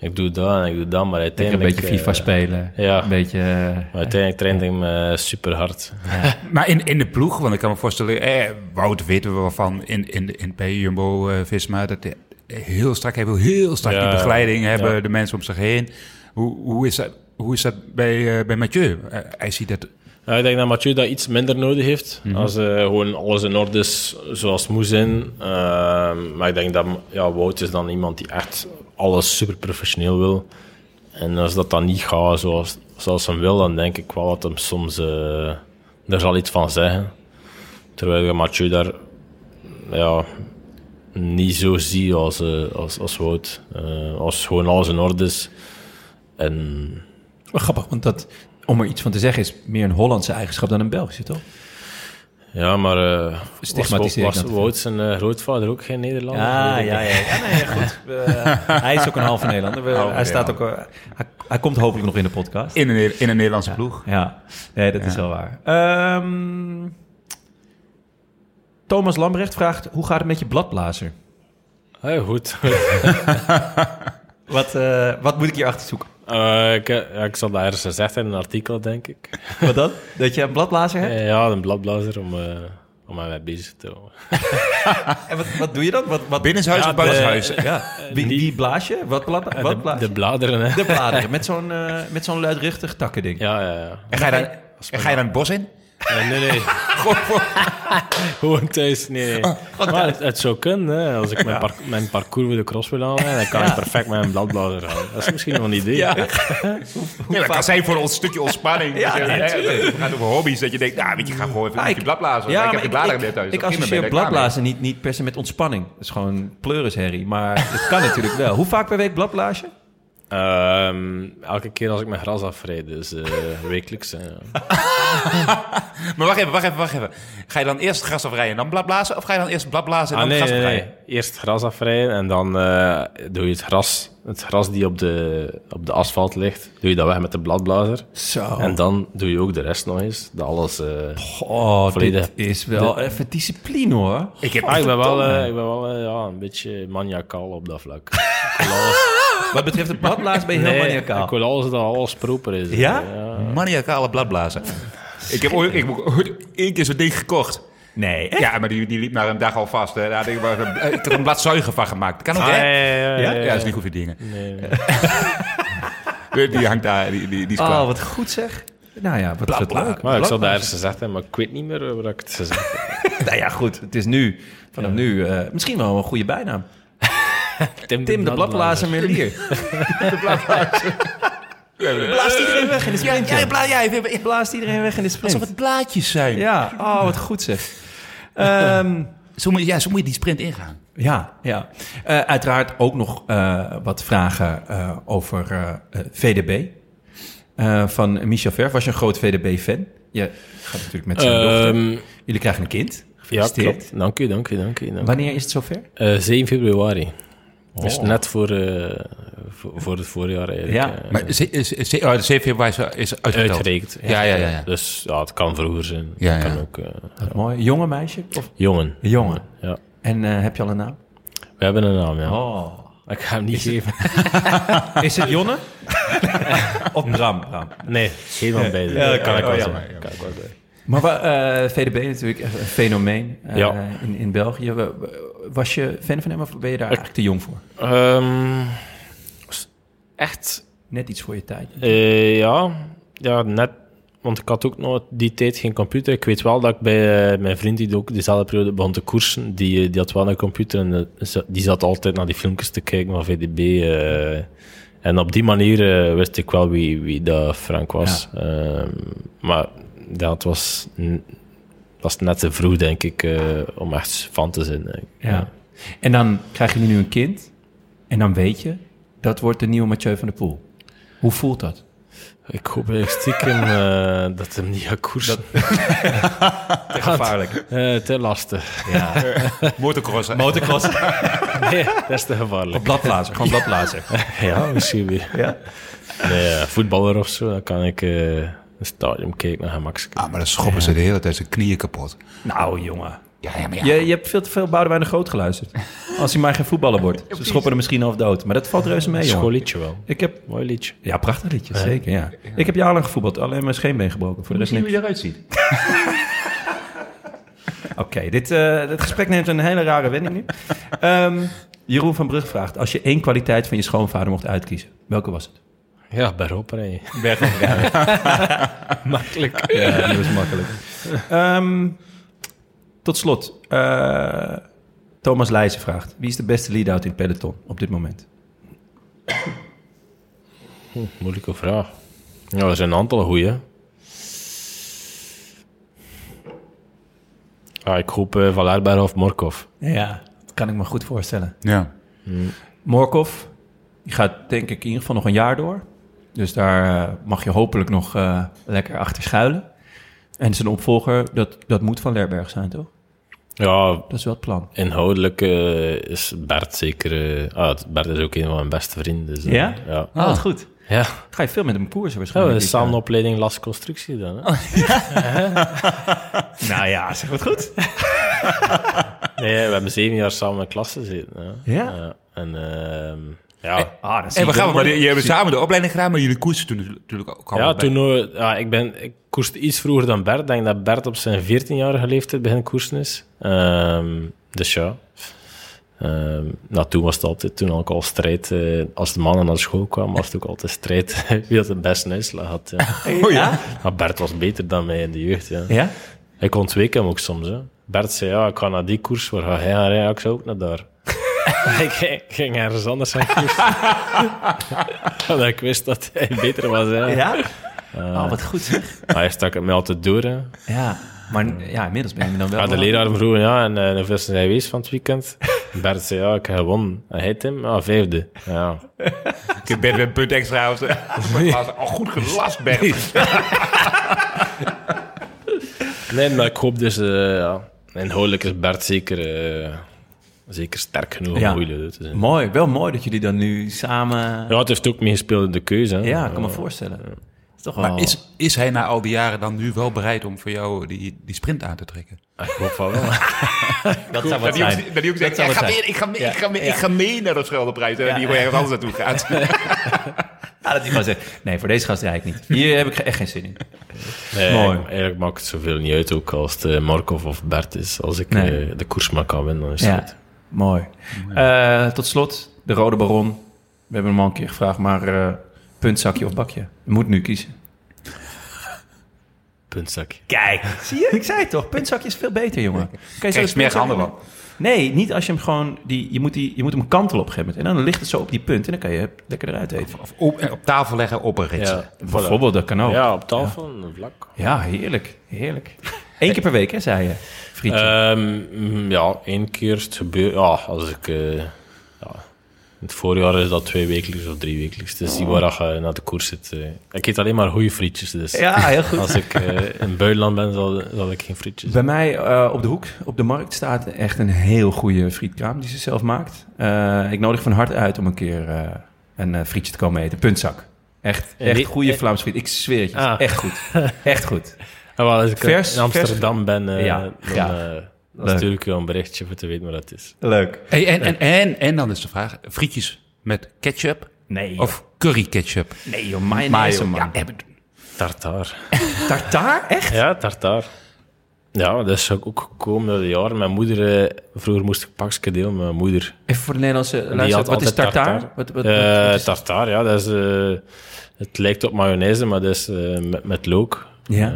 [0.00, 1.80] ik doe dat en ik doe dat, maar lekker een uiteindelijk...
[1.80, 2.72] beetje FIFA eh, spelen.
[2.76, 3.02] ja.
[3.02, 3.38] Een beetje...
[3.38, 5.92] eh, maar uiteindelijk traint hij me super hard.
[6.52, 9.50] Maar in, in de ploeg, want ik kan me voorstellen, eh, Wout weten we wel
[9.50, 12.14] van in, in, in, bij Jumbo-Visma, dat hij
[12.46, 15.00] heel strak, hij wil heel strak Ja, die begeleiding hebben, ja.
[15.00, 15.88] de mensen om zich heen.
[16.32, 18.98] Hoe, hoe, is, dat, hoe is dat bij, eh, bij Mathieu?
[19.10, 19.86] Eh, hij ziet dat...
[20.26, 22.20] Ja, ik denk dat Mathieu dat iets minder nodig heeft.
[22.24, 22.36] Mhm.
[22.36, 25.24] Als eh, gewoon alles in orde is zoals het moet zijn.
[25.38, 28.66] Ehm, maar ik denk dat ja, Wout is dan iemand die echt
[29.00, 30.46] alles super professioneel wil.
[31.10, 34.42] En als dat dan niet gaat zoals, zoals hij wil, dan denk ik wel dat
[34.42, 35.52] hem soms eh
[36.12, 37.12] er zal iets van zeggen.
[37.94, 38.92] Terwijl je Mathieu daar
[39.90, 40.24] ja,
[41.12, 43.60] niet zo zie als, eh, als, als Wout.
[43.72, 45.50] Eh, als gewoon alles in orde is.
[46.36, 46.88] En
[47.52, 48.26] grappig, want dat,
[48.64, 51.40] om er iets van te zeggen, is meer een Hollandse eigenschap dan een Belgische, toch?
[52.52, 56.42] Ja, maar uh, was, was Wout zijn eh, grootvader ook geen Nederlander?
[56.42, 57.00] Ik ja, ja.
[57.00, 57.98] ja nee, goed.
[58.06, 59.82] We- hij is ook een halve Nederlander.
[59.84, 60.72] We- hij, staat ook, eh,
[61.14, 62.76] hij, hij komt hopelijk nog in de podcast.
[62.76, 64.02] In een, in een Nederlandse ploeg.
[64.06, 64.42] Ja,
[64.74, 65.58] nee, dat is wel waar.
[65.64, 66.88] Ehm,
[68.86, 71.12] Thomas Lambrecht vraagt, hoe gaat het met je bladblazer?
[72.00, 72.56] Heel goed.
[74.50, 76.08] Wat, eh, wat moet ik hier achter zoeken?
[76.26, 79.28] Eh, ik, ja, ik zal dat ergens gezegd in een artikel, denk ik.
[79.60, 79.90] Wat dan?
[80.18, 81.12] Dat je een bladblazer hebt?
[81.12, 82.48] Eh, ja, een bladblazer om, eh
[83.06, 84.12] om mij mee bezig te houden.
[85.28, 86.04] En wat, wat doe je dan?
[86.06, 87.54] Wat, wat, Binnenshuis Ja, of buitenshuis?
[87.54, 87.82] Eh, ja.
[88.14, 88.98] Wie, wie blaas je?
[89.06, 90.12] Wat, blad, Eh, wat de, blaas de je?
[90.12, 90.74] bladeren, hè.
[90.74, 93.38] De bladeren, met zo'n eh, met zo'n luidruchtig takkending.
[93.38, 93.98] Ja, ja, ja.
[94.10, 94.40] En ga je dan,
[94.90, 95.68] en ga je dan het bos in?
[96.00, 96.60] Eh, nee, nee.
[98.38, 99.26] Gewoon thuis, nee.
[99.40, 99.40] nee.
[99.78, 101.16] maar het, het zou kunnen, hè.
[101.16, 104.08] Als ik mijn, par- mijn parcours voor de cross wil halen, dan kan ik perfect
[104.08, 105.04] met een bladblazer gaan.
[105.14, 105.96] Dat is misschien wel een idee.
[105.96, 106.14] Ja.
[106.16, 108.98] Ja, dat kan zijn voor ons stukje ontspanning.
[108.98, 109.22] Ja, hè.
[109.24, 110.60] Het gaat over hobby's.
[110.60, 112.50] Dat je denkt, nou weet je, ga gewoon even Ah, een ik- beetje bladblazen.
[112.50, 113.52] Ja, ik heb de bladeren net thuis.
[113.52, 115.84] ik associeer bladblazen niet, niet per se met ontspanning.
[115.88, 117.26] Dat is gewoon pleurisherrie.
[117.26, 118.54] Maar het kan natuurlijk wel.
[118.54, 119.66] Hoe vaak per week bladblaas je?
[120.28, 123.22] Ehm, elke keer als ik mijn gras afrijd, dus eh,
[123.68, 124.14] wekelijks.
[126.16, 127.10] Maar wacht even, wacht even, wacht even.
[127.46, 129.16] Ga je dan eerst gras afrijden en dan bladblazen?
[129.16, 130.92] Of ga je dan eerst bladblazen en Ah, dan nee, gras nee, afrijden?
[131.06, 131.16] nee.
[131.16, 135.60] Eerst gras afrijden en dan eh, doe je het gras, het gras die op de,
[135.70, 137.98] op de asfalt ligt, doe je dat weg met de bladblazer.
[138.12, 138.56] Zo.
[138.58, 140.30] En dan doe je ook de rest nog eens.
[140.32, 140.78] Dat alles...
[140.80, 140.86] eh,
[141.40, 144.28] oh, Volledig- dit is wel even discipline, hoor.
[144.40, 147.68] Ik heb ah, ik ben wel, eh, ik ben wel ja, een beetje maniacaal op
[147.68, 148.08] dat vlak.
[149.52, 151.24] Wat betreft het bladblaas ben je heel maniacaal.
[151.24, 152.68] ik wil alles dat alles proper is.
[152.70, 153.02] Ja?
[153.54, 154.62] maniacale bladblazen.
[155.32, 157.60] Ik heb ooit, ik heb ooit één keer zo'n ding gekocht.
[157.92, 158.40] Nee, echt?
[158.40, 159.94] Ja, maar die, die liep na een dag al vast.
[159.94, 160.08] Hè.
[160.08, 162.24] Daar had ik, maar, ik had er een bladzuiger van gemaakt.
[162.24, 162.62] Dat kan ook, Ah, hè?
[162.62, 164.16] ja, ja, ja, Ja, ja, dat is niet goed voor dingen.
[164.18, 164.68] Nee, nee.
[166.50, 167.80] Die, hangt daar, die, die, die is klaar.
[167.80, 168.64] Oh, wat goed zeg.
[169.00, 169.82] Nou ja, wat, wat Bla, bla.
[169.82, 170.02] leuk.
[170.02, 170.40] Maar ik Bladblaas.
[170.50, 172.72] daar eens gezegd hebben, maar ik weet niet meer waar ik het gezegd
[173.02, 173.24] heb.
[173.26, 173.80] Nou ja, goed.
[173.80, 174.38] Het is nu,
[174.72, 176.64] vanaf nu, eh, misschien wel een goede bijnaam.
[177.86, 179.32] Tim de bladblazer Merlier.
[181.80, 183.82] Blaast iedereen weg in de sprint, Ja, bla, ja,
[184.22, 185.34] Blaast iedereen weg in de sprint.
[185.34, 186.36] alsof het blaadjes zijn.
[186.38, 187.70] Ja, oh, wat goed zeg.
[188.34, 189.02] Ehm,
[189.36, 190.78] Zo, moet, ja, zo moet je die sprint ingaan.
[190.94, 191.68] ja, ja.
[192.04, 195.80] Eh, uiteraard ook nog eh, wat vragen eh, over
[196.12, 196.64] VDB.
[197.56, 198.70] Eh, van Michel Ver.
[198.70, 199.84] Was je een groot VDB-fan?
[200.12, 200.30] Je
[200.62, 201.66] gaat natuurlijk met zijn dochter.
[201.68, 203.04] Ehm, Jullie krijgen een kind.
[203.28, 203.98] ja, klopt.
[203.98, 204.86] Dank u, dank u, dank u.
[204.86, 205.04] dank u.
[205.04, 205.76] Wanneer is het zover?
[205.94, 207.12] Eh, 7 februari.
[207.74, 208.04] Dus Oh.
[208.04, 209.00] net voor, eh,
[209.48, 210.76] voor, voor het voorjaar eigenlijk.
[210.76, 210.94] Ja.
[211.02, 213.50] eh, Maar ze, ze, ze, oh, de 7 februari is, is uitgeteld.
[213.50, 213.98] uitgerekend.
[214.02, 214.48] Ja, ja, ja.
[214.48, 214.62] ja.
[214.64, 216.12] Dus ja, het kan vroeger zijn.
[216.16, 216.48] Ja, Het ja.
[216.48, 216.84] kan ook eh,
[217.18, 217.62] Wat mooi.
[217.62, 218.22] Jonge meisje?
[218.36, 218.94] Of jongen.
[219.00, 219.42] jongen?
[219.60, 219.76] Ja.
[220.00, 220.96] En eh, heb je al een naam?
[221.58, 222.30] We hebben een naam, ja.
[222.32, 222.78] Oh.
[223.06, 223.92] Ik ga hem niet geven.
[225.04, 225.56] Is het Jonne?
[226.92, 227.40] of Bram?
[227.40, 227.68] Bram.
[227.86, 228.92] Nee, geen van beide.
[228.94, 229.72] Ja, kan ik oh, wel ja, zeggen.
[229.72, 230.58] maar- Kan ik wel zeggen.
[230.90, 231.20] Maar wa-
[231.62, 233.88] eh, VDB natuurlijk een fenomeen eh, Ja.
[234.02, 234.72] in, in België.
[234.72, 235.08] Wa- wa-
[235.52, 237.56] Was je fan van hem of ben je daar eigenlijk te jong voor?
[237.76, 238.62] Ehm,
[240.16, 241.68] echt, Net iets voor je tijd.
[241.80, 242.70] eh, ja.
[243.14, 243.70] Ja, net.
[244.20, 246.12] Want ik had ook nog die tijd geen computer.
[246.12, 249.54] Ik weet wel dat ik bij mijn vriend, die ook dezelfde periode begon te koersen,
[249.54, 251.08] die, die had wel een computer en
[251.46, 253.82] die zat altijd naar die filmpjes te kijken van VDB.
[255.00, 258.28] en op die manier wist ik wel wie, wie dat Frank was.
[258.34, 258.88] Ehm,
[259.40, 259.66] maar
[260.16, 260.88] ja, het was,
[262.00, 263.40] was net te vroeg, denk ik, eh,
[263.74, 264.82] om echt fan te zijn.
[264.82, 265.04] denk ik.
[265.18, 265.48] Ja.
[266.00, 267.50] En dan krijgen jullie nu een kind.
[268.08, 268.76] En dan weet je,
[269.20, 270.70] dat wordt de nieuwe Mathieu van der Poel.
[271.20, 271.84] Hoe voelt dat?
[272.46, 275.36] Ik hoop eigenlijk stiekem eh, dat hem niet gaat koersen.
[277.08, 277.64] Gevaarlijk.
[277.68, 278.84] Eh, te lastig.
[278.92, 279.12] Ja.
[279.76, 280.28] Motocross.
[281.70, 282.82] Nee, dat is te gevaarlijk.
[282.82, 283.34] Bladblazer.
[283.34, 284.02] Gewoon bladblazer.
[284.40, 285.28] Ja, misschien weer.
[285.36, 285.56] Ja?
[286.28, 288.48] Nee, voetballer of zo, dan kan ik eh,
[288.80, 290.08] een stadium kijken naar gemak.
[290.12, 292.16] Ah, maar dan schoppen ze de hele tijd zijn knieën kapot.
[292.42, 293.18] Nou, jongen.
[293.40, 293.94] Ja, ja, maar ja.
[293.94, 295.72] Je, je hebt veel te veel Boudewijn de Groot geluisterd.
[296.18, 297.24] Als hij maar geen voetballer wordt.
[297.36, 298.44] Ze schoppen er misschien half dood.
[298.44, 299.36] Maar dat valt reuze mee, jongen.
[299.36, 299.96] Schoolliedje wel.
[300.04, 300.40] Ik heb...
[300.46, 300.92] Mooi liedje.
[301.00, 301.76] Ja, prachtig liedje.
[301.76, 302.30] Zeker, ja.
[302.56, 303.38] Ik heb jarenlang gevoetbald.
[303.38, 304.44] Alleen mijn scheenbeen gebroken.
[304.44, 304.84] Voor de rest niks.
[304.84, 305.36] hoe je eruit ziet?
[307.96, 310.44] Oké, dit, eh, dit gesprek neemt een hele rare wending nu.
[311.00, 311.38] Ehm,
[311.84, 312.78] Jeroen van Brug vraagt...
[312.78, 315.60] Als je één kwaliteit van je schoonvader mocht uitkiezen, welke was het?
[316.10, 317.00] Ja, bergop rijden.
[319.10, 319.72] Makkelijk.
[319.72, 320.68] Ja, die was makkelijk.
[321.30, 321.88] Ehm,
[323.02, 323.58] tot slot.
[323.68, 324.56] eh,
[325.20, 326.14] Thomas Leijzen vraagt...
[326.18, 328.26] Wie is de beste lead-out in het peloton op dit moment?
[330.92, 331.90] Hm, moeilijke vraag.
[332.48, 333.52] Ja, er zijn een aantal goeie.
[337.82, 339.64] Ah, ik hoop uh, Valerberg of Morkov.
[339.78, 341.56] Ja, dat kan ik me goed voorstellen.
[341.60, 341.92] Ja.
[342.82, 343.30] Morkov,
[344.02, 345.82] die gaat denk ik in ieder geval nog een jaar door.
[346.32, 349.64] Dus daar eh, mag je hopelijk nog eh, lekker achter schuilen.
[350.38, 352.86] En zijn opvolger, dat, dat moet Van Lerberg zijn, toch?
[353.54, 354.68] Ja, Dat is wel het plan.
[354.72, 357.38] inhoudelijk eh, is Bert zeker...
[357.48, 359.34] eh, ah, Bert is ook een van mijn beste vrienden.
[359.34, 359.74] Dus, Ja?
[359.86, 360.00] Ja.
[360.14, 360.66] Oh, wat goed.
[360.88, 361.02] Ja.
[361.30, 362.54] Ga je veel met hem koersen Ja, waarschijnlijk.
[362.56, 364.36] we dit samen opleiding Las Constructie dan.
[364.44, 365.48] Hè?
[366.68, 367.70] Nou ja, zeg wat goed.
[369.36, 371.60] Nee, we hebben zeven jaar samen in klas gezeten.
[371.64, 371.72] Ja.
[371.74, 372.14] Ja?
[372.32, 372.54] En
[373.62, 376.38] ja, Ah, dat En we gaan, maar je hebt samen de opleiding gedaan, maar jullie
[376.38, 380.06] koersen toen natuurlijk ook allemaal ja, toen, eh, ja, ik, ben, ik koerste iets vroeger
[380.06, 380.40] dan Bert.
[380.40, 383.24] Ik denk dat Bert op zijn 14-jarige leeftijd begin koersen is.
[383.40, 384.06] Ehm,
[384.50, 384.96] dus ja.
[385.98, 388.50] Ehm, nou, toen was het altijd, toen ook al strijd.
[388.50, 391.74] eh, als de mannen naar school kwamen, was het ook altijd strijd wie dat de
[391.74, 392.72] beste uitslag had.
[392.76, 392.86] Ja.
[393.24, 393.58] Oh ja?
[393.82, 395.48] Maar Bert was beter dan mij in de jeugd.
[395.48, 395.64] Ja.
[395.68, 395.90] Ja?
[396.38, 397.48] Ik ontweek hem ook soms.
[397.48, 397.58] Hè.
[397.84, 400.10] Bert zei, ja, ik ga naar die koers, waar ga hij gaan rijden?
[400.10, 400.86] Ik zou ook naar daar.
[401.86, 403.64] ik ging- ergens anders aan koersen.
[405.28, 406.88] Omdat ik wist dat hij beter was.
[406.88, 407.04] Hè.
[407.06, 407.34] Ja?
[407.94, 408.82] Oh, wat goed zeg.
[409.06, 410.22] Maar hij stak het mij altijd door.
[410.22, 410.38] Hè.
[410.66, 410.98] Ja,
[411.32, 412.60] maar ja, inmiddels ben je dan wel...
[412.60, 415.36] Ja, de leraar vroeg, ja, en uh, hoeveel zijn hij geweest van het weekend?
[415.72, 417.04] Bert zei, ja, ik heb gewonnen.
[417.08, 417.60] En hij, Tim?
[417.60, 418.28] Ja, vijfde.
[418.46, 418.78] Ja.
[419.64, 420.70] Ik ben een punt extra.
[420.72, 423.12] Of, oh, goed gelast, Bert.
[426.12, 426.98] Nee, maar ik hoop dus...
[426.98, 427.60] eh ja,
[427.94, 429.18] inhoudelijk is Bert zeker,
[429.64, 429.70] eh,
[430.50, 431.50] zeker sterk genoeg Ja.
[431.50, 432.16] om goede te zijn.
[432.16, 434.46] Mooi, wel mooi dat jullie dan nu samen...
[434.48, 435.94] Ja, het heeft ook meegespeeld in de keuze.
[435.94, 436.00] Hè.
[436.08, 437.00] Ja, ik kan me voorstellen.
[437.56, 437.90] is toch wel...
[437.90, 440.86] Maar is, is hij na al die jaren dan nu wel bereid om voor jou
[440.86, 442.18] die, die sprint aan te trekken?
[442.38, 443.02] Ik hoop van wel.
[444.12, 444.84] dat zou wat zijn.
[444.94, 445.80] dat hij ook zegt, zou ik wat ga, zijn.
[445.80, 447.98] mee, ik, ga mee, ik, ga mee, ik ga mee naar de Scheldeprijs.
[447.98, 449.26] En die gewoon ergens anders naartoe gaat.
[450.62, 452.44] Ja, dat hij gewoon zegt, nee, voor deze gast rijd ik niet.
[452.48, 453.56] Hier heb ik echt geen zin in.
[454.34, 454.78] Nee, Mooi.
[454.88, 458.00] Eigenlijk maakt het zoveel niet uit, ook als het eh, Markov of Bert is.
[458.02, 458.66] Als ik Nee.
[458.66, 460.14] eh, de koers maar kan winnen, dan is het Ja, goed.
[460.50, 460.84] Mooi.
[461.34, 463.28] Eh, tot slot, de Rode Baron.
[463.86, 465.34] We hebben hem al een keer gevraagd, maar eh,
[465.78, 466.60] puntzakje of bakje?
[466.84, 467.54] Je moet nu kiezen.
[469.68, 470.18] Puntzakje.
[470.26, 471.08] Kijk, zie je?
[471.10, 472.90] Ik zei het toch, puntzakje is veel beter, jongen.
[472.90, 474.14] Kan je Krijg meer handen van.
[474.60, 475.78] Nee, niet als je hem gewoon...
[475.82, 477.68] Die, je, moet die, je moet hem kantelen op een gegeven moment.
[477.68, 479.72] En dan ligt het zo op die punt en dan kan je het lekker eruit
[479.72, 480.00] eten.
[480.00, 481.76] Of op, op tafel leggen, op een ritsen.
[481.76, 482.92] Ja, Bijvoorbeeld, dat kan ook.
[482.92, 484.28] Ja, ja, op tafel, een vlak.
[484.34, 485.74] heerlijk, heerlijk.
[486.18, 487.14] Eén keer per week, hè, zei je,
[487.60, 487.80] vriendje.
[487.80, 490.32] Ehm, mm, ja, één keer het gebeurd.
[490.34, 491.08] Ja, als ik...
[491.08, 492.14] eh, ja,
[492.80, 494.96] in het voorjaar is dat twee wekelijks of drie wekelijks.
[494.96, 496.50] Dus die waar je naar de koers zit.
[496.52, 496.58] eh.
[496.92, 498.10] ik eet alleen maar goede frietjes.
[498.10, 498.98] Dus ja, heel goed.
[498.98, 502.62] als ik eh, in het buitenland ben, zal, zal ik geen frietjes Bij mij op
[502.62, 506.46] de hoek, op de markt, staat echt een heel goede frietkraam die ze zelf maakt.
[507.10, 508.48] Ik nodig van harte uit om een keer
[509.16, 510.18] een frietje te komen eten.
[510.18, 510.68] Puntzak.
[511.00, 512.36] Echt, echt goede Vlaamse friet.
[512.36, 512.96] Ik zweer het je.
[512.96, 513.20] Ah.
[513.20, 513.60] Echt goed.
[514.04, 514.56] Echt goed.
[515.00, 517.74] Ja, wel, als ik Vers- in Amsterdam ben, eh, Ja, dan, eh,
[518.12, 518.36] dan Leuk.
[518.36, 520.14] stuur ik je een berichtje voor te weten wat dat is.
[520.18, 520.58] Leuk.
[520.68, 524.60] Hey, en, en, en, en dan is de vraag, frietjes met ketchup Nee, joh.
[524.60, 525.74] of curry ketchup?
[525.84, 527.00] nee joh, mayonaise, man.
[527.00, 527.36] Ja, hebben-
[527.96, 528.56] Tartaar.
[529.08, 529.64] Tartaar?
[529.68, 529.92] Echt?
[529.92, 530.64] Ja, tartaar.
[531.52, 533.38] Ja, dat is ook- gekomen door de jaren.
[533.38, 536.14] Mijn moeder, eh, vroeger moest ik pakje delen met mijn moeder.
[536.26, 537.44] Even voor de Nederlandse luisteraar.
[537.44, 538.20] Wat is altijd tartaar?
[538.20, 540.06] Wat, wat, wat, Eh, wat is- tartaar, ja, dat is...
[540.06, 540.52] eh,
[541.16, 543.86] het lijkt op mayonaise, maar dat is eh, met, met look.
[544.04, 544.34] Ja.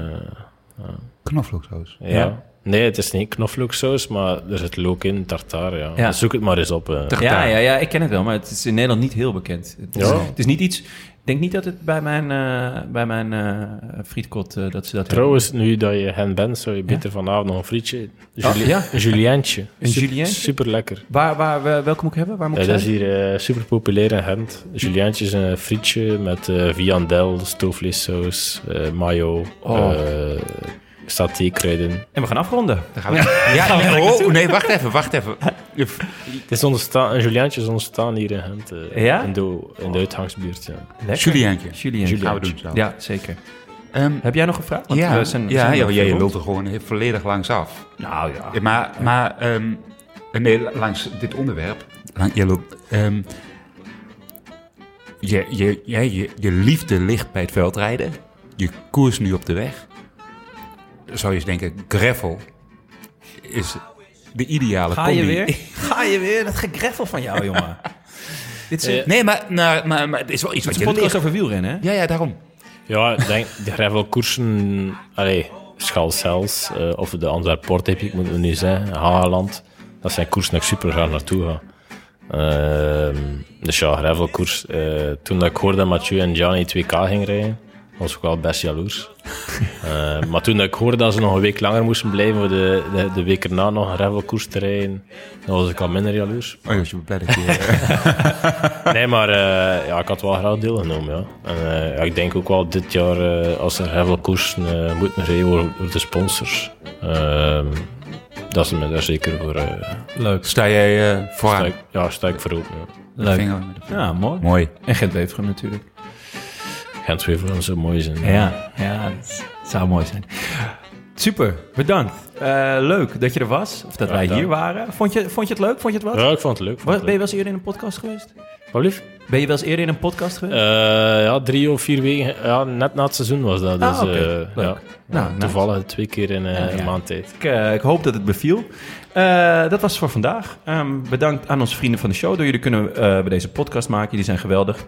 [1.23, 1.97] Knoflooksaus.
[2.01, 2.09] Ja.
[2.09, 2.43] Ja.
[2.63, 5.93] Nee, het is niet knoflooksaus, maar er zit look in, tartaar, ja.
[5.97, 6.13] Ja.
[6.13, 6.89] Zoek het maar eens op.
[6.89, 7.05] eh.
[7.21, 9.77] Ja, ja, ja, ik ken het wel, maar het is in Nederland niet heel bekend.
[9.81, 10.19] Het is, Ja.
[10.25, 10.83] het is niet iets...
[11.25, 13.63] Ik denk niet dat het bij mijn, eh bij mijn eh
[14.07, 17.47] frietkot, eh, dat ze dat Trouwens, nu dat je hen bent, zou je beter vanavond
[17.47, 18.09] nog een frietje...
[18.33, 18.83] Juli Oh, ja?
[18.93, 19.65] Een julientje.
[19.79, 20.35] Een julientje?
[20.35, 21.05] Super lekker.
[21.09, 22.37] Waar, waar, welke moet ik hebben?
[22.37, 24.67] Waar moet ik dat is hier super populair in Gent.
[24.73, 28.63] Julientje is een frietje met viandel, stoofvleessaus,
[28.93, 29.93] mayo, Oh.
[31.07, 32.05] Eh satékruiden.
[32.13, 32.83] En we gaan afronden.
[33.55, 35.37] Ja, nee, oh, nee, wacht even, wacht even.
[35.77, 39.23] Het is ontstaan, een julientje is ontstaan hier in Gent, eh, Ja?
[39.23, 40.65] in, de, in de uitgangsbuurt.
[40.65, 40.73] Ja.
[41.07, 41.33] Lekker.
[41.33, 41.69] Julientje.
[41.73, 42.17] Julientje.
[42.17, 42.71] Gaan we doen zo.
[42.75, 43.37] Ja, zeker.
[43.93, 44.87] Ehm, Heb jij nog een vraag?
[44.87, 46.35] Want ja, we zijn- we ja, zijn ja, nog jij veel lult rond.
[46.35, 47.87] er gewoon heel volledig langs af.
[47.97, 48.49] Nou ja.
[48.53, 49.73] Ja, maar, maar ehm,
[50.33, 51.85] nee, langs dit onderwerp.
[52.15, 53.21] Lang, je, lult, ehm,
[55.21, 58.13] je, je, ja, je, je liefde ligt bij het veldrijden.
[58.57, 59.87] Je koers nu op de weg.
[61.15, 62.39] Zou je eens denken, gravel
[63.43, 63.75] is
[64.33, 65.35] de ideale Ga je combi.
[65.35, 65.57] weer?
[65.89, 66.45] Ga je weer?
[66.45, 67.77] Dat gegreffel van jou, jongen.
[68.69, 71.03] Dit is Eh, Nee, maar, maar, maar, maar het is wel iets wat je podcast
[71.03, 71.17] ligt.
[71.17, 71.79] over wielrennen, hè?
[71.81, 72.37] Ja, ja, daarom.
[72.87, 78.39] Ja, denk de gravelkoersen, allee, Schalzels uh, of de Antwerp Port heb ik moet het
[78.39, 79.63] nu zeggen, Haaland.
[80.01, 81.61] Dat zijn koersen dat ik super graag naartoe ga.
[82.35, 83.17] Uh,
[83.61, 84.65] dus ja, gravelkoers.
[84.69, 87.59] Uh, toen dat ik hoorde dat Mathieu en Gianni 2K ging rijden,
[87.99, 89.09] was ik wel best jaloers.
[89.85, 92.83] uh, maar toen ik hoorde dat ze nog een week langer moesten blijven voor de,
[92.95, 95.05] de, de week erna nog een gravelkoers te rijden,
[95.47, 96.59] dan was ik al minder jaloers.
[96.69, 97.57] Oh, je bent je...
[98.93, 101.15] nee, maar uh, ja, ik had wel graag deelgenomen.
[101.17, 101.51] Ja.
[101.51, 104.05] En uh, ja, ik denk ook wel dit jaar, uh, als er uh,
[104.99, 106.71] moeten rijden door, door de sponsors,
[107.01, 107.67] ehm,
[108.49, 109.55] dat ze me daar zeker voor...
[109.55, 110.45] eh, Leuk.
[110.45, 111.27] Sta jij uh?
[111.37, 112.75] Sta ik, ja, sta ik voor open.
[113.17, 113.25] Ja.
[113.25, 113.49] Leuk.
[113.91, 114.41] Ja, mooi.
[114.41, 114.69] Mooi.
[114.85, 115.83] En Gent-Wevergem natuurlijk.
[117.05, 118.25] Gent-Wevergem zou mooi zijn.
[118.25, 120.25] Ja, ja, dat zou mooi zijn.
[121.15, 122.13] Super, bedankt.
[122.43, 124.93] Uh, leuk dat je er was, of dat ja, wij hier waren.
[124.93, 125.81] Vond je, vond je het leuk?
[125.81, 126.21] Vond je het wat?
[126.21, 126.85] Ja, ik vond het leuk.
[126.85, 128.35] Ben je wel eens eerder in een podcast geweest?
[128.73, 129.03] Wat lief?
[129.29, 130.59] Ben je wel eens eerder in een podcast geweest?
[130.59, 132.35] Uh, ja, drie of vier weken.
[132.45, 133.81] Ja, net na het seizoen was dat.
[133.81, 134.15] Dus, ah, okay.
[134.15, 134.49] uh, leuk.
[134.57, 134.77] ja,
[135.07, 135.87] nou, toevallig nice.
[135.87, 137.35] twee keer in een maand tijd.
[137.39, 138.65] Ik, ik, hoop dat het beviel.
[139.69, 140.57] Dat was het voor vandaag.
[140.69, 142.37] Um, bedankt aan onze vrienden van de show.
[142.37, 144.11] Door jullie kunnen bij deze podcast maken.
[144.11, 144.87] Jullie zijn geweldig.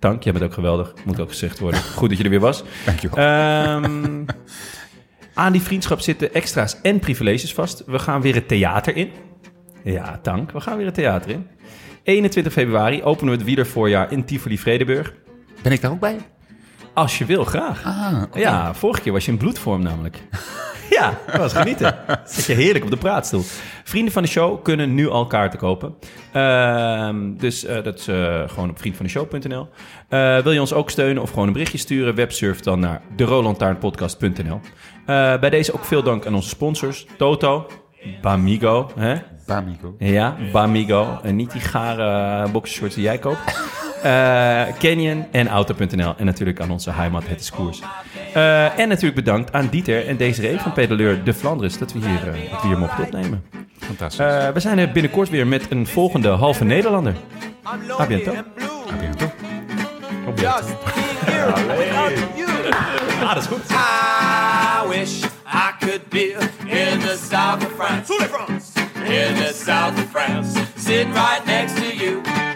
[0.00, 0.94] Dank, jij bent ook geweldig.
[1.04, 1.80] Moet ook gezegd worden.
[1.80, 2.62] Goed dat je er weer was.
[2.84, 3.74] Dankjewel.
[3.84, 4.24] Um,
[5.34, 7.82] aan die vriendschap zitten extra's en privileges vast.
[7.86, 9.10] We gaan weer het theater in.
[9.84, 10.50] Ja, dank.
[10.50, 11.46] We gaan weer het theater in.
[12.02, 15.14] 21 februari openen we het wielervoorjaar in Tivoli Vredenburg.
[15.62, 16.16] Ben ik daar ook bij?
[16.92, 17.84] Als je wil, graag.
[17.84, 18.42] Ah, okay.
[18.42, 20.18] Ja, vorige keer was je in bloedvorm namelijk.
[20.98, 21.96] ja, dat was genieten.
[22.24, 23.42] Zit je heerlijk op de praatstoel.
[23.84, 25.94] Vrienden van de show kunnen nu al kaarten kopen.
[26.32, 29.68] Ehm, dus eh, dat is eh, gewoon op vriendvandeshow.nl.
[30.08, 32.14] Eh wil je ons ook steunen of gewoon een berichtje sturen?
[32.14, 34.60] Websurf dan naar derolantaarnpodcast.nl.
[35.40, 37.06] Bij deze ook veel dank aan onze sponsors.
[37.16, 37.66] Toto,
[38.20, 39.14] Bamigo, hè?
[39.46, 39.94] Bamigo.
[39.98, 41.18] Ja, Bamigo.
[41.22, 43.88] En niet die gare boxershorts die jij koopt.
[44.02, 46.14] Eh, Canyon en Auto.nl.
[46.16, 47.80] En natuurlijk aan onze heimat, het is koers.
[48.34, 51.78] Eh, en natuurlijk bedankt aan Dieter en Desiree van Pedaleur de Flandres...
[51.78, 53.44] dat we hier, eh, dat we hier mochten opnemen.
[53.78, 54.26] Fantastisch.
[54.26, 57.14] Eh, we zijn er binnenkort weer met een volgende halve Nederlander.
[58.00, 58.34] A biento.
[58.90, 59.30] A biento.
[60.36, 60.68] Just
[62.36, 62.50] you.
[63.22, 63.60] Ah, dat is goed.
[63.70, 66.36] I wish I could be
[66.66, 68.12] in the south of France.
[69.04, 70.60] In the south of France.
[70.76, 72.49] Sitting right next to